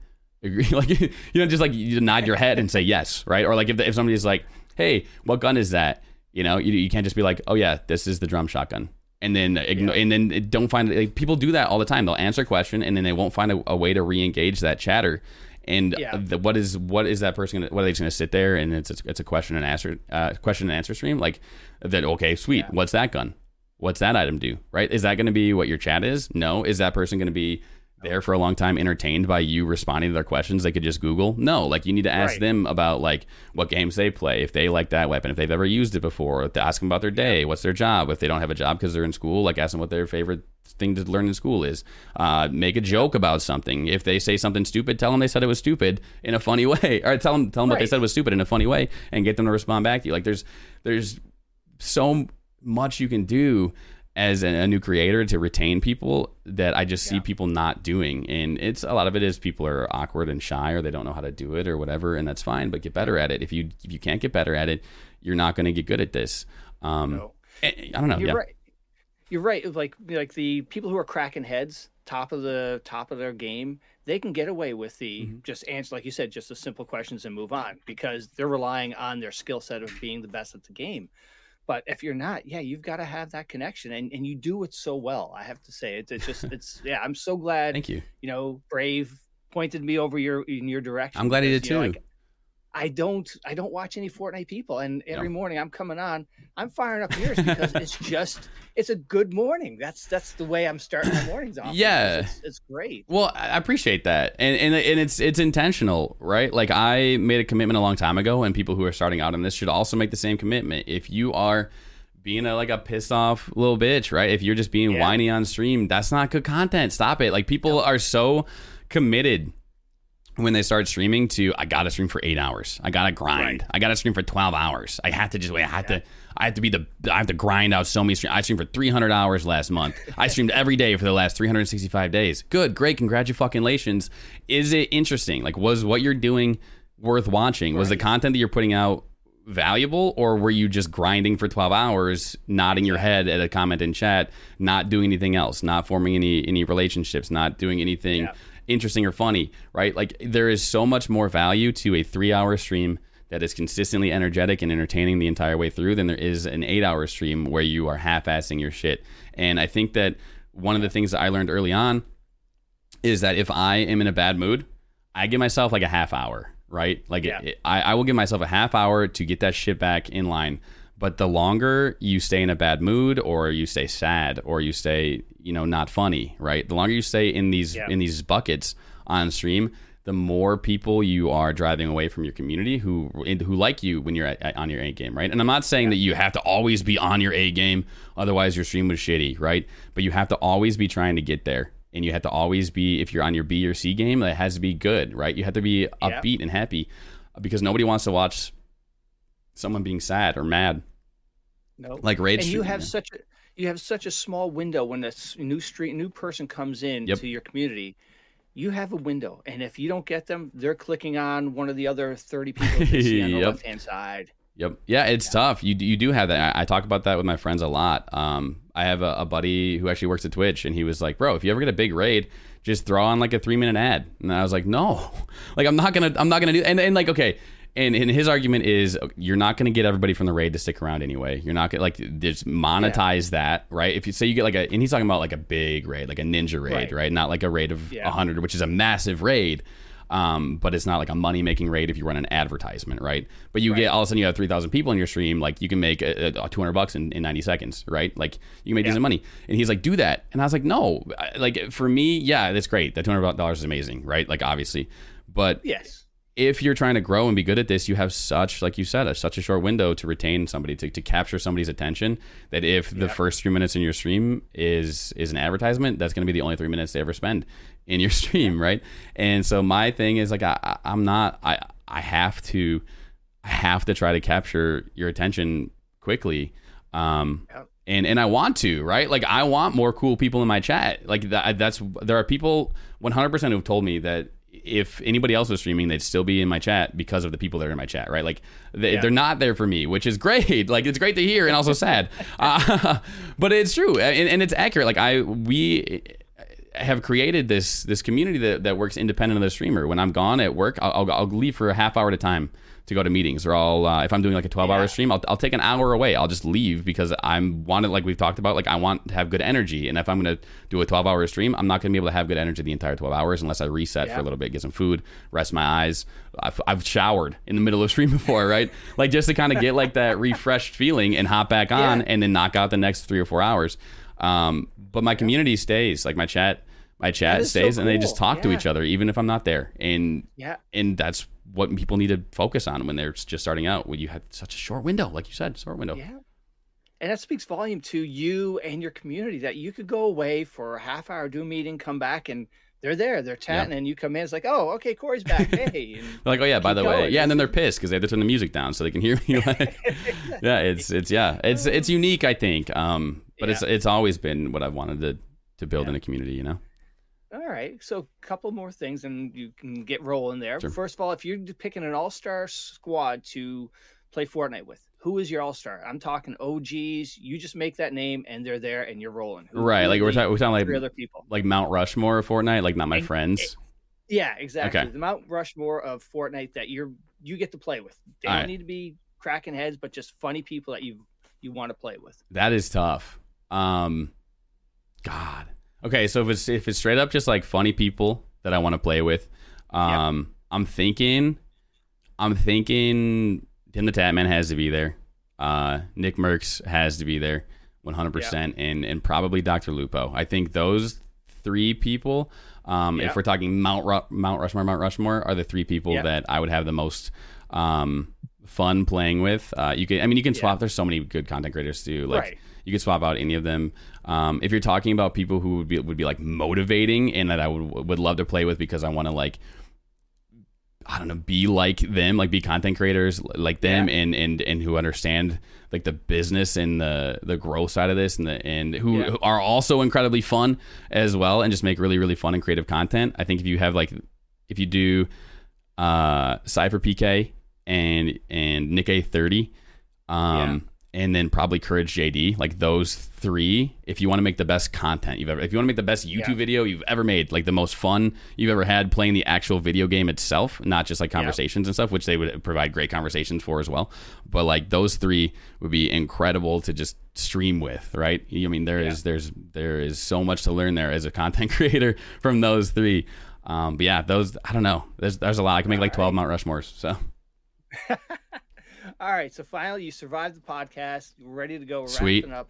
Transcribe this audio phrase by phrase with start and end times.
[0.43, 3.45] agree like you don't just like you nod your head and say yes right?
[3.45, 4.45] Or like if, if somebody's like
[4.75, 6.03] hey what gun is that?
[6.31, 8.89] You know you, you can't just be like oh yeah this is the drum shotgun.
[9.21, 12.05] And then igno- and then don't find like, people do that all the time.
[12.05, 14.79] They'll answer a question and then they won't find a, a way to re-engage that
[14.79, 15.21] chatter.
[15.65, 16.17] And Yeah.
[16.17, 18.33] the, what is what is that person gonna, what are they just going to sit
[18.33, 21.19] there and it's a, it's a question and answer uh, question and answer stream?
[21.19, 21.39] Like
[21.81, 22.65] that okay sweet.
[22.71, 23.33] What's that gun?
[23.77, 24.57] What's that item do?
[24.73, 24.91] Right?
[24.91, 26.27] Is that going to be what your chat is?
[26.35, 26.63] No.
[26.65, 27.63] Is that person going to be
[28.03, 30.99] there for a long time entertained by you responding to their questions they could just
[31.01, 31.35] google?
[31.37, 32.39] No like you need to ask Right.
[32.41, 35.65] them about like what games they play if they like that weapon if they've ever
[35.65, 38.41] used it before to ask them about their day what's their job if they don't
[38.41, 40.41] have a job because they're in school like ask them what their favorite
[40.79, 41.83] thing to learn in school is.
[42.15, 43.85] Uh, make a joke about something.
[43.87, 46.65] If they say something stupid tell them they said it was stupid in a funny
[46.73, 48.89] way or tell them tell them what they said was stupid in a funny way
[49.11, 50.13] and get them to respond back to you.
[50.13, 50.45] Like there's
[50.83, 51.19] there's
[51.79, 52.27] so
[52.61, 53.73] much you can do
[54.15, 58.29] as a, new creator to retain people that I just see people not doing.
[58.29, 61.05] And it's a lot of it is people are awkward and shy or they don't
[61.05, 62.69] know how to do it or whatever, and that's fine.
[62.69, 63.41] But get better at it.
[63.41, 64.83] If you if you can't get better at it,
[65.21, 66.45] you're not going to get good at this.
[66.81, 67.31] Um, No.
[67.63, 68.17] I I don't know.
[68.17, 68.33] You're yeah.
[68.33, 68.55] right.
[69.29, 69.73] You're right.
[69.73, 73.79] Like like the people who are cracking heads, top of the top of their game,
[74.05, 75.37] they can get away with the Mm-hmm.
[75.43, 78.93] just answer, like you said, just the simple questions and move on because they're relying
[78.93, 81.09] on their skill set of being the best at the game.
[81.65, 84.63] But if you're not, yeah, you've got to have that connection, and, and you do
[84.63, 85.33] it so well.
[85.37, 86.99] I have to say, it's, it's just it's yeah.
[87.01, 88.01] I'm so glad Thank you.
[88.21, 89.17] you know Brave
[89.51, 91.21] pointed me over your in your direction.
[91.21, 91.93] I'm glad he did you know, too.
[91.93, 92.03] like,
[92.75, 96.25] I don't I don't watch any Fortnite people, and every morning I'm coming on,
[96.57, 99.77] I'm firing up yours because it's just it's a good morning.
[99.79, 101.75] That's that's the way I'm starting my mornings off.
[101.75, 102.21] Yeah.
[102.21, 103.05] it's, it's great.
[103.07, 106.51] Well, I appreciate that, and and and it's it's intentional, right?
[106.51, 109.33] Like I made a commitment a long time ago, and people who are starting out
[109.35, 110.85] on this should also make the same commitment.
[110.87, 111.69] If you are
[112.23, 114.29] being a like a pissed off little bitch, right?
[114.31, 115.01] If you're just being Yeah.
[115.01, 116.91] whiny on stream, that's not good content.
[116.93, 117.31] Stop it.
[117.33, 118.45] Like people are so
[118.89, 119.51] committed
[120.35, 122.79] when they started streaming to I gotta stream for eight hours.
[122.83, 123.61] I gotta grind.
[123.61, 123.69] Right.
[123.71, 124.99] I gotta stream for twelve hours.
[125.03, 125.63] I have to just wait.
[125.63, 126.01] I have to.
[126.35, 126.87] I have to be the.
[127.11, 128.33] I have to grind out so many streams.
[128.35, 129.95] I streamed for three hundred hours last month.
[130.17, 132.41] I streamed every day for the last three hundred sixty five days.
[132.49, 134.09] Good, great, congratulations.
[134.47, 135.43] Is it interesting?
[135.43, 136.57] Like, was what you're doing?
[136.99, 137.75] worth watching?
[137.75, 139.03] Was the content that you're putting out
[139.45, 143.81] valuable, or were you just grinding for 12 hours, nodding your head at a comment
[143.81, 148.33] in chat, not doing anything else, not forming any any relationships, not doing anything Yeah.
[148.67, 149.95] Interesting or funny, right?
[149.95, 152.99] Like there is so much more value to a three hour stream
[153.29, 156.83] that is consistently energetic and entertaining the entire way through than there is an eight
[156.83, 159.03] hour stream where you are half assing your shit.
[159.33, 160.15] And I think that
[160.51, 162.03] one of the things that I learned early on
[163.01, 164.65] is that if I am in a bad mood,
[165.15, 167.03] I give myself like a half hour, right?
[167.09, 167.41] Like Yeah.
[167.41, 170.25] it, I, I will give myself a half hour to get that shit back in
[170.25, 170.59] line.
[170.97, 174.71] But the longer you stay in a bad mood, or you stay sad, or you
[174.71, 176.67] stay, you know, not funny, right?
[176.67, 177.87] The longer you stay in these Yeah.
[177.89, 178.75] in these buckets
[179.07, 179.71] on stream,
[180.05, 183.09] the more people you are driving away from your community who
[183.43, 185.29] who like you when you're at, at- on your A game, right?
[185.31, 188.55] And I'm not saying that you have to always be on your A game, otherwise
[188.55, 189.67] your stream was shitty, right?
[189.95, 192.69] But you have to always be trying to get there, and you have to always
[192.69, 195.35] be if you're on your B or C game, it has to be good, right?
[195.35, 196.87] You have to be upbeat and happy
[197.41, 198.53] because nobody wants to watch
[199.53, 200.81] someone being sad or mad
[201.77, 201.99] No.
[202.01, 202.41] like rage.
[202.43, 202.85] and you have man.
[202.87, 203.17] such a
[203.55, 207.19] you have such a small window when a new street new person comes in Yep.
[207.19, 207.95] to your community
[208.55, 211.75] you have a window and if you don't get them they're clicking on one of
[211.75, 213.47] the other 30 people that they see on the Yep.
[213.47, 214.81] left hand side Yep.
[214.85, 215.63] Yeah, it's tough.
[215.63, 216.55] You you do have that.
[216.55, 218.07] I, I talk about that with my friends a lot.
[218.13, 221.17] Um, I have a, a buddy who actually works at Twitch, and he was like,
[221.17, 222.27] "Bro, if you ever get a big raid,
[222.61, 225.09] just throw on like a three minute ad." And I was like, "No,
[225.57, 227.39] like I'm not gonna I'm not gonna do." And and like okay.
[227.75, 230.53] And, and his argument is uh, you're not going to get everybody from the raid
[230.53, 231.41] to stick around anyway.
[231.41, 233.95] You're not going to like just monetize that, right?
[233.95, 236.07] If you say you get like a, and he's talking about like a big raid,
[236.07, 236.91] like a ninja raid, Right.
[236.91, 237.11] right?
[237.11, 238.05] Not like a raid of Yeah.
[238.05, 239.63] 100, which is a massive raid.
[240.11, 243.25] Um, but it's not like a money making raid if you run an advertisement, right?
[243.51, 245.59] But you get all of a sudden you have 3,000 people in your stream, like
[245.59, 248.15] you can make uh, uh, a, a 200 bucks in, in 90 seconds, right?
[248.15, 248.91] Like you can make Yeah.
[248.91, 249.23] decent money.
[249.47, 250.25] And he's like, do that.
[250.31, 251.03] And I was like, no,
[251.37, 252.93] like for me, yeah, that's great.
[252.93, 254.29] That $200 is amazing, right?
[254.29, 254.87] Like obviously.
[255.33, 256.02] But yes
[256.35, 258.85] if you're trying to grow and be good at this, you have such, like you
[258.85, 262.17] said, a, such a short window to retain somebody, to, to capture somebody's attention.
[262.49, 263.07] That if the Yeah.
[263.13, 266.41] first three minutes in your stream is is an advertisement, that's going to be the
[266.41, 267.45] only three minutes they ever spend
[267.85, 268.81] in your stream, right?
[269.15, 272.81] And so my thing is like I, I'm not I I have to
[273.43, 275.69] I have to try to capture your attention
[276.01, 276.53] quickly.
[276.93, 277.69] Um, Yep.
[277.87, 279.09] and and I want to, right?
[279.09, 281.05] Like I want more cool people in my chat.
[281.05, 282.73] Like that, that's there are people
[283.03, 284.29] 100% who've told me that
[284.63, 287.59] if anybody else was streaming, they'd still be in my chat because of the people
[287.59, 288.23] that are in my chat, right?
[288.23, 288.41] Like
[288.73, 289.01] they, Yeah.
[289.01, 290.69] they're not there for me, which is great.
[290.69, 292.09] Like it's great to hear and also sad,
[292.39, 292.99] uh,
[293.39, 294.85] but it's true and, and it's accurate.
[294.85, 296.01] Like I we
[296.75, 299.85] have created this this community that, that works independent of the streamer.
[299.85, 302.17] When I'm gone at work, I'll, I'll, I'll leave for a half hour at a
[302.17, 302.49] time
[302.85, 304.85] to go to meetings, or I'll uh, if I'm doing like a 12 hour Yeah.
[304.87, 306.15] stream, I'll, I'll take an hour away.
[306.15, 308.55] I'll just leave because I'm wanted like we've talked about.
[308.55, 311.07] Like I want to have good energy, and if I'm going to do a 12
[311.07, 313.13] hour stream, I'm not going to be able to have good energy the entire 12
[313.13, 315.01] hours unless I reset for a little bit, get some food,
[315.31, 316.05] rest my eyes.
[316.39, 318.69] I've, I've showered in the middle of stream before, right?
[318.97, 322.05] like just to kind of get like that refreshed feeling and hop back on, Yeah.
[322.07, 323.77] and then knock out the next three or four hours.
[324.17, 326.63] Um, but my community stays, like my chat.
[326.99, 328.27] My chat is so stays, and they just cool.
[328.27, 329.71] talk to each other, even if I'm not there.
[329.79, 333.87] And yeah and that's what people need to focus on when they're just starting out.
[333.87, 335.95] When you have such a short window, like you said, short window.
[335.95, 336.19] yeah
[337.01, 340.75] and that speaks volume to you and your community that you could go away for
[340.77, 342.47] a half hour do a meeting come back and
[342.81, 346.01] they're there they're chatting and you come in it's like oh okay corey's back hey
[346.23, 348.07] like, oh yeah, by the way, yeah, and then they're pissed because they have to
[348.07, 349.41] turn the music down so they can hear me.
[349.45, 349.75] Like,
[350.41, 352.73] yeah, it's it's yeah, it's it's unique, I think.
[352.75, 355.17] Um, but it's it's always been what I've wanted to
[355.57, 355.89] to build Yeah.
[355.91, 356.33] in a community.
[356.33, 356.59] You know,
[357.33, 357.81] All right.
[357.83, 360.59] So a couple more things and you can get rolling there.
[360.59, 360.69] Sure.
[360.69, 363.71] First of all, if you're picking an all-star squad to
[364.11, 365.83] play Fortnite with, who is your all-star?
[365.85, 367.17] I'm talking OGs.
[367.17, 369.49] You just make that name and they're there and you're rolling.
[369.51, 369.87] Who- right?
[369.87, 371.25] Like we're talking we're talking three like other people.
[371.29, 373.57] like Mount Rushmore of Fortnite, like not my And- friends.
[374.09, 374.79] Yeah, exactly.
[374.81, 374.91] Okay.
[374.91, 376.91] The Mount Rushmore of Fortnite that you're
[377.21, 377.97] you get to play with.
[378.21, 378.47] They All don't right.
[378.47, 381.05] need to be cracking heads, but just funny people that you
[381.41, 382.21] you want to play with.
[382.31, 383.17] That is tough.
[383.49, 384.11] Um,
[385.03, 385.47] God.
[385.85, 388.73] Okay, so if it's if it's straight up just like funny people that I want
[388.73, 389.27] to play with,
[389.71, 391.37] um, I'm thinking,
[392.17, 394.95] I'm thinking Tim the Tatman has to be there.
[395.39, 397.45] Uh, Nick Mercs has to be there,
[397.81, 399.71] 100, percent and and probably Dr.
[399.71, 400.11] Lupo.
[400.15, 401.01] I think those
[401.43, 402.31] three people.
[402.65, 403.07] Um, Yeah.
[403.07, 406.03] If we're talking Mount Ru- Mount Rushmore, Mount Rushmore are the three people Yeah.
[406.03, 407.11] that I would have the most
[407.49, 408.13] um,
[408.45, 409.53] fun playing with.
[409.57, 410.39] Uh, you can, I mean, you can Yeah.
[410.39, 410.59] swap.
[410.59, 412.07] There's so many good content creators too.
[412.07, 412.37] Like Right.
[412.63, 413.73] you could swap out any of them.
[414.05, 417.39] Um, if you're talking about people who would be would be like motivating and that
[417.39, 419.39] I would would love to play with because I want to like
[420.85, 423.95] I don't know, be like them, like be content creators like them, Yeah.
[423.95, 425.39] and and and who understand
[425.71, 429.11] like the business and the the growth side of this, and the and who Yeah.
[429.11, 430.57] who are also incredibly fun
[430.91, 433.15] as well, and just make really really fun and creative content.
[433.17, 433.93] I think if you have like
[434.49, 435.07] if you do
[435.77, 437.31] uh, SypherPK,
[437.65, 439.51] and and NickEh30,
[440.09, 442.37] um, and then probably Courage JD.
[442.37, 445.57] Like those three, if you want to make the best content you've ever, if you
[445.57, 446.35] want to make the best YouTube Yeah.
[446.35, 449.87] video you've ever made, like the most fun you've ever had playing the actual video
[449.87, 453.59] game itself, not just like conversations and stuff, which they would provide great conversations for
[453.59, 453.89] as well.
[454.29, 458.25] But like those three would be incredible to just stream with, right?
[458.31, 459.11] I mean, there is Yeah.
[459.11, 463.05] there's there is so much to learn there as a content creator from those three.
[463.45, 464.85] Um, but yeah, those I don't know.
[464.97, 465.55] There's there's a lot.
[465.57, 466.71] I can make like twelve Mount Rushmores.
[466.77, 466.95] So
[469.03, 469.33] All right.
[469.33, 471.13] So finally, you survived the podcast.
[471.17, 471.85] You're ready to go.
[471.87, 472.23] Sweet.
[472.23, 472.49] wrapping up.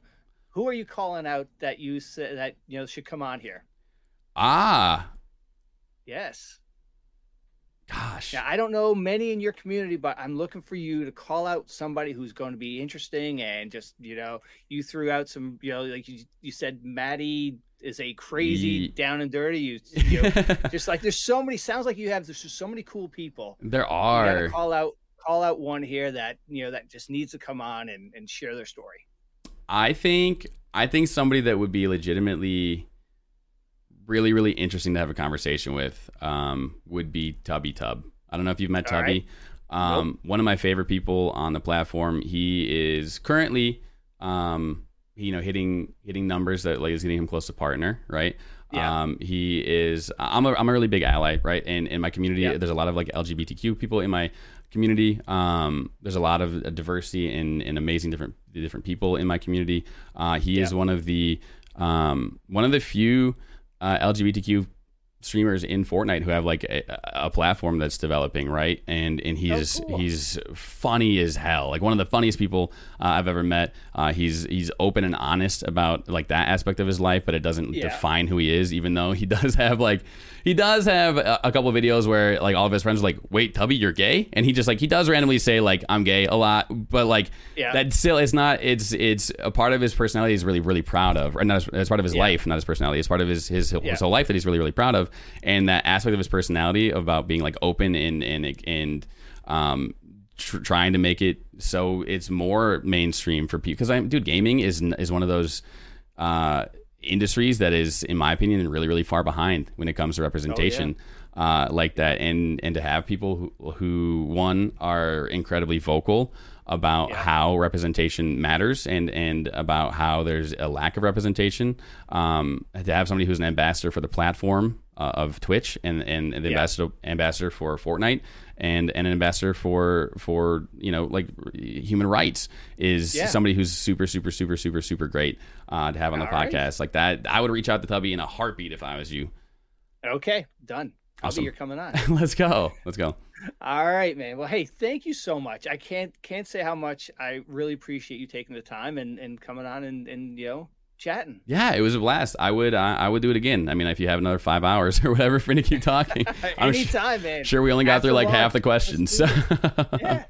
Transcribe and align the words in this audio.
Who 0.51 0.67
are 0.67 0.73
you 0.73 0.85
calling 0.85 1.25
out 1.25 1.47
that 1.59 1.79
you 1.79 1.99
said 1.99 2.37
that 2.37 2.55
you 2.67 2.79
know 2.79 2.85
should 2.85 3.05
come 3.05 3.21
on 3.23 3.39
here? 3.39 3.63
ah, 4.35 5.09
Yes. 6.05 6.59
gosh, 7.91 8.33
Now 8.33 8.43
I 8.47 8.55
don't 8.57 8.71
know 8.71 8.93
many 8.93 9.31
in 9.31 9.39
your 9.39 9.51
community, 9.53 9.95
but 9.95 10.17
I'm 10.19 10.35
looking 10.37 10.61
for 10.61 10.75
you 10.75 11.05
to 11.05 11.11
call 11.11 11.45
out 11.47 11.69
somebody 11.69 12.11
who's 12.11 12.33
going 12.33 12.51
to 12.51 12.57
be 12.57 12.79
interesting 12.81 13.41
and 13.41 13.71
just 13.71 13.95
you 13.99 14.15
know 14.15 14.39
you 14.69 14.83
threw 14.83 15.09
out 15.11 15.27
some 15.29 15.57
you 15.61 15.71
know 15.71 15.83
like 15.83 16.07
you, 16.07 16.19
you 16.41 16.51
said 16.51 16.79
Maddie 16.83 17.57
is 17.81 17.99
a 17.99 18.13
crazy 18.13 18.67
Ye- 18.67 18.87
down 18.89 19.21
and 19.21 19.31
dirty. 19.31 19.59
You, 19.59 19.79
you 19.95 20.21
know, 20.21 20.29
just 20.71 20.87
like 20.87 21.01
there's 21.01 21.23
so 21.25 21.41
many 21.43 21.57
sounds 21.57 21.85
like 21.85 21.97
you 21.97 22.09
have 22.11 22.25
there's 22.25 22.41
just 22.41 22.57
so 22.57 22.67
many 22.67 22.83
cool 22.83 23.07
people. 23.09 23.57
there 23.61 23.81
You 23.81 23.87
are. 23.89 24.49
call 24.49 24.71
out 24.71 24.93
call 25.25 25.43
out 25.43 25.59
one 25.59 25.83
here 25.83 26.11
that 26.11 26.37
you 26.47 26.63
know 26.63 26.71
that 26.71 26.89
just 26.89 27.09
needs 27.09 27.31
to 27.31 27.39
come 27.39 27.61
on 27.61 27.89
and, 27.89 28.13
and 28.15 28.29
share 28.29 28.55
their 28.55 28.65
story. 28.65 28.99
I 29.69 29.93
think 29.93 30.47
I 30.73 30.87
think 30.87 31.07
somebody 31.07 31.41
that 31.41 31.57
would 31.59 31.71
be 31.71 31.87
legitimately 31.87 32.87
really 34.05 34.33
really 34.33 34.51
interesting 34.51 34.93
to 34.93 34.99
have 34.99 35.09
a 35.09 35.13
conversation 35.13 35.73
with 35.73 36.09
um, 36.21 36.75
would 36.87 37.11
be 37.11 37.33
Tubby 37.43 37.73
Tub. 37.73 38.03
I 38.29 38.35
don't 38.35 38.45
know 38.45 38.51
if 38.51 38.59
you've 38.59 38.71
met 38.71 38.91
All 38.91 38.99
Tubby. 39.01 39.27
Um, 39.69 40.19
One 40.23 40.39
of 40.39 40.43
my 40.43 40.55
favorite 40.55 40.85
people 40.85 41.31
on 41.31 41.53
the 41.53 41.59
platform. 41.59 42.21
He 42.21 42.95
is 42.95 43.17
currently, 43.17 43.81
um, 44.19 44.85
you 45.15 45.31
know, 45.31 45.41
hitting 45.41 45.93
hitting 46.03 46.27
numbers 46.27 46.63
that 46.63 46.81
like 46.81 46.91
is 46.91 47.01
getting 47.03 47.17
him 47.17 47.27
close 47.27 47.47
to 47.47 47.53
partner, 47.53 47.99
right? 48.07 48.35
Yeah. 48.71 49.03
Um, 49.03 49.17
he 49.19 49.59
is. 49.59 50.11
I'm 50.19 50.45
a 50.45 50.53
I'm 50.53 50.67
a 50.67 50.71
really 50.73 50.87
big 50.87 51.03
ally, 51.03 51.37
right? 51.43 51.63
And 51.65 51.87
in 51.87 52.01
my 52.01 52.09
community, 52.09 52.41
Yeah. 52.41 52.57
there's 52.57 52.71
a 52.71 52.75
lot 52.75 52.87
of 52.87 52.95
like 52.95 53.07
LGBTQ 53.13 53.77
people 53.79 53.99
in 53.99 54.09
my 54.09 54.31
community. 54.73 55.21
Um, 55.27 55.91
there's 56.01 56.17
a 56.17 56.19
lot 56.19 56.41
of 56.41 56.75
diversity 56.75 57.33
and, 57.33 57.61
and 57.61 57.77
amazing 57.77 58.11
different 58.11 58.35
different 58.51 58.85
people 58.85 59.15
in 59.15 59.25
my 59.27 59.37
community. 59.37 59.85
Uh, 60.15 60.39
he 60.39 60.59
is 60.59 60.73
one 60.73 60.89
of 60.89 61.05
the 61.05 61.39
um, 61.77 62.39
one 62.47 62.65
of 62.65 62.71
the 62.71 62.79
few 62.79 63.35
uh, 63.79 63.97
LGBTQ 63.99 64.67
streamers 65.21 65.63
in 65.63 65.85
Fortnite 65.85 66.21
who 66.21 66.31
have 66.31 66.43
like 66.43 66.65
a, 66.65 66.83
a 67.13 67.29
platform 67.29 67.77
that's 67.79 67.97
developing, 67.97 68.49
right? 68.49 68.83
And 68.87 69.21
and 69.21 69.37
he's 69.37 69.79
Oh, 69.79 69.83
cool. 69.85 69.97
he's 69.99 70.37
funny 70.53 71.17
as 71.19 71.37
hell. 71.37 71.69
Like 71.69 71.81
one 71.81 71.93
of 71.93 71.97
the 71.97 72.05
funniest 72.05 72.37
people 72.37 72.73
uh, 72.99 73.07
I've 73.07 73.27
ever 73.29 73.41
met. 73.43 73.73
Uh, 73.95 74.11
he's 74.11 74.43
he's 74.43 74.69
open 74.79 75.03
and 75.05 75.15
honest 75.15 75.63
about 75.63 76.09
like 76.09 76.27
that 76.27 76.49
aspect 76.49 76.79
of 76.81 76.87
his 76.87 76.99
life, 76.99 77.23
but 77.25 77.35
it 77.35 77.39
doesn't 77.41 77.73
Yeah. 77.73 77.83
define 77.83 78.27
who 78.27 78.37
he 78.37 78.53
is. 78.53 78.73
Even 78.73 78.93
though 78.95 79.13
he 79.13 79.25
does 79.37 79.55
have 79.55 79.79
like 79.79 80.03
he 80.43 80.53
does 80.53 80.85
have 80.85 81.17
a, 81.17 81.39
a 81.43 81.51
couple 81.51 81.69
of 81.69 81.75
videos 81.75 82.05
where 82.07 82.39
like 82.39 82.55
all 82.55 82.65
of 82.65 82.71
his 82.71 82.83
friends 82.83 82.99
are 82.99 83.03
like, 83.03 83.17
"Wait, 83.29 83.53
Tubby, 83.53 83.75
you're 83.75 83.91
gay?" 83.93 84.29
And 84.33 84.45
he 84.45 84.51
just 84.51 84.67
like 84.67 84.79
he 84.79 84.87
does 84.87 85.09
randomly 85.09 85.39
say 85.39 85.59
like, 85.61 85.83
"I'm 85.89 86.03
gay" 86.03 86.25
a 86.25 86.35
lot, 86.35 86.67
but 86.69 87.05
like 87.07 87.31
Yeah. 87.55 87.71
that 87.73 87.93
still 87.93 88.17
it's 88.17 88.33
not 88.33 88.61
it's 88.61 88.91
it's 88.93 89.31
a 89.39 89.51
part 89.51 89.73
of 89.73 89.81
his 89.81 89.93
personality 89.93 90.33
he's 90.33 90.43
really 90.45 90.59
really 90.59 90.81
proud 90.81 91.17
of 91.17 91.35
or 91.35 91.43
not 91.45 91.57
as, 91.57 91.69
it's 91.71 91.89
part 91.89 91.99
of 91.99 92.03
his 92.03 92.13
Yeah. 92.15 92.21
life 92.21 92.45
not 92.45 92.55
his 92.55 92.65
personality 92.65 92.99
it's 92.99 93.07
part 93.07 93.21
of 93.21 93.27
his 93.27 93.47
his, 93.47 93.71
Yeah. 93.71 93.79
his 93.91 93.99
whole 93.99 94.09
life 94.11 94.27
that 94.27 94.33
he's 94.33 94.45
really 94.45 94.59
really 94.59 94.71
proud 94.71 94.95
of 94.95 95.09
and 95.43 95.69
that 95.69 95.85
aspect 95.85 96.13
of 96.13 96.19
his 96.19 96.27
personality 96.27 96.89
about 96.91 97.27
being 97.27 97.41
like 97.41 97.55
open 97.61 97.95
and 97.95 98.23
and 98.23 98.45
and 98.67 99.07
um 99.47 99.93
tr- 100.37 100.57
trying 100.59 100.93
to 100.93 100.99
make 100.99 101.21
it 101.21 101.37
so 101.59 102.01
it's 102.07 102.29
more 102.29 102.81
mainstream 102.83 103.47
for 103.47 103.59
people 103.59 103.77
because 103.77 103.89
I'm 103.89 104.09
dude 104.09 104.25
gaming 104.25 104.59
is 104.59 104.81
is 104.81 105.11
one 105.11 105.21
of 105.23 105.29
those 105.29 105.61
uh 106.17 106.65
industries 107.03 107.57
that 107.59 107.73
is 107.73 108.03
in 108.03 108.17
my 108.17 108.31
opinion 108.33 108.67
really 108.69 108.87
really 108.87 109.03
far 109.03 109.23
behind 109.23 109.71
when 109.75 109.87
it 109.87 109.93
comes 109.93 110.15
to 110.15 110.21
representation 110.21 110.95
uh, 111.35 111.67
like 111.71 111.95
that, 111.95 112.19
and 112.19 112.59
and 112.63 112.75
to 112.75 112.81
have 112.81 113.05
people 113.05 113.51
who, 113.59 113.71
who 113.71 114.25
one 114.29 114.71
are 114.79 115.25
incredibly 115.27 115.79
vocal 115.79 116.31
about 116.67 117.09
Yeah. 117.09 117.15
how 117.17 117.57
representation 117.57 118.39
matters 118.39 118.85
and 118.87 119.09
and 119.09 119.47
about 119.49 119.93
how 119.95 120.23
there's 120.23 120.53
a 120.59 120.67
lack 120.67 120.95
of 120.95 121.03
representation. 121.03 121.75
Um, 122.09 122.65
to 122.85 122.93
have 122.93 123.07
somebody 123.07 123.25
who's 123.25 123.39
an 123.39 123.45
ambassador 123.45 123.89
for 123.91 123.99
the 123.99 124.07
platform 124.07 124.79
uh, 124.95 125.11
of 125.15 125.39
Twitch 125.39 125.77
and 125.83 126.03
and, 126.03 126.33
and 126.33 126.45
the 126.45 126.49
Yeah. 126.49 126.57
ambassador 126.57 126.91
ambassador 127.03 127.49
for 127.49 127.77
Fortnite 127.77 128.21
and 128.63 128.89
and 128.95 129.05
an 129.05 129.13
ambassador 129.13 129.53
for 129.53 130.13
for 130.17 130.67
you 130.77 130.91
know 130.91 131.03
like 131.05 131.27
human 131.53 132.07
rights 132.07 132.47
is 132.77 133.13
Yeah. 133.13 133.27
somebody 133.27 133.53
who's 133.53 133.71
super 133.71 134.07
super 134.07 134.31
super 134.31 134.55
super 134.57 134.81
super 134.81 135.07
great 135.07 135.37
uh, 135.69 135.91
to 135.91 135.99
have 135.99 136.13
on 136.13 136.19
the 136.19 136.25
All 136.25 136.31
right. 136.31 136.51
podcast 136.51 136.79
like 136.79 136.93
that. 136.93 137.27
I 137.29 137.41
would 137.41 137.51
reach 137.51 137.67
out 137.69 137.81
to 137.81 137.87
Tubby 137.87 138.13
in 138.13 138.19
a 138.19 138.25
heartbeat 138.25 138.71
if 138.71 138.81
I 138.81 138.97
was 138.97 139.11
you. 139.11 139.29
Okay, 140.05 140.45
done. 140.65 140.93
I'll 141.21 141.27
Awesome. 141.29 141.43
you're 141.45 141.53
coming 141.53 141.79
on. 141.79 141.93
Let's 142.09 142.35
go. 142.35 142.73
Let's 142.85 142.97
go. 142.97 143.15
All 143.61 143.85
right, 143.85 144.17
man. 144.17 144.37
Well, 144.37 144.47
hey, 144.47 144.65
thank 144.65 145.05
you 145.05 145.13
so 145.13 145.39
much. 145.39 145.67
I 145.67 145.77
can't 145.77 146.13
can't 146.21 146.47
say 146.47 146.61
how 146.63 146.75
much 146.75 147.09
I 147.19 147.41
really 147.47 147.73
appreciate 147.73 148.19
you 148.19 148.27
taking 148.27 148.55
the 148.55 148.61
time 148.61 148.97
and, 148.97 149.19
and 149.19 149.39
coming 149.39 149.65
on 149.65 149.83
and, 149.83 150.07
and 150.07 150.37
you 150.39 150.47
know 150.47 150.69
chatting. 151.03 151.41
Yeah, 151.45 151.73
it 151.73 151.81
was 151.81 151.95
a 151.95 151.99
blast. 151.99 152.35
I 152.39 152.49
would 152.49 152.73
uh, 152.73 152.77
I 152.79 153.09
would 153.09 153.21
do 153.21 153.29
it 153.29 153.35
again. 153.35 153.67
I 153.69 153.73
mean, 153.73 153.87
if 153.87 153.99
you 153.99 154.07
have 154.07 154.19
another 154.19 154.39
five 154.39 154.63
hours 154.63 155.03
or 155.03 155.11
whatever 155.11 155.39
for 155.39 155.51
me 155.53 155.61
to 155.61 155.67
keep 155.67 155.81
talking, 155.81 156.25
I'm 156.57 156.69
Anytime, 156.69 157.21
man. 157.21 157.43
sure 157.43 157.61
we 157.61 157.71
only 157.71 157.85
got 157.85 157.97
After 157.97 158.07
through 158.07 158.13
like 158.15 158.29
half 158.29 158.53
the 158.53 158.61
questions. 158.61 159.11
So 159.11 159.25
Yeah. 159.99 160.25